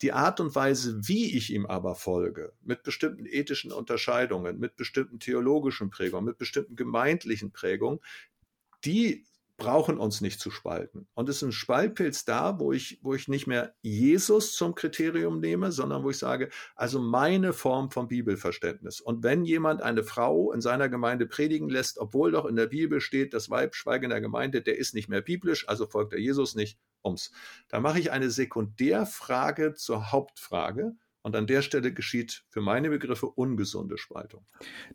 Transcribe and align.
Die 0.00 0.12
Art 0.12 0.40
und 0.40 0.56
Weise, 0.56 1.06
wie 1.06 1.36
ich 1.36 1.52
ihm 1.52 1.66
aber 1.66 1.94
folge, 1.94 2.52
mit 2.60 2.82
bestimmten 2.82 3.26
ethischen 3.26 3.70
Unterscheidungen, 3.70 4.58
mit 4.58 4.74
bestimmten 4.74 5.20
theologischen 5.20 5.88
Prägungen, 5.88 6.24
mit 6.24 6.36
bestimmten 6.36 6.74
gemeindlichen 6.74 7.52
Prägungen, 7.52 8.00
die 8.84 9.24
brauchen 9.56 9.98
uns 9.98 10.20
nicht 10.20 10.40
zu 10.40 10.50
spalten. 10.50 11.06
Und 11.14 11.28
es 11.28 11.36
ist 11.36 11.42
ein 11.42 11.52
Spaltpilz 11.52 12.24
da, 12.24 12.58
wo 12.58 12.72
ich, 12.72 12.98
wo 13.02 13.14
ich 13.14 13.28
nicht 13.28 13.46
mehr 13.46 13.74
Jesus 13.82 14.54
zum 14.54 14.74
Kriterium 14.74 15.40
nehme, 15.40 15.72
sondern 15.72 16.02
wo 16.02 16.10
ich 16.10 16.18
sage, 16.18 16.48
also 16.74 17.00
meine 17.00 17.52
Form 17.52 17.90
von 17.90 18.08
Bibelverständnis. 18.08 19.00
Und 19.00 19.22
wenn 19.22 19.44
jemand 19.44 19.82
eine 19.82 20.02
Frau 20.02 20.52
in 20.52 20.60
seiner 20.60 20.88
Gemeinde 20.88 21.26
predigen 21.26 21.68
lässt, 21.68 21.98
obwohl 21.98 22.32
doch 22.32 22.46
in 22.46 22.56
der 22.56 22.66
Bibel 22.66 23.00
steht, 23.00 23.34
das 23.34 23.50
Weib 23.50 23.74
schweige 23.74 24.04
in 24.04 24.10
der 24.10 24.20
Gemeinde, 24.20 24.62
der 24.62 24.78
ist 24.78 24.94
nicht 24.94 25.08
mehr 25.08 25.20
biblisch, 25.20 25.68
also 25.68 25.86
folgt 25.86 26.12
er 26.12 26.18
Jesus 26.18 26.54
nicht, 26.54 26.78
ums. 27.04 27.30
Da 27.68 27.80
mache 27.80 27.98
ich 27.98 28.10
eine 28.10 28.30
Sekundärfrage 28.30 29.74
zur 29.74 30.12
Hauptfrage. 30.12 30.96
Und 31.24 31.36
an 31.36 31.46
der 31.46 31.62
Stelle 31.62 31.94
geschieht 31.94 32.44
für 32.48 32.60
meine 32.60 32.90
Begriffe 32.90 33.26
ungesunde 33.26 33.96
Spaltung. 33.96 34.44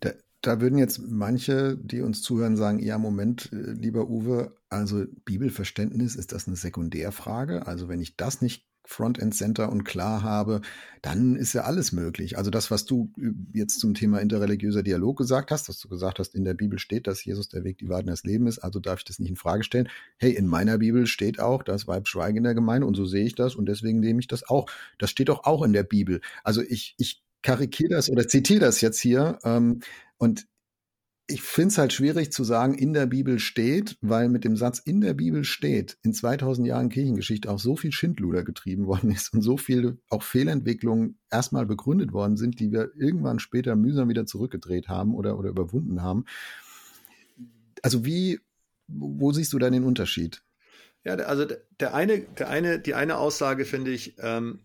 Da, 0.01 0.11
da 0.41 0.61
würden 0.61 0.77
jetzt 0.77 0.99
manche, 0.99 1.77
die 1.77 2.01
uns 2.01 2.21
zuhören, 2.21 2.57
sagen, 2.57 2.79
ja, 2.79 2.97
Moment, 2.97 3.49
äh, 3.51 3.71
lieber 3.71 4.09
Uwe, 4.09 4.55
also 4.69 5.05
Bibelverständnis, 5.25 6.15
ist 6.15 6.31
das 6.31 6.47
eine 6.47 6.55
Sekundärfrage? 6.55 7.67
Also 7.67 7.87
wenn 7.89 8.01
ich 8.01 8.17
das 8.17 8.41
nicht 8.41 8.67
Frontend 8.87 9.35
Center 9.35 9.69
und 9.69 9.83
klar 9.83 10.23
habe, 10.23 10.61
dann 11.01 11.35
ist 11.35 11.51
ja 11.51 11.63
alles 11.63 11.91
möglich. 11.91 12.37
Also 12.37 12.49
das, 12.49 12.71
was 12.71 12.85
du 12.85 13.11
jetzt 13.53 13.81
zum 13.81 13.93
Thema 13.93 14.19
interreligiöser 14.19 14.81
Dialog 14.81 15.17
gesagt 15.17 15.51
hast, 15.51 15.67
dass 15.67 15.77
du 15.79 15.89
gesagt 15.89 16.19
hast, 16.19 16.33
in 16.33 16.45
der 16.45 16.53
Bibel 16.53 16.79
steht, 16.79 17.05
dass 17.05 17.25
Jesus 17.25 17.49
der 17.49 17.65
Weg, 17.65 17.79
die 17.79 17.89
Wahrheit 17.89 18.05
und 18.05 18.11
das 18.11 18.23
Leben 18.23 18.47
ist, 18.47 18.59
also 18.59 18.79
darf 18.79 18.99
ich 18.99 19.05
das 19.05 19.19
nicht 19.19 19.29
in 19.29 19.35
Frage 19.35 19.65
stellen. 19.65 19.89
Hey, 20.17 20.31
in 20.31 20.47
meiner 20.47 20.77
Bibel 20.77 21.05
steht 21.05 21.41
auch, 21.41 21.63
dass 21.63 21.85
Weib 21.85 22.07
schweigen 22.07 22.37
in 22.37 22.43
der 22.43 22.55
Gemeinde 22.55 22.87
und 22.87 22.95
so 22.95 23.05
sehe 23.05 23.25
ich 23.25 23.35
das 23.35 23.55
und 23.55 23.65
deswegen 23.65 23.99
nehme 23.99 24.21
ich 24.21 24.27
das 24.27 24.47
auch. 24.47 24.69
Das 24.99 25.09
steht 25.09 25.27
doch 25.27 25.43
auch 25.43 25.63
in 25.63 25.73
der 25.73 25.83
Bibel. 25.83 26.21
Also 26.45 26.61
ich, 26.61 26.95
ich 26.97 27.26
karikiere 27.43 27.95
das 27.95 28.09
oder 28.09 28.27
zitiere 28.27 28.59
das 28.59 28.81
jetzt 28.81 28.99
hier. 28.99 29.39
Ähm, 29.43 29.81
und 30.17 30.47
ich 31.29 31.41
finde 31.41 31.69
es 31.69 31.77
halt 31.77 31.91
schwierig 31.91 32.31
zu 32.31 32.45
sagen, 32.45 32.73
in 32.73 32.93
der 32.93 33.05
Bibel 33.05 33.37
steht, 33.39 33.97
weil 33.99 34.29
mit 34.29 34.45
dem 34.45 34.55
Satz 34.55 34.79
in 34.79 35.01
der 35.01 35.13
Bibel 35.13 35.43
steht 35.43 35.97
in 36.01 36.13
2000 36.13 36.65
Jahren 36.65 36.87
Kirchengeschichte 36.87 37.51
auch 37.51 37.59
so 37.59 37.75
viel 37.75 37.91
Schindluder 37.91 38.43
getrieben 38.43 38.85
worden 38.87 39.11
ist 39.11 39.33
und 39.33 39.41
so 39.41 39.57
viele 39.57 39.97
auch 40.09 40.23
Fehlentwicklungen 40.23 41.19
erstmal 41.29 41.65
begründet 41.65 42.13
worden 42.13 42.37
sind, 42.37 42.59
die 42.59 42.71
wir 42.71 42.91
irgendwann 42.95 43.39
später 43.39 43.75
mühsam 43.75 44.07
wieder 44.07 44.25
zurückgedreht 44.25 44.87
haben 44.87 45.13
oder, 45.13 45.37
oder 45.37 45.49
überwunden 45.49 46.01
haben. 46.01 46.25
Also 47.83 48.05
wie, 48.05 48.39
wo 48.87 49.33
siehst 49.33 49.51
du 49.51 49.59
da 49.59 49.69
den 49.69 49.83
Unterschied? 49.83 50.41
Ja, 51.03 51.15
also 51.15 51.45
der 51.79 51.93
eine, 51.93 52.19
der 52.19 52.49
eine, 52.49 52.79
die 52.79 52.93
eine 52.93 53.17
Aussage 53.17 53.65
finde 53.65 53.91
ich, 53.91 54.15
ähm, 54.19 54.59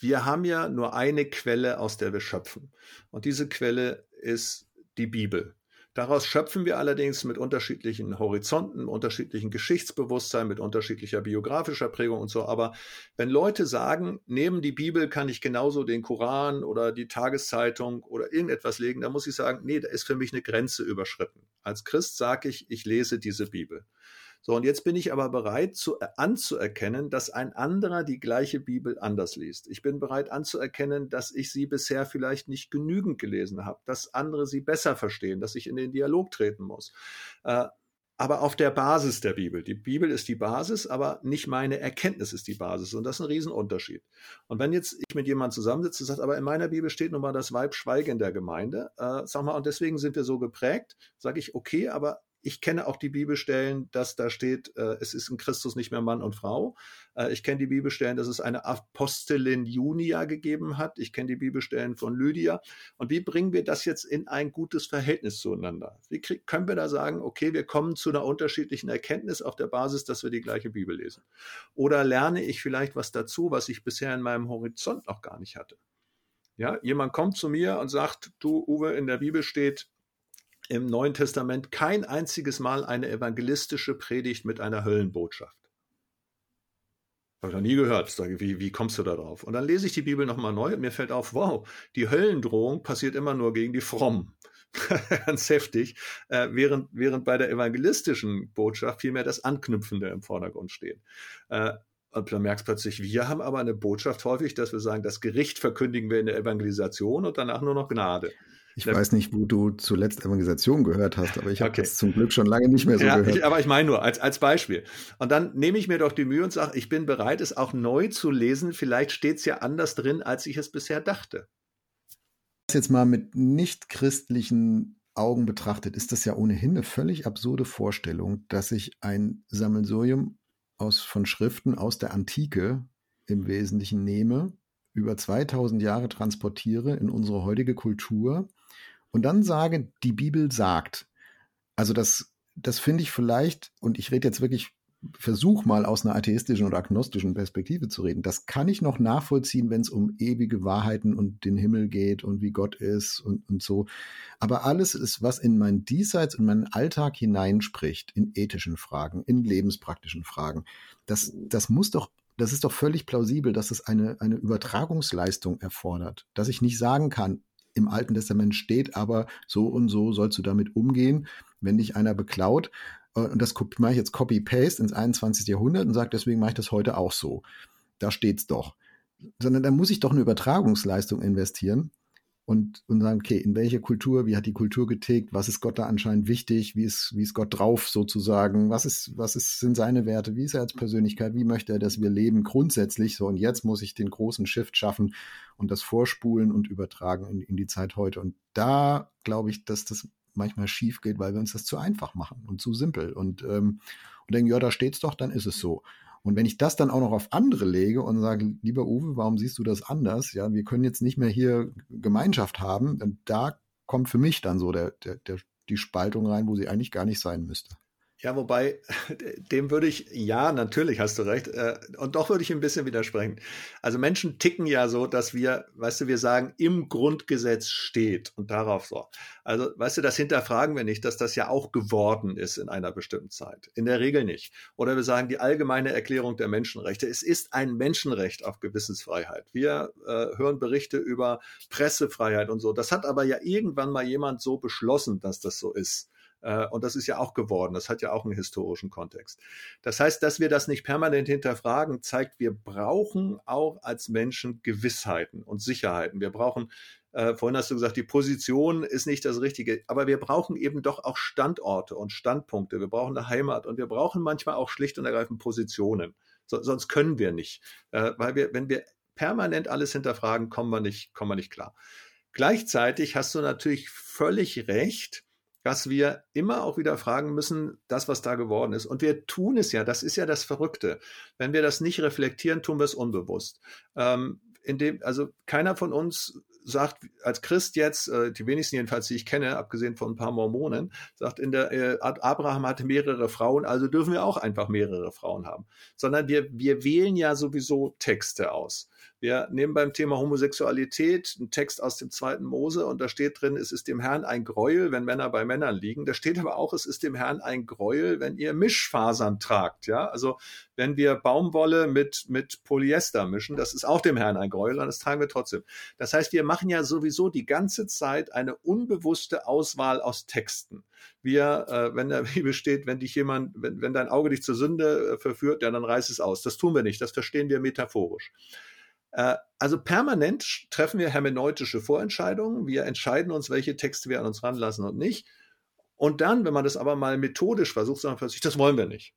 wir 0.00 0.24
haben 0.24 0.44
ja 0.44 0.68
nur 0.68 0.94
eine 0.94 1.24
Quelle, 1.24 1.78
aus 1.78 1.96
der 1.96 2.12
wir 2.12 2.20
schöpfen. 2.20 2.72
Und 3.10 3.24
diese 3.24 3.48
Quelle 3.48 4.06
ist 4.20 4.68
die 4.96 5.06
Bibel. 5.06 5.54
Daraus 5.98 6.28
schöpfen 6.28 6.64
wir 6.64 6.78
allerdings 6.78 7.24
mit 7.24 7.38
unterschiedlichen 7.38 8.20
Horizonten, 8.20 8.86
unterschiedlichen 8.86 9.50
Geschichtsbewusstsein, 9.50 10.46
mit 10.46 10.60
unterschiedlicher 10.60 11.20
biografischer 11.22 11.88
Prägung 11.88 12.20
und 12.20 12.28
so. 12.28 12.44
Aber 12.46 12.72
wenn 13.16 13.28
Leute 13.28 13.66
sagen, 13.66 14.20
neben 14.26 14.62
die 14.62 14.70
Bibel 14.70 15.08
kann 15.08 15.28
ich 15.28 15.40
genauso 15.40 15.82
den 15.82 16.02
Koran 16.02 16.62
oder 16.62 16.92
die 16.92 17.08
Tageszeitung 17.08 18.04
oder 18.04 18.32
irgendetwas 18.32 18.78
legen, 18.78 19.00
dann 19.00 19.10
muss 19.10 19.26
ich 19.26 19.34
sagen, 19.34 19.62
nee, 19.64 19.80
da 19.80 19.88
ist 19.88 20.04
für 20.04 20.14
mich 20.14 20.32
eine 20.32 20.42
Grenze 20.42 20.84
überschritten. 20.84 21.40
Als 21.62 21.82
Christ 21.82 22.16
sage 22.16 22.48
ich, 22.48 22.70
ich 22.70 22.84
lese 22.84 23.18
diese 23.18 23.48
Bibel. 23.48 23.84
So, 24.40 24.54
und 24.54 24.64
jetzt 24.64 24.84
bin 24.84 24.96
ich 24.96 25.12
aber 25.12 25.28
bereit 25.28 25.76
zu, 25.76 25.98
äh, 26.00 26.08
anzuerkennen, 26.16 27.10
dass 27.10 27.30
ein 27.30 27.52
anderer 27.52 28.04
die 28.04 28.20
gleiche 28.20 28.60
Bibel 28.60 28.98
anders 28.98 29.36
liest. 29.36 29.68
Ich 29.68 29.82
bin 29.82 30.00
bereit 30.00 30.30
anzuerkennen, 30.30 31.08
dass 31.08 31.34
ich 31.34 31.52
sie 31.52 31.66
bisher 31.66 32.06
vielleicht 32.06 32.48
nicht 32.48 32.70
genügend 32.70 33.18
gelesen 33.18 33.64
habe, 33.64 33.80
dass 33.84 34.14
andere 34.14 34.46
sie 34.46 34.60
besser 34.60 34.96
verstehen, 34.96 35.40
dass 35.40 35.54
ich 35.54 35.66
in 35.66 35.76
den 35.76 35.92
Dialog 35.92 36.30
treten 36.30 36.64
muss. 36.64 36.92
Äh, 37.44 37.66
aber 38.20 38.42
auf 38.42 38.56
der 38.56 38.72
Basis 38.72 39.20
der 39.20 39.32
Bibel. 39.34 39.62
Die 39.62 39.74
Bibel 39.74 40.10
ist 40.10 40.26
die 40.26 40.34
Basis, 40.34 40.88
aber 40.88 41.20
nicht 41.22 41.46
meine 41.46 41.78
Erkenntnis 41.78 42.32
ist 42.32 42.48
die 42.48 42.54
Basis. 42.54 42.92
Und 42.92 43.04
das 43.04 43.16
ist 43.16 43.20
ein 43.20 43.28
Riesenunterschied. 43.28 44.02
Und 44.48 44.58
wenn 44.58 44.72
jetzt 44.72 45.00
ich 45.08 45.14
mit 45.14 45.28
jemandem 45.28 45.54
zusammensitze 45.54 46.02
und 46.02 46.08
sagt, 46.08 46.20
aber 46.20 46.36
in 46.36 46.42
meiner 46.42 46.66
Bibel 46.66 46.90
steht 46.90 47.12
nun 47.12 47.20
mal 47.20 47.32
das 47.32 47.52
Weib 47.52 47.74
Schweige 47.74 48.10
in 48.10 48.18
der 48.18 48.32
Gemeinde, 48.32 48.90
äh, 48.98 49.22
sag 49.24 49.44
mal, 49.44 49.54
und 49.54 49.66
deswegen 49.66 49.98
sind 49.98 50.16
wir 50.16 50.24
so 50.24 50.40
geprägt, 50.40 50.96
sage 51.16 51.38
ich, 51.38 51.54
okay, 51.54 51.90
aber 51.90 52.20
ich 52.42 52.60
kenne 52.60 52.86
auch 52.86 52.96
die 52.96 53.08
Bibelstellen, 53.08 53.88
dass 53.90 54.16
da 54.16 54.30
steht, 54.30 54.76
äh, 54.76 54.96
es 55.00 55.14
ist 55.14 55.28
in 55.28 55.36
Christus 55.36 55.76
nicht 55.76 55.90
mehr 55.90 56.00
Mann 56.00 56.22
und 56.22 56.34
Frau. 56.34 56.76
Äh, 57.14 57.32
ich 57.32 57.42
kenne 57.42 57.58
die 57.58 57.66
Bibelstellen, 57.66 58.16
dass 58.16 58.28
es 58.28 58.40
eine 58.40 58.64
Apostelin 58.64 59.64
Junia 59.66 60.24
gegeben 60.24 60.78
hat. 60.78 60.98
Ich 60.98 61.12
kenne 61.12 61.28
die 61.28 61.36
Bibelstellen 61.36 61.96
von 61.96 62.14
Lydia. 62.14 62.60
Und 62.96 63.10
wie 63.10 63.20
bringen 63.20 63.52
wir 63.52 63.64
das 63.64 63.84
jetzt 63.84 64.04
in 64.04 64.28
ein 64.28 64.52
gutes 64.52 64.86
Verhältnis 64.86 65.40
zueinander? 65.40 65.98
Wie 66.08 66.20
krieg, 66.20 66.46
können 66.46 66.68
wir 66.68 66.76
da 66.76 66.88
sagen, 66.88 67.20
okay, 67.20 67.52
wir 67.52 67.64
kommen 67.64 67.96
zu 67.96 68.10
einer 68.10 68.24
unterschiedlichen 68.24 68.88
Erkenntnis 68.88 69.42
auf 69.42 69.56
der 69.56 69.66
Basis, 69.66 70.04
dass 70.04 70.22
wir 70.22 70.30
die 70.30 70.40
gleiche 70.40 70.70
Bibel 70.70 70.96
lesen? 70.96 71.24
Oder 71.74 72.04
lerne 72.04 72.44
ich 72.44 72.62
vielleicht 72.62 72.94
was 72.94 73.10
dazu, 73.10 73.50
was 73.50 73.68
ich 73.68 73.84
bisher 73.84 74.14
in 74.14 74.22
meinem 74.22 74.48
Horizont 74.48 75.06
noch 75.06 75.22
gar 75.22 75.38
nicht 75.38 75.56
hatte? 75.56 75.76
Ja, 76.56 76.78
jemand 76.82 77.12
kommt 77.12 77.36
zu 77.36 77.48
mir 77.48 77.78
und 77.78 77.88
sagt, 77.88 78.32
du, 78.40 78.64
Uwe, 78.66 78.94
in 78.94 79.06
der 79.06 79.18
Bibel 79.18 79.44
steht, 79.44 79.88
im 80.68 80.86
Neuen 80.86 81.14
Testament 81.14 81.72
kein 81.72 82.04
einziges 82.04 82.60
Mal 82.60 82.84
eine 82.84 83.08
evangelistische 83.08 83.94
Predigt 83.94 84.44
mit 84.44 84.60
einer 84.60 84.84
Höllenbotschaft. 84.84 85.56
Habe 87.40 87.52
ich 87.52 87.54
noch 87.54 87.62
nie 87.62 87.76
gehört. 87.76 88.16
Wie, 88.40 88.58
wie 88.58 88.72
kommst 88.72 88.98
du 88.98 89.02
da 89.02 89.14
drauf? 89.14 89.44
Und 89.44 89.52
dann 89.52 89.64
lese 89.64 89.86
ich 89.86 89.92
die 89.92 90.02
Bibel 90.02 90.26
nochmal 90.26 90.52
neu 90.52 90.74
und 90.74 90.80
mir 90.80 90.90
fällt 90.90 91.12
auf, 91.12 91.34
wow, 91.34 91.68
die 91.94 92.10
Höllendrohung 92.10 92.82
passiert 92.82 93.14
immer 93.14 93.34
nur 93.34 93.52
gegen 93.52 93.72
die 93.72 93.80
Frommen. 93.80 94.34
Ganz 95.26 95.48
heftig. 95.48 95.96
Äh, 96.28 96.48
während, 96.52 96.88
während 96.92 97.24
bei 97.24 97.38
der 97.38 97.50
evangelistischen 97.50 98.52
Botschaft 98.52 99.00
vielmehr 99.00 99.24
das 99.24 99.44
Anknüpfende 99.44 100.08
im 100.08 100.22
Vordergrund 100.22 100.72
steht. 100.72 101.00
Äh, 101.48 101.74
und 102.10 102.32
dann 102.32 102.42
merkst 102.42 102.66
du 102.66 102.72
plötzlich, 102.72 103.02
wir 103.02 103.28
haben 103.28 103.40
aber 103.40 103.58
eine 103.58 103.74
Botschaft 103.74 104.24
häufig, 104.24 104.54
dass 104.54 104.72
wir 104.72 104.80
sagen, 104.80 105.02
das 105.02 105.20
Gericht 105.20 105.58
verkündigen 105.58 106.10
wir 106.10 106.20
in 106.20 106.26
der 106.26 106.36
Evangelisation 106.36 107.24
und 107.24 107.38
danach 107.38 107.60
nur 107.60 107.74
noch 107.74 107.88
Gnade. 107.88 108.32
Ich 108.78 108.84
ja. 108.84 108.94
weiß 108.94 109.10
nicht, 109.10 109.32
wo 109.32 109.44
du 109.44 109.70
zuletzt 109.70 110.24
Evangelisation 110.24 110.84
gehört 110.84 111.16
hast, 111.16 111.36
aber 111.36 111.50
ich 111.50 111.62
habe 111.62 111.70
okay. 111.70 111.82
das 111.82 111.96
zum 111.96 112.12
Glück 112.12 112.32
schon 112.32 112.46
lange 112.46 112.68
nicht 112.68 112.86
mehr 112.86 112.96
so 112.96 113.06
ja, 113.06 113.16
gehört. 113.16 113.34
Ich, 113.34 113.44
aber 113.44 113.58
ich 113.58 113.66
meine 113.66 113.88
nur 113.88 114.02
als, 114.02 114.20
als 114.20 114.38
Beispiel. 114.38 114.84
Und 115.18 115.32
dann 115.32 115.52
nehme 115.56 115.78
ich 115.78 115.88
mir 115.88 115.98
doch 115.98 116.12
die 116.12 116.24
Mühe 116.24 116.44
und 116.44 116.52
sage, 116.52 116.78
ich 116.78 116.88
bin 116.88 117.04
bereit, 117.04 117.40
es 117.40 117.56
auch 117.56 117.72
neu 117.72 118.06
zu 118.06 118.30
lesen. 118.30 118.72
Vielleicht 118.72 119.10
steht 119.10 119.38
es 119.38 119.44
ja 119.44 119.58
anders 119.58 119.96
drin, 119.96 120.22
als 120.22 120.46
ich 120.46 120.56
es 120.58 120.70
bisher 120.70 121.00
dachte. 121.00 121.48
Das 122.68 122.74
jetzt 122.74 122.88
mal 122.88 123.04
mit 123.04 123.34
nicht 123.34 123.88
christlichen 123.88 125.00
Augen 125.14 125.44
betrachtet, 125.44 125.96
ist 125.96 126.12
das 126.12 126.24
ja 126.24 126.36
ohnehin 126.36 126.70
eine 126.70 126.84
völlig 126.84 127.26
absurde 127.26 127.64
Vorstellung, 127.64 128.44
dass 128.46 128.70
ich 128.70 128.92
ein 129.00 129.44
Sammelsurium 129.48 130.38
aus, 130.76 131.00
von 131.00 131.26
Schriften 131.26 131.74
aus 131.74 131.98
der 131.98 132.14
Antike 132.14 132.86
im 133.26 133.48
Wesentlichen 133.48 134.04
nehme, 134.04 134.52
über 134.94 135.16
2000 135.16 135.82
Jahre 135.82 136.08
transportiere 136.08 136.94
in 136.94 137.10
unsere 137.10 137.42
heutige 137.42 137.74
Kultur 137.74 138.46
und 139.10 139.22
dann 139.22 139.42
sage, 139.42 139.92
die 140.02 140.12
Bibel 140.12 140.50
sagt. 140.52 141.08
Also 141.76 141.92
das, 141.92 142.32
das 142.54 142.78
finde 142.78 143.02
ich 143.02 143.10
vielleicht, 143.10 143.72
und 143.80 143.98
ich 143.98 144.10
rede 144.10 144.28
jetzt 144.28 144.40
wirklich, 144.40 144.72
versuch 145.16 145.64
mal 145.64 145.86
aus 145.86 146.04
einer 146.04 146.16
atheistischen 146.16 146.66
oder 146.66 146.78
agnostischen 146.78 147.34
Perspektive 147.34 147.88
zu 147.88 148.02
reden. 148.02 148.22
Das 148.22 148.46
kann 148.46 148.66
ich 148.66 148.82
noch 148.82 148.98
nachvollziehen, 148.98 149.70
wenn 149.70 149.80
es 149.80 149.90
um 149.90 150.16
ewige 150.18 150.64
Wahrheiten 150.64 151.14
und 151.14 151.44
den 151.44 151.56
Himmel 151.56 151.88
geht 151.88 152.24
und 152.24 152.40
wie 152.40 152.50
Gott 152.50 152.74
ist 152.74 153.20
und, 153.20 153.48
und 153.48 153.62
so. 153.62 153.86
Aber 154.40 154.64
alles 154.64 154.94
ist, 154.94 155.22
was 155.22 155.38
in 155.38 155.56
mein 155.56 155.84
Diesseits 155.84 156.34
und 156.34 156.46
meinen 156.46 156.66
Alltag 156.72 157.16
hineinspricht, 157.16 158.10
in 158.16 158.32
ethischen 158.34 158.76
Fragen, 158.76 159.22
in 159.22 159.44
lebenspraktischen 159.44 160.24
Fragen, 160.24 160.64
das, 161.06 161.32
das 161.48 161.68
muss 161.68 161.90
doch 161.90 162.10
das 162.38 162.52
ist 162.52 162.62
doch 162.62 162.70
völlig 162.70 163.04
plausibel, 163.04 163.52
dass 163.52 163.72
es 163.72 163.80
eine, 163.80 164.16
eine 164.20 164.36
Übertragungsleistung 164.36 165.60
erfordert. 165.60 166.28
Dass 166.34 166.46
ich 166.46 166.62
nicht 166.62 166.78
sagen 166.78 167.10
kann, 167.10 167.42
im 167.78 167.88
Alten 167.88 168.14
Testament 168.14 168.54
steht, 168.54 168.96
aber 168.96 169.26
so 169.46 169.66
und 169.68 169.88
so 169.88 170.12
sollst 170.12 170.38
du 170.38 170.42
damit 170.42 170.76
umgehen, 170.76 171.26
wenn 171.60 171.78
dich 171.78 171.96
einer 171.96 172.14
beklaut. 172.14 172.70
Äh, 173.14 173.20
und 173.20 173.40
das 173.40 173.54
mache 173.78 173.92
ich 173.92 173.98
jetzt 173.98 174.12
Copy-Paste 174.12 174.82
ins 174.82 174.92
21. 174.92 175.46
Jahrhundert 175.46 175.86
und 175.86 175.94
sage, 175.94 176.10
deswegen 176.10 176.40
mache 176.40 176.50
ich 176.50 176.56
das 176.56 176.72
heute 176.72 176.96
auch 176.96 177.12
so. 177.12 177.42
Da 177.98 178.10
steht's 178.10 178.46
doch. 178.46 178.74
Sondern 179.42 179.62
da 179.62 179.70
muss 179.70 179.90
ich 179.90 180.00
doch 180.00 180.12
eine 180.12 180.20
Übertragungsleistung 180.20 181.22
investieren 181.22 181.90
und, 182.48 182.82
und 182.86 183.02
sagen, 183.02 183.20
okay, 183.20 183.36
in 183.36 183.54
welche 183.54 183.78
Kultur, 183.78 184.24
wie 184.24 184.34
hat 184.34 184.46
die 184.46 184.54
Kultur 184.54 184.86
getickt, 184.86 185.34
was 185.34 185.50
ist 185.50 185.60
Gott 185.60 185.78
da 185.78 185.84
anscheinend 185.84 186.28
wichtig, 186.28 186.76
wie 186.76 186.84
ist, 186.84 187.14
wie 187.14 187.20
ist 187.20 187.34
Gott 187.34 187.58
drauf 187.58 187.90
sozusagen, 187.90 188.70
was 188.70 188.86
ist, 188.86 189.18
was 189.18 189.36
ist, 189.36 189.60
sind 189.60 189.76
seine 189.76 190.06
Werte, 190.06 190.34
wie 190.34 190.44
ist 190.44 190.54
er 190.54 190.62
als 190.62 190.72
Persönlichkeit, 190.72 191.34
wie 191.34 191.44
möchte 191.44 191.74
er, 191.74 191.78
dass 191.78 192.00
wir 192.00 192.08
leben 192.08 192.44
grundsätzlich? 192.44 193.18
So 193.18 193.26
und 193.26 193.36
jetzt 193.36 193.66
muss 193.66 193.82
ich 193.82 193.92
den 193.92 194.08
großen 194.08 194.46
Shift 194.46 194.78
schaffen 194.78 195.14
und 195.58 195.70
das 195.70 195.82
vorspulen 195.82 196.50
und 196.50 196.68
übertragen 196.68 197.26
in, 197.26 197.42
in 197.42 197.56
die 197.58 197.66
Zeit 197.66 197.96
heute. 197.96 198.22
Und 198.22 198.34
da 198.54 199.10
glaube 199.24 199.50
ich, 199.50 199.66
dass 199.66 199.84
das 199.84 200.08
manchmal 200.32 200.68
schief 200.68 201.02
geht, 201.02 201.18
weil 201.18 201.34
wir 201.34 201.40
uns 201.40 201.52
das 201.52 201.66
zu 201.66 201.76
einfach 201.76 202.14
machen 202.14 202.44
und 202.46 202.62
zu 202.62 202.72
simpel. 202.72 203.12
Und, 203.12 203.42
ähm, 203.42 203.80
und 204.26 204.34
denken, 204.34 204.50
ja, 204.50 204.58
da 204.58 204.70
steht's 204.70 205.00
doch, 205.00 205.14
dann 205.14 205.32
ist 205.32 205.44
es 205.44 205.58
so. 205.58 205.82
Und 206.22 206.36
wenn 206.36 206.46
ich 206.46 206.58
das 206.58 206.76
dann 206.76 206.90
auch 206.90 207.00
noch 207.00 207.12
auf 207.12 207.28
andere 207.32 207.64
lege 207.64 208.02
und 208.02 208.20
sage, 208.20 208.54
lieber 208.62 208.86
Uwe, 208.86 209.16
warum 209.16 209.38
siehst 209.38 209.58
du 209.58 209.62
das 209.62 209.82
anders? 209.82 210.32
Ja, 210.32 210.52
wir 210.52 210.64
können 210.64 210.84
jetzt 210.84 211.02
nicht 211.02 211.18
mehr 211.18 211.28
hier 211.28 211.72
Gemeinschaft 211.88 212.60
haben. 212.60 213.20
Da 213.24 213.58
kommt 213.86 214.08
für 214.08 214.18
mich 214.18 214.40
dann 214.40 214.58
so 214.58 214.72
der, 214.72 214.92
der, 215.04 215.16
der, 215.16 215.38
die 215.68 215.76
Spaltung 215.76 216.26
rein, 216.26 216.46
wo 216.46 216.56
sie 216.56 216.68
eigentlich 216.68 216.90
gar 216.90 217.04
nicht 217.04 217.20
sein 217.20 217.44
müsste. 217.44 217.76
Ja, 218.20 218.34
wobei, 218.34 218.80
dem 219.52 219.70
würde 219.70 219.86
ich, 219.86 220.08
ja, 220.10 220.50
natürlich 220.50 220.98
hast 220.98 221.20
du 221.20 221.22
recht, 221.22 221.46
äh, 221.46 221.78
und 221.98 222.16
doch 222.16 222.28
würde 222.30 222.42
ich 222.42 222.50
ein 222.50 222.58
bisschen 222.58 222.84
widersprechen. 222.84 223.40
Also 223.80 223.96
Menschen 223.98 224.40
ticken 224.40 224.66
ja 224.66 224.88
so, 224.88 225.06
dass 225.06 225.34
wir, 225.34 225.66
weißt 225.76 226.00
du, 226.00 226.06
wir 226.08 226.18
sagen, 226.18 226.52
im 226.58 226.88
Grundgesetz 226.88 227.68
steht 227.68 228.32
und 228.34 228.50
darauf 228.50 228.86
so. 228.86 229.06
Also, 229.44 229.70
weißt 229.76 229.98
du, 229.98 230.02
das 230.02 230.16
hinterfragen 230.16 230.74
wir 230.74 230.82
nicht, 230.82 231.04
dass 231.04 231.16
das 231.16 231.36
ja 231.36 231.48
auch 231.48 231.70
geworden 231.70 232.36
ist 232.36 232.56
in 232.56 232.68
einer 232.68 232.90
bestimmten 232.90 233.30
Zeit. 233.30 233.70
In 233.74 233.84
der 233.84 234.00
Regel 234.00 234.24
nicht. 234.24 234.52
Oder 234.74 234.96
wir 234.96 235.04
sagen, 235.04 235.28
die 235.28 235.38
allgemeine 235.38 235.92
Erklärung 235.92 236.36
der 236.36 236.48
Menschenrechte. 236.48 237.06
Es 237.06 237.22
ist 237.22 237.52
ein 237.52 237.74
Menschenrecht 237.74 238.44
auf 238.44 238.58
Gewissensfreiheit. 238.58 239.46
Wir 239.52 239.92
äh, 240.08 240.36
hören 240.36 240.58
Berichte 240.58 240.96
über 240.96 241.38
Pressefreiheit 241.70 242.50
und 242.50 242.58
so. 242.58 242.72
Das 242.72 242.90
hat 242.90 243.06
aber 243.06 243.22
ja 243.22 243.36
irgendwann 243.42 243.92
mal 243.92 244.04
jemand 244.04 244.42
so 244.42 244.58
beschlossen, 244.58 245.20
dass 245.20 245.38
das 245.38 245.60
so 245.60 245.72
ist. 245.72 246.10
Äh, 246.42 246.66
und 246.66 246.84
das 246.84 246.96
ist 246.96 247.06
ja 247.06 247.18
auch 247.18 247.34
geworden. 247.34 247.74
Das 247.74 247.88
hat 247.88 248.02
ja 248.02 248.12
auch 248.12 248.24
einen 248.24 248.34
historischen 248.34 248.90
Kontext. 248.90 249.40
Das 249.82 250.00
heißt, 250.00 250.22
dass 250.22 250.40
wir 250.40 250.48
das 250.48 250.68
nicht 250.68 250.84
permanent 250.84 251.28
hinterfragen, 251.28 252.02
zeigt, 252.02 252.38
wir 252.38 252.52
brauchen 252.52 253.38
auch 253.44 253.78
als 253.82 254.08
Menschen 254.08 254.60
Gewissheiten 254.62 255.42
und 255.42 255.60
Sicherheiten. 255.60 256.20
Wir 256.20 256.30
brauchen, 256.30 256.70
äh, 257.12 257.34
vorhin 257.34 257.56
hast 257.56 257.70
du 257.70 257.74
gesagt, 257.74 257.96
die 257.96 258.02
Position 258.02 258.84
ist 258.84 259.06
nicht 259.06 259.24
das 259.24 259.40
Richtige, 259.40 259.82
aber 259.86 260.06
wir 260.06 260.18
brauchen 260.18 260.56
eben 260.56 260.82
doch 260.82 261.04
auch 261.04 261.16
Standorte 261.16 261.96
und 261.96 262.12
Standpunkte. 262.12 262.80
Wir 262.80 262.88
brauchen 262.88 263.16
eine 263.16 263.28
Heimat 263.28 263.66
und 263.66 263.78
wir 263.78 263.86
brauchen 263.86 264.22
manchmal 264.22 264.54
auch 264.56 264.68
schlicht 264.68 264.98
und 264.98 265.04
ergreifend 265.04 265.40
Positionen. 265.40 266.14
So, 266.46 266.62
sonst 266.62 266.88
können 266.88 267.18
wir 267.18 267.32
nicht. 267.32 267.62
Äh, 267.90 268.12
weil 268.16 268.34
wir, 268.34 268.54
wenn 268.54 268.68
wir 268.68 268.84
permanent 269.14 269.68
alles 269.68 269.92
hinterfragen, 269.92 270.48
kommen 270.48 270.70
wir 270.70 270.80
nicht, 270.80 271.12
kommen 271.12 271.30
wir 271.32 271.36
nicht 271.36 271.50
klar. 271.50 271.74
Gleichzeitig 272.32 273.16
hast 273.16 273.34
du 273.34 273.40
natürlich 273.40 273.90
völlig 273.90 274.68
recht, 274.68 275.24
dass 275.62 275.88
wir 275.88 276.24
immer 276.32 276.62
auch 276.64 276.78
wieder 276.78 276.96
fragen 276.96 277.34
müssen, 277.34 277.78
das, 277.88 278.08
was 278.08 278.22
da 278.22 278.34
geworden 278.36 278.72
ist. 278.72 278.86
Und 278.86 279.02
wir 279.02 279.26
tun 279.26 279.56
es 279.56 279.72
ja, 279.72 279.84
das 279.84 280.02
ist 280.02 280.16
ja 280.16 280.26
das 280.26 280.44
Verrückte. 280.44 281.00
Wenn 281.36 281.52
wir 281.52 281.62
das 281.62 281.80
nicht 281.80 282.00
reflektieren, 282.00 282.62
tun 282.62 282.78
wir 282.78 282.84
es 282.84 282.94
unbewusst. 282.94 283.60
Ähm, 283.96 284.40
indem, 284.62 285.00
also 285.02 285.28
keiner 285.46 285.76
von 285.76 285.92
uns 285.92 286.42
sagt 286.68 287.08
als 287.22 287.40
Christ 287.40 287.76
jetzt, 287.76 288.08
äh, 288.08 288.30
die 288.30 288.46
wenigsten 288.46 288.76
jedenfalls, 288.76 289.08
die 289.08 289.14
ich 289.14 289.24
kenne, 289.24 289.56
abgesehen 289.56 289.96
von 289.96 290.12
ein 290.12 290.16
paar 290.16 290.32
Mormonen, 290.32 290.92
sagt 291.14 291.38
in 291.38 291.50
der 291.50 291.72
äh, 291.72 291.98
Abraham 292.00 292.66
hatte 292.66 292.84
mehrere 292.84 293.28
Frauen, 293.28 293.64
also 293.64 293.88
dürfen 293.88 294.12
wir 294.12 294.22
auch 294.22 294.36
einfach 294.36 294.68
mehrere 294.68 295.10
Frauen 295.10 295.46
haben. 295.46 295.66
Sondern 295.96 296.28
wir, 296.28 296.48
wir 296.52 296.84
wählen 296.84 297.16
ja 297.16 297.34
sowieso 297.34 297.96
Texte 297.98 298.52
aus. 298.52 298.90
Wir 299.20 299.48
nehmen 299.50 299.74
beim 299.74 299.92
Thema 299.92 300.16
Homosexualität 300.16 301.36
einen 301.38 301.50
Text 301.50 301.82
aus 301.82 301.96
dem 301.96 302.10
zweiten 302.10 302.44
Mose 302.44 302.86
und 302.86 303.00
da 303.00 303.08
steht 303.08 303.40
drin, 303.40 303.56
es 303.56 303.72
ist 303.72 303.88
dem 303.88 303.98
Herrn 303.98 304.24
ein 304.24 304.44
Gräuel, 304.44 304.92
wenn 304.92 305.04
Männer 305.04 305.28
bei 305.28 305.44
Männern 305.44 305.74
liegen. 305.74 306.06
Da 306.06 306.14
steht 306.14 306.38
aber 306.38 306.56
auch, 306.56 306.72
es 306.72 306.86
ist 306.86 307.02
dem 307.02 307.16
Herrn 307.16 307.40
ein 307.40 307.66
Gräuel, 307.66 308.20
wenn 308.20 308.36
ihr 308.38 308.52
Mischfasern 308.52 309.40
tragt. 309.40 309.86
Ja, 309.86 310.06
also 310.06 310.38
wenn 310.76 310.96
wir 310.96 311.16
Baumwolle 311.16 311.88
mit, 311.88 312.26
mit 312.28 312.62
Polyester 312.62 313.26
mischen, 313.26 313.56
das 313.56 313.74
ist 313.74 313.84
auch 313.84 314.00
dem 314.00 314.16
Herrn 314.16 314.36
ein 314.36 314.50
Gräuel 314.50 314.78
und 314.78 314.86
das 314.86 315.00
tragen 315.00 315.20
wir 315.20 315.28
trotzdem. 315.28 315.64
Das 315.96 316.12
heißt, 316.12 316.32
wir 316.32 316.44
machen 316.44 316.70
ja 316.70 316.84
sowieso 316.84 317.28
die 317.28 317.44
ganze 317.44 317.88
Zeit 317.88 318.32
eine 318.32 318.54
unbewusste 318.54 319.48
Auswahl 319.48 320.00
aus 320.00 320.26
Texten. 320.26 320.84
Wir, 321.22 321.66
äh, 321.68 321.96
wenn 321.96 322.08
der 322.08 322.22
Bibel 322.34 322.52
steht, 322.52 322.86
wenn 322.86 323.00
dich 323.00 323.16
jemand, 323.16 323.52
wenn, 323.56 323.80
wenn 323.80 323.92
dein 323.92 324.08
Auge 324.08 324.30
dich 324.30 324.42
zur 324.42 324.54
Sünde 324.54 325.14
äh, 325.14 325.18
verführt, 325.18 325.62
ja, 325.62 325.70
dann 325.70 325.84
reiß 325.84 326.10
es 326.10 326.20
aus. 326.20 326.42
Das 326.42 326.56
tun 326.56 326.74
wir 326.74 326.82
nicht. 326.84 327.00
Das 327.00 327.10
verstehen 327.10 327.48
wir 327.48 327.58
metaphorisch. 327.58 328.32
Äh, 329.18 329.36
also 329.58 329.82
permanent 329.82 330.68
treffen 330.70 331.00
wir 331.00 331.10
hermeneutische 331.10 331.80
Vorentscheidungen. 331.80 332.68
Wir 332.68 332.84
entscheiden 332.84 333.32
uns, 333.32 333.50
welche 333.50 333.76
Texte 333.76 334.08
wir 334.08 334.20
an 334.20 334.26
uns 334.26 334.44
ranlassen 334.44 334.84
und 334.84 334.96
nicht. 334.96 335.26
Und 335.96 336.20
dann, 336.20 336.44
wenn 336.44 336.54
man 336.54 336.62
das 336.62 336.76
aber 336.76 336.94
mal 336.94 337.18
methodisch 337.18 337.72
versucht, 337.72 338.04
man 338.04 338.16
plötzlich, 338.16 338.40
das 338.40 338.58
wollen 338.58 338.76
wir 338.76 338.86
nicht. 338.86 339.14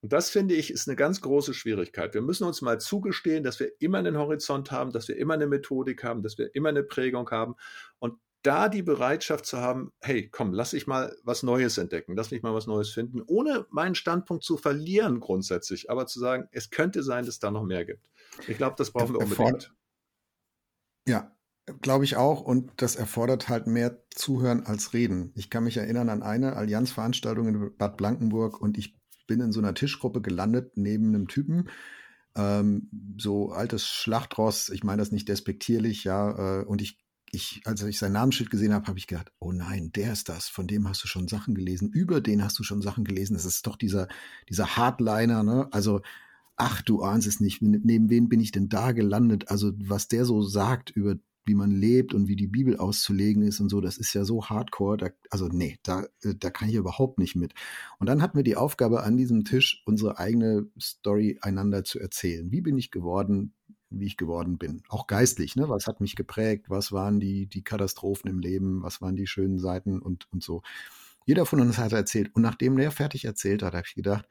Und 0.00 0.14
das 0.14 0.30
finde 0.30 0.54
ich 0.54 0.70
ist 0.70 0.88
eine 0.88 0.96
ganz 0.96 1.20
große 1.20 1.52
Schwierigkeit. 1.52 2.14
Wir 2.14 2.22
müssen 2.22 2.44
uns 2.44 2.62
mal 2.62 2.80
zugestehen, 2.80 3.44
dass 3.44 3.60
wir 3.60 3.70
immer 3.80 3.98
einen 3.98 4.16
Horizont 4.16 4.70
haben, 4.70 4.92
dass 4.92 5.08
wir 5.08 5.18
immer 5.18 5.34
eine 5.34 5.46
Methodik 5.46 6.02
haben, 6.04 6.22
dass 6.22 6.38
wir 6.38 6.54
immer 6.54 6.70
eine 6.70 6.82
Prägung 6.82 7.30
haben. 7.30 7.54
Und 7.98 8.14
da 8.42 8.70
die 8.70 8.82
Bereitschaft 8.82 9.44
zu 9.44 9.58
haben, 9.58 9.92
hey, 10.00 10.28
komm, 10.30 10.54
lass 10.54 10.72
ich 10.72 10.86
mal 10.86 11.14
was 11.22 11.42
Neues 11.42 11.76
entdecken, 11.76 12.16
lass 12.16 12.30
mich 12.30 12.42
mal 12.42 12.54
was 12.54 12.66
Neues 12.66 12.90
finden, 12.90 13.22
ohne 13.26 13.66
meinen 13.70 13.94
Standpunkt 13.94 14.44
zu 14.44 14.56
verlieren 14.56 15.20
grundsätzlich, 15.20 15.90
aber 15.90 16.06
zu 16.06 16.20
sagen, 16.20 16.48
es 16.52 16.70
könnte 16.70 17.02
sein, 17.02 17.24
dass 17.24 17.34
es 17.34 17.40
da 17.40 17.50
noch 17.50 17.64
mehr 17.64 17.84
gibt. 17.84 18.10
Ich 18.48 18.56
glaube, 18.56 18.76
das 18.76 18.90
brauchen 18.90 19.14
wir 19.14 19.20
unbedingt. 19.20 19.74
Ja, 21.06 21.36
glaube 21.80 22.04
ich 22.04 22.16
auch. 22.16 22.40
Und 22.40 22.70
das 22.76 22.96
erfordert 22.96 23.48
halt 23.48 23.66
mehr 23.66 24.04
Zuhören 24.10 24.66
als 24.66 24.92
Reden. 24.92 25.32
Ich 25.34 25.50
kann 25.50 25.64
mich 25.64 25.76
erinnern 25.76 26.08
an 26.08 26.22
eine 26.22 26.54
Allianzveranstaltung 26.56 27.48
in 27.48 27.76
Bad 27.76 27.96
Blankenburg 27.96 28.60
und 28.60 28.78
ich 28.78 28.98
bin 29.26 29.40
in 29.40 29.52
so 29.52 29.60
einer 29.60 29.74
Tischgruppe 29.74 30.20
gelandet 30.20 30.76
neben 30.76 31.08
einem 31.08 31.28
Typen, 31.28 31.70
ähm, 32.36 32.90
so 33.18 33.52
altes 33.52 33.86
Schlachtross, 33.86 34.68
ich 34.68 34.84
meine 34.84 35.00
das 35.00 35.12
nicht 35.12 35.28
despektierlich, 35.28 36.04
ja, 36.04 36.60
äh, 36.60 36.64
und 36.64 36.82
ich 36.82 37.04
ich, 37.34 37.62
als 37.64 37.82
ich 37.82 37.98
sein 37.98 38.12
Namensschild 38.12 38.50
gesehen 38.50 38.72
habe, 38.72 38.86
habe 38.86 38.98
ich 38.98 39.06
gedacht, 39.06 39.32
oh 39.40 39.52
nein, 39.52 39.90
der 39.92 40.12
ist 40.12 40.28
das, 40.28 40.48
von 40.48 40.66
dem 40.66 40.88
hast 40.88 41.02
du 41.02 41.08
schon 41.08 41.28
Sachen 41.28 41.54
gelesen, 41.54 41.90
über 41.90 42.20
den 42.20 42.44
hast 42.44 42.58
du 42.58 42.62
schon 42.62 42.80
Sachen 42.80 43.04
gelesen. 43.04 43.34
Das 43.34 43.44
ist 43.44 43.66
doch 43.66 43.76
dieser, 43.76 44.08
dieser 44.48 44.76
Hardliner, 44.76 45.42
ne? 45.42 45.68
Also, 45.72 46.00
ach, 46.56 46.82
du 46.82 47.02
ahnst 47.02 47.26
es 47.26 47.40
nicht, 47.40 47.62
neben 47.62 48.10
wen 48.10 48.28
bin 48.28 48.40
ich 48.40 48.52
denn 48.52 48.68
da 48.68 48.92
gelandet? 48.92 49.48
Also, 49.48 49.72
was 49.78 50.08
der 50.08 50.24
so 50.24 50.42
sagt 50.42 50.90
über 50.90 51.16
wie 51.46 51.54
man 51.54 51.70
lebt 51.70 52.14
und 52.14 52.26
wie 52.26 52.36
die 52.36 52.46
Bibel 52.46 52.78
auszulegen 52.78 53.42
ist 53.42 53.60
und 53.60 53.68
so, 53.68 53.80
das 53.80 53.98
ist 53.98 54.14
ja 54.14 54.24
so 54.24 54.46
hardcore, 54.46 54.96
da, 54.96 55.10
also 55.30 55.48
nee, 55.48 55.78
da, 55.82 56.04
äh, 56.22 56.34
da 56.34 56.50
kann 56.50 56.68
ich 56.68 56.74
überhaupt 56.74 57.18
nicht 57.18 57.36
mit. 57.36 57.52
Und 57.98 58.08
dann 58.08 58.22
hatten 58.22 58.36
wir 58.36 58.44
die 58.44 58.56
Aufgabe 58.56 59.02
an 59.02 59.16
diesem 59.16 59.44
Tisch, 59.44 59.82
unsere 59.84 60.18
eigene 60.18 60.66
Story 60.80 61.38
einander 61.42 61.84
zu 61.84 62.00
erzählen. 62.00 62.50
Wie 62.50 62.60
bin 62.60 62.78
ich 62.78 62.90
geworden? 62.90 63.54
wie 63.96 64.06
ich 64.06 64.16
geworden 64.16 64.58
bin. 64.58 64.82
Auch 64.88 65.06
geistlich, 65.06 65.54
ne? 65.54 65.68
Was 65.68 65.86
hat 65.86 66.00
mich 66.00 66.16
geprägt? 66.16 66.68
Was 66.68 66.90
waren 66.90 67.20
die, 67.20 67.46
die 67.46 67.62
Katastrophen 67.62 68.28
im 68.28 68.40
Leben? 68.40 68.82
Was 68.82 69.00
waren 69.00 69.14
die 69.14 69.28
schönen 69.28 69.60
Seiten 69.60 70.00
und, 70.00 70.26
und 70.32 70.42
so. 70.42 70.62
Jeder 71.26 71.46
von 71.46 71.60
uns 71.60 71.78
hat 71.78 71.92
erzählt. 71.92 72.34
Und 72.34 72.42
nachdem 72.42 72.76
der 72.76 72.90
fertig 72.90 73.24
erzählt 73.24 73.62
hat, 73.62 73.74
habe 73.74 73.86
ich 73.86 73.94
gedacht, 73.94 74.26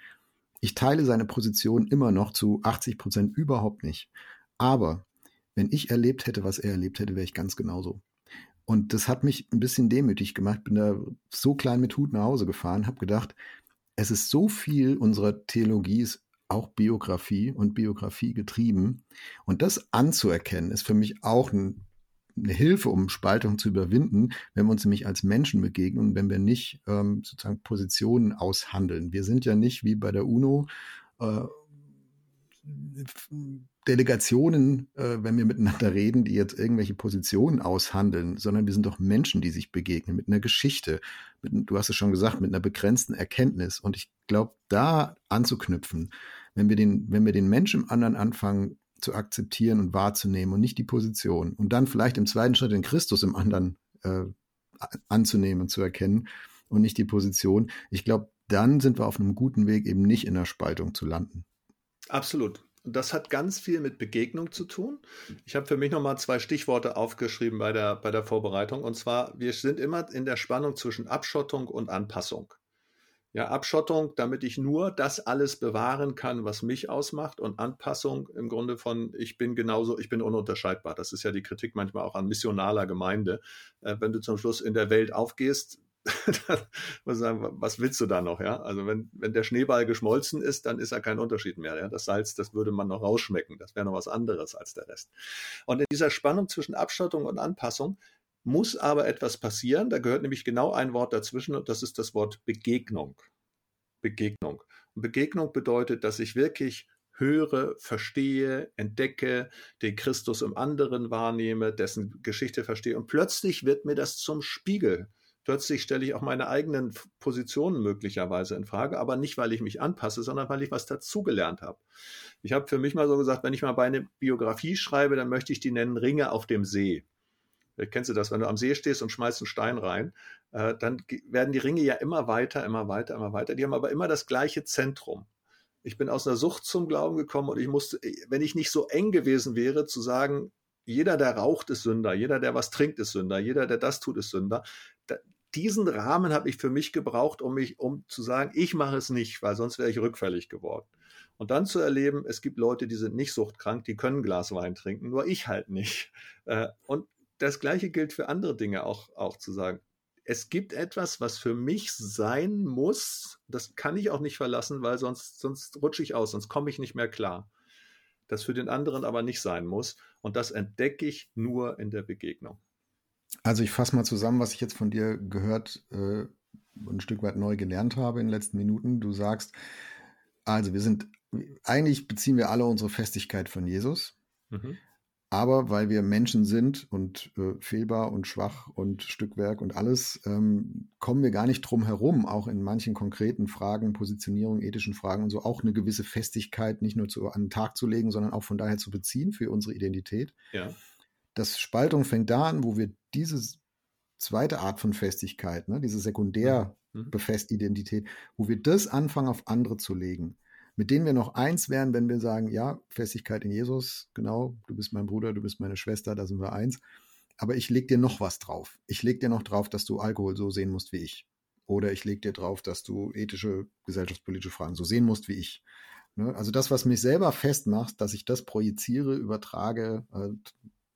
ich 0.63 0.75
teile 0.75 1.03
seine 1.03 1.25
Position 1.25 1.87
immer 1.87 2.13
noch 2.13 2.31
zu 2.31 2.61
80 2.63 2.97
Prozent 2.97 3.37
überhaupt 3.37 3.83
nicht. 3.83 4.09
Aber 4.57 5.05
wenn 5.55 5.69
ich 5.73 5.89
erlebt 5.89 6.25
hätte, 6.25 6.45
was 6.45 6.57
er 6.57 6.71
erlebt 6.71 6.99
hätte, 6.99 7.15
wäre 7.17 7.25
ich 7.25 7.33
ganz 7.33 7.57
genauso. 7.57 7.99
Und 8.63 8.93
das 8.93 9.09
hat 9.09 9.25
mich 9.25 9.49
ein 9.51 9.59
bisschen 9.59 9.89
demütig 9.89 10.33
gemacht. 10.33 10.63
Bin 10.63 10.75
da 10.75 10.95
so 11.29 11.53
klein 11.53 11.81
mit 11.81 11.97
Hut 11.97 12.13
nach 12.13 12.23
Hause 12.23 12.45
gefahren, 12.45 12.87
habe 12.87 12.97
gedacht, 12.97 13.35
es 13.97 14.09
ist 14.09 14.29
so 14.29 14.47
viel 14.47 14.95
unserer 14.95 15.45
Theologie 15.47 15.99
ist 15.99 16.23
auch 16.47 16.69
Biografie 16.69 17.51
und 17.51 17.73
Biografie 17.73 18.33
getrieben. 18.33 19.03
Und 19.43 19.61
das 19.61 19.91
anzuerkennen, 19.91 20.71
ist 20.71 20.83
für 20.87 20.93
mich 20.93 21.25
auch 21.25 21.51
ein, 21.51 21.81
eine 22.35 22.53
Hilfe, 22.53 22.89
um 22.89 23.09
Spaltung 23.09 23.57
zu 23.57 23.69
überwinden, 23.69 24.29
wenn 24.53 24.65
wir 24.65 24.71
uns 24.71 24.85
nämlich 24.85 25.05
als 25.05 25.23
Menschen 25.23 25.61
begegnen 25.61 26.07
und 26.07 26.15
wenn 26.15 26.29
wir 26.29 26.39
nicht 26.39 26.81
ähm, 26.87 27.23
sozusagen 27.23 27.61
Positionen 27.61 28.33
aushandeln. 28.33 29.13
Wir 29.13 29.23
sind 29.23 29.45
ja 29.45 29.55
nicht 29.55 29.83
wie 29.83 29.95
bei 29.95 30.11
der 30.11 30.25
UNO 30.25 30.67
äh, 31.19 31.41
Delegationen, 33.87 34.87
äh, 34.95 35.17
wenn 35.19 35.37
wir 35.37 35.45
miteinander 35.45 35.93
reden, 35.93 36.23
die 36.23 36.33
jetzt 36.33 36.57
irgendwelche 36.57 36.93
Positionen 36.93 37.61
aushandeln, 37.61 38.37
sondern 38.37 38.65
wir 38.65 38.73
sind 38.73 38.85
doch 38.85 38.99
Menschen, 38.99 39.41
die 39.41 39.49
sich 39.49 39.71
begegnen 39.71 40.15
mit 40.15 40.27
einer 40.27 40.39
Geschichte, 40.39 41.01
mit, 41.41 41.69
du 41.69 41.77
hast 41.77 41.89
es 41.89 41.95
schon 41.95 42.11
gesagt, 42.11 42.39
mit 42.39 42.51
einer 42.51 42.61
begrenzten 42.61 43.13
Erkenntnis. 43.13 43.79
Und 43.79 43.97
ich 43.97 44.09
glaube, 44.27 44.55
da 44.69 45.17
anzuknüpfen, 45.27 46.13
wenn 46.55 46.69
wir 46.69 46.77
den, 46.77 47.11
wenn 47.11 47.25
wir 47.25 47.33
den 47.33 47.49
Menschen 47.49 47.81
im 47.81 47.89
anderen 47.89 48.15
anfangen 48.15 48.77
zu 49.03 49.13
akzeptieren 49.13 49.79
und 49.79 49.93
wahrzunehmen 49.93 50.53
und 50.53 50.61
nicht 50.61 50.77
die 50.77 50.83
Position 50.83 51.53
und 51.53 51.69
dann 51.69 51.87
vielleicht 51.87 52.17
im 52.17 52.25
zweiten 52.25 52.55
Schritt 52.55 52.71
den 52.71 52.81
Christus 52.81 53.23
im 53.23 53.35
anderen 53.35 53.77
äh, 54.03 54.23
anzunehmen 55.07 55.61
und 55.61 55.69
zu 55.69 55.81
erkennen 55.81 56.27
und 56.67 56.81
nicht 56.81 56.97
die 56.97 57.05
Position, 57.05 57.71
ich 57.89 58.03
glaube, 58.05 58.31
dann 58.47 58.79
sind 58.79 58.99
wir 58.99 59.07
auf 59.07 59.19
einem 59.19 59.35
guten 59.35 59.67
Weg, 59.67 59.85
eben 59.85 60.01
nicht 60.01 60.27
in 60.27 60.33
der 60.33 60.45
Spaltung 60.45 60.93
zu 60.93 61.05
landen. 61.05 61.45
Absolut. 62.09 62.65
Und 62.83 62.97
das 62.97 63.13
hat 63.13 63.29
ganz 63.29 63.59
viel 63.59 63.79
mit 63.79 63.97
Begegnung 63.97 64.51
zu 64.51 64.65
tun. 64.65 64.99
Ich 65.45 65.55
habe 65.55 65.65
für 65.65 65.77
mich 65.77 65.91
nochmal 65.91 66.17
zwei 66.17 66.39
Stichworte 66.39 66.97
aufgeschrieben 66.97 67.57
bei 67.57 67.71
der, 67.71 67.95
bei 67.95 68.11
der 68.11 68.25
Vorbereitung. 68.25 68.83
Und 68.83 68.95
zwar, 68.95 69.33
wir 69.39 69.53
sind 69.53 69.79
immer 69.79 70.11
in 70.13 70.25
der 70.25 70.35
Spannung 70.35 70.75
zwischen 70.75 71.07
Abschottung 71.07 71.67
und 71.67 71.89
Anpassung. 71.89 72.53
Ja, 73.35 73.47
Abschottung, 73.47 74.13
damit 74.15 74.43
ich 74.43 74.59
nur 74.59 74.91
das 74.91 75.19
alles 75.19 75.59
bewahren 75.59 76.13
kann, 76.13 76.45
was 76.45 76.61
mich 76.61 76.87
ausmacht 76.87 77.39
und 77.39 77.57
Anpassung 77.57 78.29
im 78.35 78.47
Grunde 78.47 78.77
von, 78.77 79.11
ich 79.17 79.39
bin 79.39 79.55
genauso, 79.55 79.97
ich 79.97 80.07
bin 80.07 80.21
ununterscheidbar. 80.21 80.93
Das 80.93 81.13
ist 81.13 81.23
ja 81.23 81.31
die 81.31 81.41
Kritik 81.41 81.73
manchmal 81.75 82.03
auch 82.03 82.13
an 82.13 82.27
missionaler 82.27 82.85
Gemeinde. 82.85 83.41
Äh, 83.81 83.95
wenn 83.99 84.13
du 84.13 84.19
zum 84.19 84.37
Schluss 84.37 84.61
in 84.61 84.75
der 84.75 84.91
Welt 84.91 85.13
aufgehst, 85.13 85.79
was 87.05 87.79
willst 87.79 87.99
du 88.01 88.05
da 88.05 88.21
noch, 88.21 88.39
ja? 88.39 88.61
Also 88.61 88.85
wenn, 88.85 89.09
wenn 89.13 89.33
der 89.33 89.43
Schneeball 89.43 89.85
geschmolzen 89.85 90.41
ist, 90.41 90.65
dann 90.65 90.77
ist 90.77 90.91
er 90.91 91.01
kein 91.01 91.17
Unterschied 91.17 91.57
mehr, 91.57 91.77
ja? 91.77 91.87
Das 91.87 92.05
Salz, 92.05 92.35
das 92.35 92.53
würde 92.53 92.71
man 92.71 92.87
noch 92.87 93.01
rausschmecken. 93.01 93.57
Das 93.57 93.75
wäre 93.75 93.85
noch 93.85 93.93
was 93.93 94.07
anderes 94.07 94.53
als 94.53 94.73
der 94.73 94.87
Rest. 94.87 95.11
Und 95.65 95.79
in 95.79 95.85
dieser 95.91 96.09
Spannung 96.09 96.49
zwischen 96.49 96.75
Abschottung 96.75 97.25
und 97.25 97.39
Anpassung 97.39 97.97
muss 98.43 98.75
aber 98.75 99.07
etwas 99.07 99.37
passieren. 99.37 99.89
Da 99.89 99.99
gehört 99.99 100.21
nämlich 100.21 100.43
genau 100.43 100.71
ein 100.71 100.93
Wort 100.93 101.13
dazwischen 101.13 101.55
und 101.55 101.69
das 101.69 101.83
ist 101.83 101.97
das 101.97 102.13
Wort 102.13 102.43
Begegnung. 102.45 103.15
Begegnung. 104.01 104.61
Und 104.95 105.01
Begegnung 105.01 105.53
bedeutet, 105.53 106.03
dass 106.03 106.19
ich 106.19 106.35
wirklich 106.35 106.87
höre, 107.15 107.75
verstehe, 107.77 108.71
entdecke, 108.75 109.49
den 109.81 109.95
Christus 109.95 110.41
im 110.41 110.57
anderen 110.57 111.11
wahrnehme, 111.11 111.73
dessen 111.73 112.19
Geschichte 112.23 112.63
verstehe 112.63 112.97
und 112.97 113.07
plötzlich 113.07 113.65
wird 113.65 113.85
mir 113.85 113.95
das 113.95 114.17
zum 114.17 114.41
Spiegel. 114.41 115.09
Plötzlich 115.43 115.83
stelle 115.83 116.05
ich 116.05 116.13
auch 116.13 116.21
meine 116.21 116.47
eigenen 116.47 116.93
Positionen 117.19 117.81
möglicherweise 117.83 118.55
in 118.55 118.65
Frage, 118.65 118.97
aber 118.97 119.17
nicht, 119.17 119.37
weil 119.37 119.51
ich 119.51 119.61
mich 119.61 119.81
anpasse, 119.81 120.23
sondern 120.23 120.47
weil 120.47 120.63
ich 120.63 120.71
was 120.71 120.85
dazugelernt 120.85 121.61
habe. 121.61 121.77
Ich 122.41 122.53
habe 122.53 122.67
für 122.67 122.77
mich 122.77 122.95
mal 122.95 123.09
so 123.09 123.17
gesagt, 123.17 123.43
wenn 123.43 123.53
ich 123.53 123.61
mal 123.61 123.73
bei 123.73 123.85
einer 123.85 124.05
Biografie 124.19 124.77
schreibe, 124.77 125.17
dann 125.17 125.27
möchte 125.27 125.51
ich 125.51 125.59
die 125.59 125.71
nennen 125.71 125.97
Ringe 125.97 126.31
auf 126.31 126.47
dem 126.47 126.63
See. 126.63 127.05
Kennst 127.89 128.09
du 128.09 128.13
das, 128.13 128.31
wenn 128.31 128.39
du 128.39 128.47
am 128.47 128.57
See 128.57 128.75
stehst 128.75 129.01
und 129.01 129.09
schmeißt 129.09 129.41
einen 129.41 129.47
Stein 129.47 129.77
rein, 129.77 130.13
äh, 130.51 130.75
dann 130.77 131.03
werden 131.27 131.51
die 131.51 131.59
Ringe 131.59 131.81
ja 131.81 131.95
immer 131.95 132.27
weiter, 132.27 132.63
immer 132.65 132.87
weiter, 132.87 133.15
immer 133.15 133.33
weiter. 133.33 133.55
Die 133.55 133.63
haben 133.63 133.73
aber 133.73 133.91
immer 133.91 134.07
das 134.07 134.25
gleiche 134.25 134.63
Zentrum. 134.63 135.25
Ich 135.81 135.97
bin 135.97 136.07
aus 136.09 136.27
einer 136.27 136.37
Sucht 136.37 136.65
zum 136.65 136.87
Glauben 136.87 137.17
gekommen 137.17 137.49
und 137.49 137.59
ich 137.59 137.67
musste, 137.67 137.99
wenn 138.29 138.41
ich 138.41 138.55
nicht 138.55 138.71
so 138.71 138.87
eng 138.87 139.11
gewesen 139.11 139.55
wäre, 139.55 139.85
zu 139.85 140.01
sagen, 140.01 140.51
jeder, 140.85 141.17
der 141.17 141.35
raucht, 141.35 141.69
ist 141.69 141.83
Sünder, 141.83 142.13
jeder, 142.13 142.39
der 142.39 142.53
was 142.53 142.69
trinkt, 142.69 142.99
ist 142.99 143.11
Sünder, 143.11 143.39
jeder, 143.39 143.65
der 143.67 143.77
das 143.77 143.99
tut, 143.99 144.17
ist 144.17 144.29
Sünder. 144.29 144.63
Da, 145.07 145.17
diesen 145.55 145.87
Rahmen 145.87 146.33
habe 146.33 146.49
ich 146.49 146.57
für 146.57 146.69
mich 146.69 146.93
gebraucht, 146.93 147.41
um 147.41 147.53
mich, 147.53 147.79
um 147.79 148.03
zu 148.07 148.21
sagen, 148.21 148.51
ich 148.53 148.73
mache 148.73 148.97
es 148.97 149.09
nicht, 149.09 149.41
weil 149.41 149.55
sonst 149.55 149.79
wäre 149.79 149.89
ich 149.89 149.99
rückfällig 149.99 150.49
geworden. 150.49 150.87
Und 151.37 151.51
dann 151.51 151.65
zu 151.65 151.79
erleben, 151.79 152.25
es 152.27 152.41
gibt 152.41 152.57
Leute, 152.57 152.87
die 152.87 152.95
sind 152.95 153.15
nicht 153.15 153.33
suchtkrank, 153.33 153.85
die 153.85 153.95
können 153.95 154.23
Glas 154.23 154.51
Wein 154.51 154.75
trinken, 154.75 155.09
nur 155.09 155.25
ich 155.25 155.47
halt 155.47 155.69
nicht. 155.69 156.11
Äh, 156.45 156.67
und 156.83 157.07
das 157.43 157.59
Gleiche 157.59 157.89
gilt 157.89 158.13
für 158.13 158.29
andere 158.29 158.55
Dinge 158.55 158.85
auch, 158.85 159.09
auch 159.17 159.35
zu 159.37 159.51
sagen. 159.51 159.81
Es 160.23 160.49
gibt 160.49 160.71
etwas, 160.71 161.19
was 161.19 161.37
für 161.37 161.53
mich 161.53 161.91
sein 161.91 162.63
muss. 162.63 163.41
Das 163.49 163.75
kann 163.75 163.97
ich 163.97 164.09
auch 164.09 164.21
nicht 164.21 164.37
verlassen, 164.37 164.81
weil 164.81 164.97
sonst, 164.97 165.41
sonst 165.41 165.81
rutsche 165.81 166.03
ich 166.03 166.15
aus, 166.15 166.31
sonst 166.31 166.47
komme 166.47 166.69
ich 166.69 166.79
nicht 166.79 166.95
mehr 166.95 167.09
klar. 167.09 167.51
das 168.29 168.43
für 168.43 168.53
den 168.53 168.69
anderen 168.69 169.03
aber 169.03 169.21
nicht 169.21 169.41
sein 169.41 169.65
muss. 169.65 169.97
Und 170.21 170.37
das 170.37 170.51
entdecke 170.51 171.05
ich 171.05 171.29
nur 171.35 171.77
in 171.79 171.91
der 171.91 172.01
Begegnung. 172.01 172.57
Also 173.43 173.61
ich 173.61 173.71
fasse 173.71 173.95
mal 173.95 174.05
zusammen, 174.05 174.39
was 174.39 174.53
ich 174.53 174.61
jetzt 174.61 174.77
von 174.77 174.89
dir 174.89 175.17
gehört 175.17 175.85
äh, 175.91 176.23
ein 176.75 177.01
Stück 177.01 177.21
weit 177.21 177.35
neu 177.35 177.57
gelernt 177.57 177.97
habe 177.97 178.21
in 178.21 178.27
den 178.27 178.31
letzten 178.31 178.57
Minuten. 178.57 179.01
Du 179.01 179.11
sagst, 179.11 179.53
also 180.45 180.73
wir 180.73 180.79
sind, 180.79 181.07
eigentlich 181.63 182.07
beziehen 182.07 182.37
wir 182.37 182.49
alle 182.49 182.65
unsere 182.65 182.89
Festigkeit 182.89 183.49
von 183.49 183.67
Jesus. 183.67 184.17
Mhm. 184.49 184.77
Aber 185.33 185.67
weil 185.67 185.89
wir 185.89 186.03
Menschen 186.03 186.45
sind 186.45 186.85
und 186.91 187.31
äh, 187.39 187.55
fehlbar 187.59 188.11
und 188.11 188.27
schwach 188.27 188.67
und 188.67 189.01
Stückwerk 189.01 189.61
und 189.61 189.75
alles, 189.75 190.21
ähm, 190.27 190.89
kommen 190.99 191.23
wir 191.23 191.31
gar 191.31 191.47
nicht 191.47 191.61
drum 191.61 191.85
herum, 191.85 192.27
auch 192.27 192.47
in 192.47 192.61
manchen 192.61 192.93
konkreten 192.93 193.47
Fragen, 193.47 193.93
Positionierung, 193.93 194.61
ethischen 194.61 194.93
Fragen 194.93 195.23
und 195.23 195.31
so, 195.31 195.41
auch 195.41 195.63
eine 195.63 195.73
gewisse 195.73 196.03
Festigkeit 196.03 196.83
nicht 196.83 196.95
nur 196.95 197.07
zu, 197.07 197.27
an 197.29 197.45
den 197.45 197.49
Tag 197.49 197.77
zu 197.77 197.87
legen, 197.87 198.11
sondern 198.11 198.31
auch 198.31 198.43
von 198.43 198.59
daher 198.59 198.77
zu 198.77 198.91
beziehen 198.91 199.31
für 199.31 199.49
unsere 199.49 199.73
Identität. 199.73 200.35
Ja. 200.51 200.69
Das 201.33 201.57
Spaltung 201.57 202.05
fängt 202.05 202.29
da 202.29 202.43
an, 202.43 202.63
wo 202.63 202.77
wir 202.77 202.91
diese 203.15 203.41
zweite 204.19 204.59
Art 204.59 204.79
von 204.79 204.93
Festigkeit, 204.93 205.67
ne, 205.67 205.79
diese 205.79 205.97
sekundär 205.97 206.77
mhm. 206.93 207.09
befestigte 207.09 207.55
Identität, 207.55 208.07
wo 208.37 208.49
wir 208.49 208.61
das 208.61 208.85
anfangen 208.85 209.29
auf 209.29 209.47
andere 209.47 209.77
zu 209.77 209.95
legen 209.95 210.37
mit 210.75 210.89
denen 210.89 211.05
wir 211.05 211.13
noch 211.13 211.35
eins 211.35 211.69
wären, 211.69 211.93
wenn 211.93 212.09
wir 212.09 212.19
sagen, 212.19 212.47
ja, 212.47 212.79
Festigkeit 212.89 213.45
in 213.45 213.51
Jesus, 213.51 214.09
genau, 214.13 214.57
du 214.67 214.75
bist 214.75 214.93
mein 214.93 215.05
Bruder, 215.05 215.33
du 215.33 215.41
bist 215.41 215.59
meine 215.59 215.77
Schwester, 215.77 216.15
da 216.15 216.25
sind 216.25 216.39
wir 216.39 216.53
eins. 216.53 216.79
Aber 217.37 217.55
ich 217.55 217.69
leg 217.69 217.87
dir 217.87 217.97
noch 217.97 218.19
was 218.19 218.39
drauf. 218.39 218.79
Ich 218.87 219.03
leg 219.03 219.19
dir 219.19 219.29
noch 219.29 219.43
drauf, 219.43 219.69
dass 219.69 219.85
du 219.85 219.99
Alkohol 219.99 220.35
so 220.35 220.49
sehen 220.49 220.69
musst 220.69 220.91
wie 220.91 220.97
ich. 220.97 221.27
Oder 221.65 221.91
ich 221.91 222.03
leg 222.03 222.21
dir 222.21 222.33
drauf, 222.33 222.61
dass 222.61 222.83
du 222.83 223.11
ethische, 223.13 223.67
gesellschaftspolitische 223.85 224.51
Fragen 224.51 224.75
so 224.75 224.83
sehen 224.83 225.05
musst 225.05 225.27
wie 225.27 225.33
ich. 225.33 225.63
Ne? 226.15 226.35
Also 226.35 226.51
das, 226.51 226.71
was 226.71 226.85
mich 226.85 227.01
selber 227.01 227.31
festmacht, 227.31 227.99
dass 228.01 228.13
ich 228.13 228.25
das 228.25 228.45
projiziere, 228.45 229.15
übertrage 229.15 230.05
äh, 230.13 230.29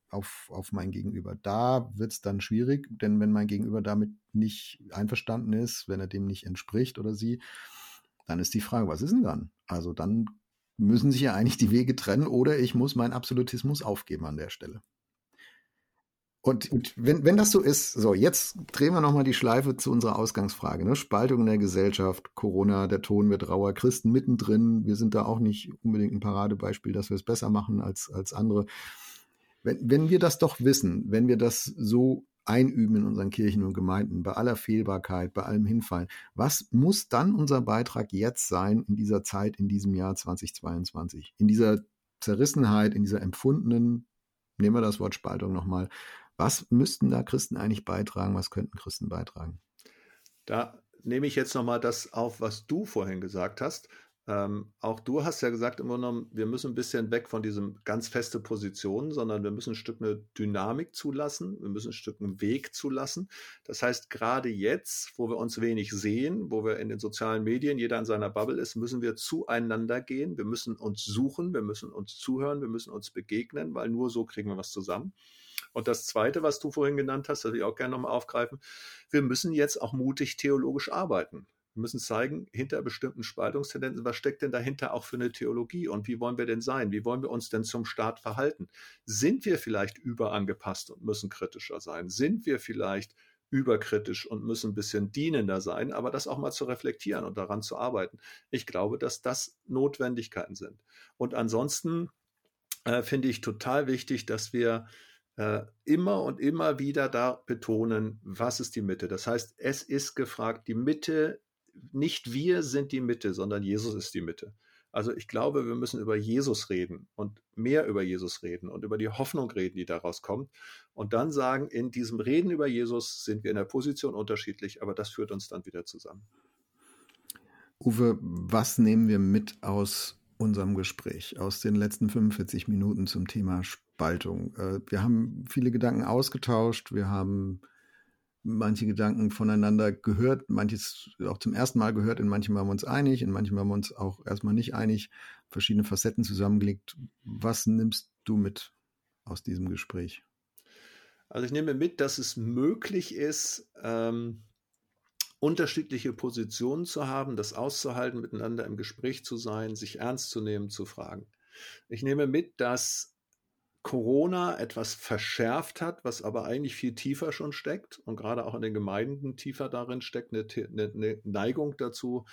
auf, 0.09 0.47
auf 0.49 0.71
mein 0.71 0.91
Gegenüber. 0.91 1.35
Da 1.41 1.91
wird 1.95 2.11
es 2.11 2.21
dann 2.21 2.41
schwierig, 2.41 2.87
denn 2.89 3.19
wenn 3.19 3.31
mein 3.31 3.47
Gegenüber 3.47 3.81
damit 3.81 4.09
nicht 4.33 4.79
einverstanden 4.91 5.53
ist, 5.53 5.87
wenn 5.87 5.99
er 5.99 6.07
dem 6.07 6.25
nicht 6.25 6.45
entspricht 6.45 6.99
oder 6.99 7.13
sie, 7.13 7.41
dann 8.27 8.39
ist 8.39 8.53
die 8.53 8.61
Frage, 8.61 8.87
was 8.87 9.01
ist 9.01 9.11
denn 9.11 9.23
dann? 9.23 9.51
Also 9.65 9.93
dann 9.93 10.25
müssen 10.77 11.11
sich 11.11 11.21
ja 11.21 11.33
eigentlich 11.33 11.57
die 11.57 11.71
Wege 11.71 11.95
trennen 11.95 12.27
oder 12.27 12.59
ich 12.59 12.75
muss 12.75 12.95
meinen 12.95 13.13
Absolutismus 13.13 13.81
aufgeben 13.81 14.25
an 14.25 14.37
der 14.37 14.49
Stelle. 14.49 14.81
Und, 16.41 16.71
und 16.71 16.93
wenn, 16.95 17.25
wenn 17.25 17.35
das 17.35 17.51
so 17.51 17.59
ist, 17.59 17.91
so, 17.91 18.13
jetzt 18.13 18.55
drehen 18.71 18.93
wir 18.93 19.01
nochmal 19.01 19.25
die 19.25 19.33
Schleife 19.33 19.75
zu 19.75 19.91
unserer 19.91 20.17
Ausgangsfrage. 20.17 20.85
Ne? 20.85 20.95
Spaltung 20.95 21.41
in 21.41 21.45
der 21.45 21.57
Gesellschaft, 21.57 22.35
Corona, 22.35 22.87
der 22.87 23.01
Ton 23.01 23.29
wird 23.29 23.49
rauer, 23.49 23.73
Christen 23.73 24.11
mittendrin. 24.11 24.85
Wir 24.85 24.95
sind 24.95 25.13
da 25.13 25.25
auch 25.25 25.39
nicht 25.39 25.71
unbedingt 25.83 26.13
ein 26.13 26.21
Paradebeispiel, 26.21 26.93
dass 26.93 27.09
wir 27.09 27.15
es 27.15 27.23
besser 27.23 27.49
machen 27.49 27.81
als, 27.81 28.09
als 28.13 28.31
andere. 28.31 28.65
Wenn, 29.61 29.89
wenn 29.89 30.09
wir 30.09 30.19
das 30.19 30.37
doch 30.37 30.61
wissen, 30.61 31.03
wenn 31.07 31.27
wir 31.27 31.35
das 31.35 31.65
so 31.65 32.25
einüben 32.47 32.95
in 32.95 33.05
unseren 33.05 33.29
Kirchen 33.29 33.63
und 33.63 33.73
Gemeinden, 33.73 34.23
bei 34.23 34.33
aller 34.33 34.55
Fehlbarkeit, 34.55 35.33
bei 35.33 35.43
allem 35.43 35.65
Hinfallen. 35.65 36.07
Was 36.35 36.67
muss 36.71 37.09
dann 37.09 37.35
unser 37.35 37.61
Beitrag 37.61 38.13
jetzt 38.13 38.47
sein 38.47 38.83
in 38.87 38.95
dieser 38.95 39.23
Zeit, 39.23 39.57
in 39.57 39.67
diesem 39.67 39.93
Jahr 39.93 40.15
2022? 40.15 41.33
In 41.37 41.47
dieser 41.47 41.83
Zerrissenheit, 42.21 42.93
in 42.93 43.03
dieser 43.03 43.21
empfundenen, 43.21 44.07
nehmen 44.57 44.75
wir 44.75 44.81
das 44.81 44.99
Wort 44.99 45.13
Spaltung 45.13 45.53
nochmal, 45.53 45.89
was 46.37 46.67
müssten 46.69 47.09
da 47.09 47.23
Christen 47.23 47.57
eigentlich 47.57 47.85
beitragen? 47.85 48.35
Was 48.35 48.49
könnten 48.49 48.77
Christen 48.77 49.09
beitragen? 49.09 49.59
Da 50.45 50.81
nehme 51.03 51.27
ich 51.27 51.35
jetzt 51.35 51.55
nochmal 51.55 51.79
das 51.79 52.13
auf, 52.13 52.41
was 52.41 52.67
du 52.67 52.85
vorhin 52.85 53.21
gesagt 53.21 53.61
hast. 53.61 53.89
Ähm, 54.29 54.73
auch 54.81 54.99
du 54.99 55.23
hast 55.23 55.39
ja 55.39 55.49
gesagt, 55.49 55.79
im 55.79 55.87
Grunde 55.87 56.07
genommen, 56.07 56.29
wir 56.33 56.45
müssen 56.45 56.71
ein 56.71 56.75
bisschen 56.75 57.11
weg 57.11 57.29
von 57.29 57.41
diesem 57.41 57.79
ganz 57.85 58.09
feste 58.09 58.41
Position, 58.41 59.11
sondern 59.11 59.41
wir 59.41 59.51
müssen 59.51 59.71
ein 59.71 59.75
Stück 59.75 60.01
eine 60.01 60.17
Dynamik 60.37 60.93
zulassen, 60.93 61.57
wir 61.61 61.69
müssen 61.69 61.89
ein 61.89 61.93
Stück 61.93 62.19
einen 62.19 62.41
Weg 62.41 62.75
zulassen. 62.75 63.29
Das 63.63 63.81
heißt, 63.81 64.09
gerade 64.09 64.49
jetzt, 64.49 65.13
wo 65.15 65.29
wir 65.29 65.37
uns 65.37 65.61
wenig 65.61 65.91
sehen, 65.91 66.51
wo 66.51 66.65
wir 66.65 66.77
in 66.77 66.89
den 66.89 66.99
sozialen 66.99 67.45
Medien, 67.45 67.79
jeder 67.79 67.97
in 67.99 68.05
seiner 68.05 68.29
Bubble 68.29 68.59
ist, 68.59 68.75
müssen 68.75 69.01
wir 69.01 69.15
zueinander 69.15 70.01
gehen, 70.01 70.37
wir 70.37 70.45
müssen 70.45 70.75
uns 70.75 71.05
suchen, 71.05 71.53
wir 71.53 71.61
müssen 71.61 71.89
uns 71.93 72.17
zuhören, 72.17 72.59
wir 72.59 72.67
müssen 72.67 72.91
uns 72.91 73.11
begegnen, 73.11 73.73
weil 73.75 73.87
nur 73.87 74.09
so 74.09 74.25
kriegen 74.25 74.49
wir 74.49 74.57
was 74.57 74.71
zusammen. 74.71 75.13
Und 75.71 75.87
das 75.87 76.05
Zweite, 76.05 76.43
was 76.43 76.59
du 76.59 76.71
vorhin 76.71 76.97
genannt 76.97 77.29
hast, 77.29 77.45
das 77.45 77.53
will 77.53 77.59
ich 77.59 77.63
auch 77.63 77.75
gerne 77.75 77.91
nochmal 77.91 78.11
aufgreifen, 78.11 78.59
wir 79.09 79.21
müssen 79.21 79.53
jetzt 79.53 79.81
auch 79.81 79.93
mutig 79.93 80.35
theologisch 80.35 80.91
arbeiten. 80.91 81.47
Wir 81.77 81.81
müssen 81.81 81.99
zeigen, 81.99 82.47
hinter 82.51 82.81
bestimmten 82.81 83.21
Spaltungstendenzen, 83.21 84.03
was 84.03 84.15
steckt 84.15 84.41
denn 84.41 84.51
dahinter 84.51 84.95
auch 84.95 85.03
für 85.05 85.15
eine 85.15 85.31
Theologie 85.31 85.87
und 85.87 86.07
wie 86.07 86.19
wollen 86.19 86.39
wir 86.39 86.47
denn 86.47 86.59
sein? 86.59 86.91
Wie 86.91 87.05
wollen 87.05 87.21
wir 87.21 87.29
uns 87.29 87.49
denn 87.49 87.63
zum 87.63 87.85
Staat 87.85 88.19
verhalten? 88.19 88.67
Sind 89.05 89.45
wir 89.45 89.59
vielleicht 89.59 89.99
überangepasst 89.99 90.89
und 90.89 91.03
müssen 91.03 91.29
kritischer 91.29 91.79
sein? 91.79 92.09
Sind 92.09 92.47
wir 92.47 92.59
vielleicht 92.59 93.13
überkritisch 93.51 94.25
und 94.25 94.43
müssen 94.43 94.71
ein 94.71 94.75
bisschen 94.75 95.11
dienender 95.11 95.61
sein, 95.61 95.93
aber 95.93 96.09
das 96.09 96.27
auch 96.27 96.39
mal 96.39 96.51
zu 96.51 96.65
reflektieren 96.65 97.23
und 97.23 97.37
daran 97.37 97.61
zu 97.61 97.77
arbeiten. 97.77 98.17
Ich 98.49 98.65
glaube, 98.65 98.97
dass 98.97 99.21
das 99.21 99.59
Notwendigkeiten 99.67 100.55
sind. 100.55 100.83
Und 101.17 101.35
ansonsten 101.35 102.09
äh, 102.85 103.03
finde 103.03 103.27
ich 103.27 103.41
total 103.41 103.85
wichtig, 103.85 104.25
dass 104.25 104.51
wir 104.51 104.87
äh, 105.35 105.61
immer 105.85 106.23
und 106.23 106.39
immer 106.39 106.79
wieder 106.79 107.07
da 107.07 107.43
betonen, 107.45 108.19
was 108.23 108.59
ist 108.59 108.75
die 108.75 108.81
Mitte. 108.81 109.07
Das 109.07 109.27
heißt, 109.27 109.53
es 109.57 109.83
ist 109.83 110.15
gefragt, 110.15 110.67
die 110.67 110.73
Mitte 110.73 111.39
nicht 111.91 112.33
wir 112.33 112.63
sind 112.63 112.91
die 112.91 113.01
Mitte, 113.01 113.33
sondern 113.33 113.63
Jesus 113.63 113.93
ist 113.95 114.13
die 114.13 114.21
Mitte. 114.21 114.53
Also 114.91 115.15
ich 115.15 115.27
glaube, 115.27 115.67
wir 115.67 115.75
müssen 115.75 115.99
über 115.99 116.15
Jesus 116.15 116.69
reden 116.69 117.07
und 117.15 117.41
mehr 117.55 117.85
über 117.85 118.01
Jesus 118.01 118.41
reden 118.41 118.69
und 118.69 118.83
über 118.83 118.97
die 118.97 119.09
Hoffnung 119.09 119.51
reden, 119.51 119.75
die 119.75 119.85
daraus 119.85 120.21
kommt. 120.21 120.49
Und 120.93 121.13
dann 121.13 121.31
sagen, 121.31 121.67
in 121.67 121.91
diesem 121.91 122.19
Reden 122.19 122.51
über 122.51 122.67
Jesus 122.67 123.23
sind 123.23 123.43
wir 123.43 123.51
in 123.51 123.57
der 123.57 123.65
Position 123.65 124.15
unterschiedlich, 124.15 124.81
aber 124.81 124.93
das 124.93 125.09
führt 125.09 125.31
uns 125.31 125.49
dann 125.49 125.65
wieder 125.65 125.85
zusammen. 125.85 126.23
Uwe, 127.79 128.17
was 128.21 128.79
nehmen 128.79 129.07
wir 129.07 129.19
mit 129.19 129.61
aus 129.61 130.19
unserem 130.37 130.73
Gespräch, 130.73 131.39
aus 131.39 131.59
den 131.59 131.75
letzten 131.75 132.09
45 132.09 132.67
Minuten 132.67 133.05
zum 133.05 133.27
Thema 133.27 133.63
Spaltung? 133.63 134.55
Äh, 134.55 134.79
wir 134.87 135.03
haben 135.03 135.45
viele 135.47 135.69
Gedanken 135.69 136.03
ausgetauscht, 136.03 136.91
wir 136.91 137.07
haben 137.07 137.61
manche 138.47 138.85
Gedanken 138.85 139.29
voneinander 139.29 139.91
gehört, 139.91 140.49
manches 140.49 141.09
auch 141.25 141.37
zum 141.37 141.53
ersten 141.53 141.79
Mal 141.79 141.93
gehört, 141.93 142.19
in 142.19 142.27
manchen 142.27 142.55
waren 142.55 142.67
wir 142.67 142.71
uns 142.71 142.85
einig, 142.85 143.21
in 143.21 143.29
manchen 143.29 143.55
waren 143.57 143.67
wir 143.67 143.73
uns 143.73 143.93
auch 143.93 144.25
erstmal 144.25 144.53
nicht 144.53 144.73
einig, 144.73 145.09
verschiedene 145.49 145.83
Facetten 145.83 146.23
zusammengelegt. 146.23 146.95
Was 147.23 147.67
nimmst 147.67 148.11
du 148.23 148.37
mit 148.37 148.73
aus 149.25 149.43
diesem 149.43 149.69
Gespräch? 149.69 150.23
Also 151.29 151.45
ich 151.45 151.51
nehme 151.51 151.73
mit, 151.73 151.99
dass 151.99 152.17
es 152.17 152.37
möglich 152.37 153.13
ist, 153.13 153.69
ähm, 153.83 154.43
unterschiedliche 155.39 156.13
Positionen 156.13 156.85
zu 156.85 157.07
haben, 157.07 157.35
das 157.35 157.53
auszuhalten, 157.53 158.21
miteinander 158.21 158.65
im 158.65 158.77
Gespräch 158.77 159.25
zu 159.25 159.37
sein, 159.37 159.75
sich 159.75 159.99
ernst 159.99 160.29
zu 160.29 160.41
nehmen, 160.41 160.69
zu 160.69 160.85
fragen. 160.85 161.27
Ich 161.89 162.01
nehme 162.01 162.27
mit, 162.27 162.59
dass 162.61 163.16
Corona 163.87 164.59
etwas 164.59 164.95
verschärft 164.95 165.79
hat, 165.79 166.03
was 166.03 166.21
aber 166.21 166.43
eigentlich 166.43 166.75
viel 166.75 166.93
tiefer 166.93 167.31
schon 167.31 167.53
steckt 167.53 167.99
und 167.99 168.17
gerade 168.17 168.45
auch 168.45 168.53
in 168.53 168.61
den 168.61 168.73
Gemeinden 168.73 169.37
tiefer 169.37 169.69
darin 169.69 170.01
steckt, 170.01 170.33
eine, 170.33 170.45
eine, 170.55 170.91
eine 170.93 171.21
Neigung 171.23 171.77
dazu, 171.77 172.25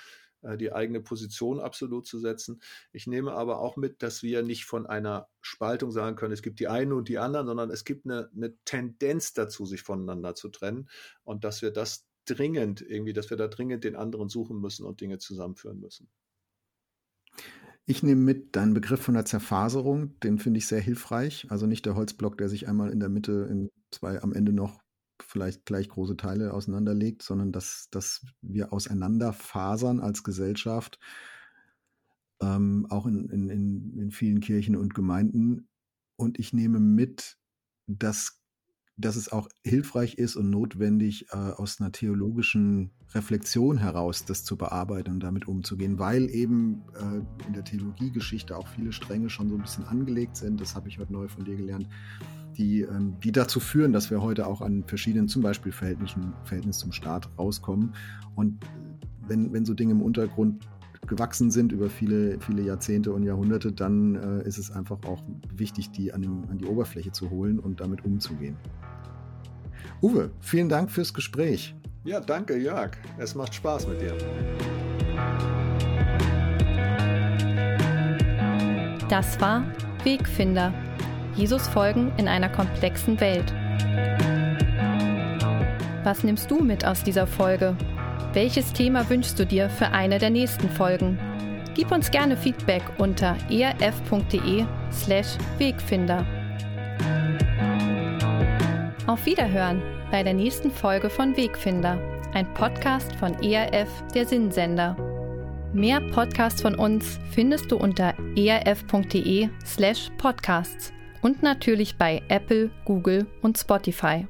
äh, 0.43 0.57
die 0.57 0.73
eigene 0.73 1.01
Position 1.01 1.61
absolut 1.61 2.09
zu 2.09 2.19
setzen. 2.19 2.61
Ich 2.91 3.07
nehme 3.07 3.35
aber 3.35 3.61
auch 3.61 3.77
mit, 3.77 4.03
dass 4.03 4.25
wir 4.25 4.43
nicht 4.43 4.65
von 4.65 4.85
einer 4.85 5.29
Spaltung 5.43 5.93
sagen 5.93 6.17
können, 6.17 6.33
es 6.33 6.43
gibt 6.43 6.59
die 6.59 6.67
einen 6.67 6.93
und 6.93 7.09
die 7.09 7.19
anderen, 7.19 7.47
sondern 7.47 7.71
es 7.71 7.85
gibt 7.85 8.05
eine, 8.05 8.29
eine 8.35 8.57
Tendenz 8.65 9.33
dazu, 9.33 9.65
sich 9.65 9.83
voneinander 9.83 10.35
zu 10.35 10.49
trennen 10.49 10.91
und 11.23 11.45
dass 11.45 11.63
wir 11.63 11.71
das 11.71 12.05
dringend 12.25 12.81
irgendwie, 12.81 13.13
dass 13.13 13.31
wir 13.31 13.37
da 13.37 13.47
dringend 13.47 13.85
den 13.85 13.95
anderen 13.95 14.29
suchen 14.29 14.61
müssen 14.61 14.85
und 14.85 15.01
Dinge 15.01 15.19
zusammenführen 15.19 15.79
müssen. 15.79 16.11
Ich 17.87 18.03
nehme 18.03 18.21
mit 18.21 18.57
deinen 18.57 18.73
Begriff 18.73 19.03
von 19.03 19.15
der 19.15 19.27
Zerfaserung, 19.27 20.19
den 20.21 20.39
finde 20.39 20.59
ich 20.59 20.67
sehr 20.67 20.81
hilfreich. 20.81 21.47
Also 21.51 21.67
nicht 21.67 21.85
der 21.85 21.95
Holzblock, 21.95 22.39
der 22.39 22.49
sich 22.49 22.67
einmal 22.67 22.91
in 22.91 23.01
der 23.01 23.11
Mitte 23.11 23.47
in 23.51 23.71
zwei 23.91 24.23
am 24.23 24.33
Ende 24.33 24.53
noch 24.53 24.81
vielleicht 25.23 25.67
gleich 25.67 25.89
große 25.89 26.17
Teile 26.17 26.55
auseinanderlegt, 26.55 27.23
sondern 27.23 27.53
dass, 27.53 27.89
dass 27.91 28.25
wir 28.41 28.73
auseinanderfasern 28.73 30.01
als 30.01 30.25
Gesellschaft, 30.25 30.99
ähm, 32.41 32.87
auch 32.89 33.07
in, 33.07 33.29
in, 33.29 33.99
in 33.99 34.11
vielen 34.11 34.41
Kirchen 34.41 34.77
und 34.77 34.95
Gemeinden. 34.95 35.69
Und 36.17 36.39
ich 36.39 36.53
nehme 36.53 36.81
mit, 36.81 37.37
dass 37.87 38.41
dass 38.97 39.17
es 39.17 39.31
auch 39.31 39.49
hilfreich 39.63 40.15
ist 40.15 40.37
und 40.37 40.51
notwendig, 40.51 41.27
äh, 41.33 41.37
aus 41.37 41.81
einer 41.81 41.91
theologischen 41.91 42.91
Reflexion 43.13 43.79
heraus 43.79 44.25
das 44.25 44.45
zu 44.45 44.57
bearbeiten 44.57 45.13
und 45.13 45.21
damit 45.21 45.49
umzugehen, 45.49 45.99
weil 45.99 46.31
eben 46.31 46.83
äh, 46.95 47.47
in 47.47 47.55
der 47.55 47.65
Theologiegeschichte 47.65 48.57
auch 48.57 48.69
viele 48.69 48.93
Stränge 48.93 49.31
schon 49.31 49.49
so 49.49 49.57
ein 49.57 49.63
bisschen 49.63 49.85
angelegt 49.85 50.37
sind. 50.37 50.61
Das 50.61 50.75
habe 50.77 50.89
ich 50.89 50.99
heute 50.99 51.13
neu 51.13 51.29
von 51.29 51.45
dir 51.45 51.57
gelernt, 51.57 51.89
die, 52.57 52.83
ähm, 52.83 53.17
die 53.23 53.33
dazu 53.33 53.59
führen, 53.59 53.93
dass 53.93 54.11
wir 54.11 54.23
heute 54.23 54.47
auch 54.47 54.61
an 54.61 54.85
verschiedenen, 54.87 55.29
zum 55.29 55.43
Beispiel 55.43 55.73
Verhältnissen, 55.73 56.33
Verhältnis 56.45 56.79
zum 56.79 56.93
Staat 56.93 57.29
rauskommen. 57.37 57.95
Und 58.37 58.65
wenn, 59.27 59.53
wenn 59.53 59.65
so 59.65 59.75
Dinge 59.75 59.93
im 59.93 60.03
Untergrund 60.03 60.65
gewachsen 61.07 61.51
sind 61.51 61.73
über 61.73 61.91
viele, 61.91 62.39
viele 62.41 62.63
Jahrzehnte 62.63 63.13
und 63.13 63.23
Jahrhunderte, 63.23 63.73
dann 63.73 64.15
äh, 64.15 64.47
ist 64.47 64.59
es 64.59 64.71
einfach 64.71 64.99
auch 65.07 65.23
wichtig, 65.55 65.91
die 65.91 66.13
an, 66.13 66.23
dem, 66.23 66.45
an 66.51 66.59
die 66.59 66.67
Oberfläche 66.67 67.13
zu 67.13 67.31
holen 67.31 67.59
und 67.59 67.81
damit 67.81 68.05
umzugehen. 68.05 68.57
Uwe, 70.03 70.31
vielen 70.41 70.69
Dank 70.69 70.91
fürs 70.91 71.15
Gespräch. 71.15 71.75
Ja, 72.05 72.21
danke, 72.21 72.57
Jörg. 72.57 72.93
Es 73.19 73.35
macht 73.35 73.55
Spaß 73.55 73.89
mit 73.89 74.01
dir. 74.01 74.15
Das 79.09 79.41
war 79.41 79.65
Wegfinder. 80.03 80.73
Jesus 81.35 81.67
folgen 81.69 82.13
in 82.17 82.29
einer 82.29 82.49
komplexen 82.49 83.21
Welt. 83.21 83.53
Was 86.05 86.23
nimmst 86.23 86.51
du 86.51 86.61
mit 86.61 86.85
aus 86.85 87.03
dieser 87.03 87.27
Folge? 87.27 87.77
Welches 88.35 88.73
Thema 88.73 89.09
wünschst 89.09 89.39
du 89.39 89.47
dir 89.47 89.71
für 89.71 89.87
eine 89.91 90.19
der 90.19 90.31
nächsten 90.31 90.69
Folgen? 90.69 91.21
Gib 91.77 91.93
uns 91.93 92.11
gerne 92.11 92.37
Feedback 92.37 92.83
unter 92.99 93.37
erf.de/slash 93.49 95.39
Wegfinder. 95.57 96.27
Auf 99.07 99.25
Wiederhören 99.25 99.81
bei 100.11 100.25
der 100.25 100.35
nächsten 100.35 100.73
Folge 100.73 101.11
von 101.11 101.37
Wegfinder, 101.37 101.97
ein 102.33 102.53
Podcast 102.55 103.15
von 103.15 103.41
ERF, 103.41 103.89
der 104.13 104.27
Sinnsender. 104.27 104.97
Mehr 105.73 106.01
Podcasts 106.01 106.61
von 106.61 106.75
uns 106.75 107.21
findest 107.31 107.71
du 107.71 107.77
unter 107.77 108.15
erf.de/slash 108.35 110.11
podcasts 110.19 110.93
und 111.23 111.45
natürlich 111.45 111.97
bei 111.97 112.21
Apple, 112.27 112.71
Google 112.85 113.29
und 113.43 113.57
Spotify. 113.57 114.27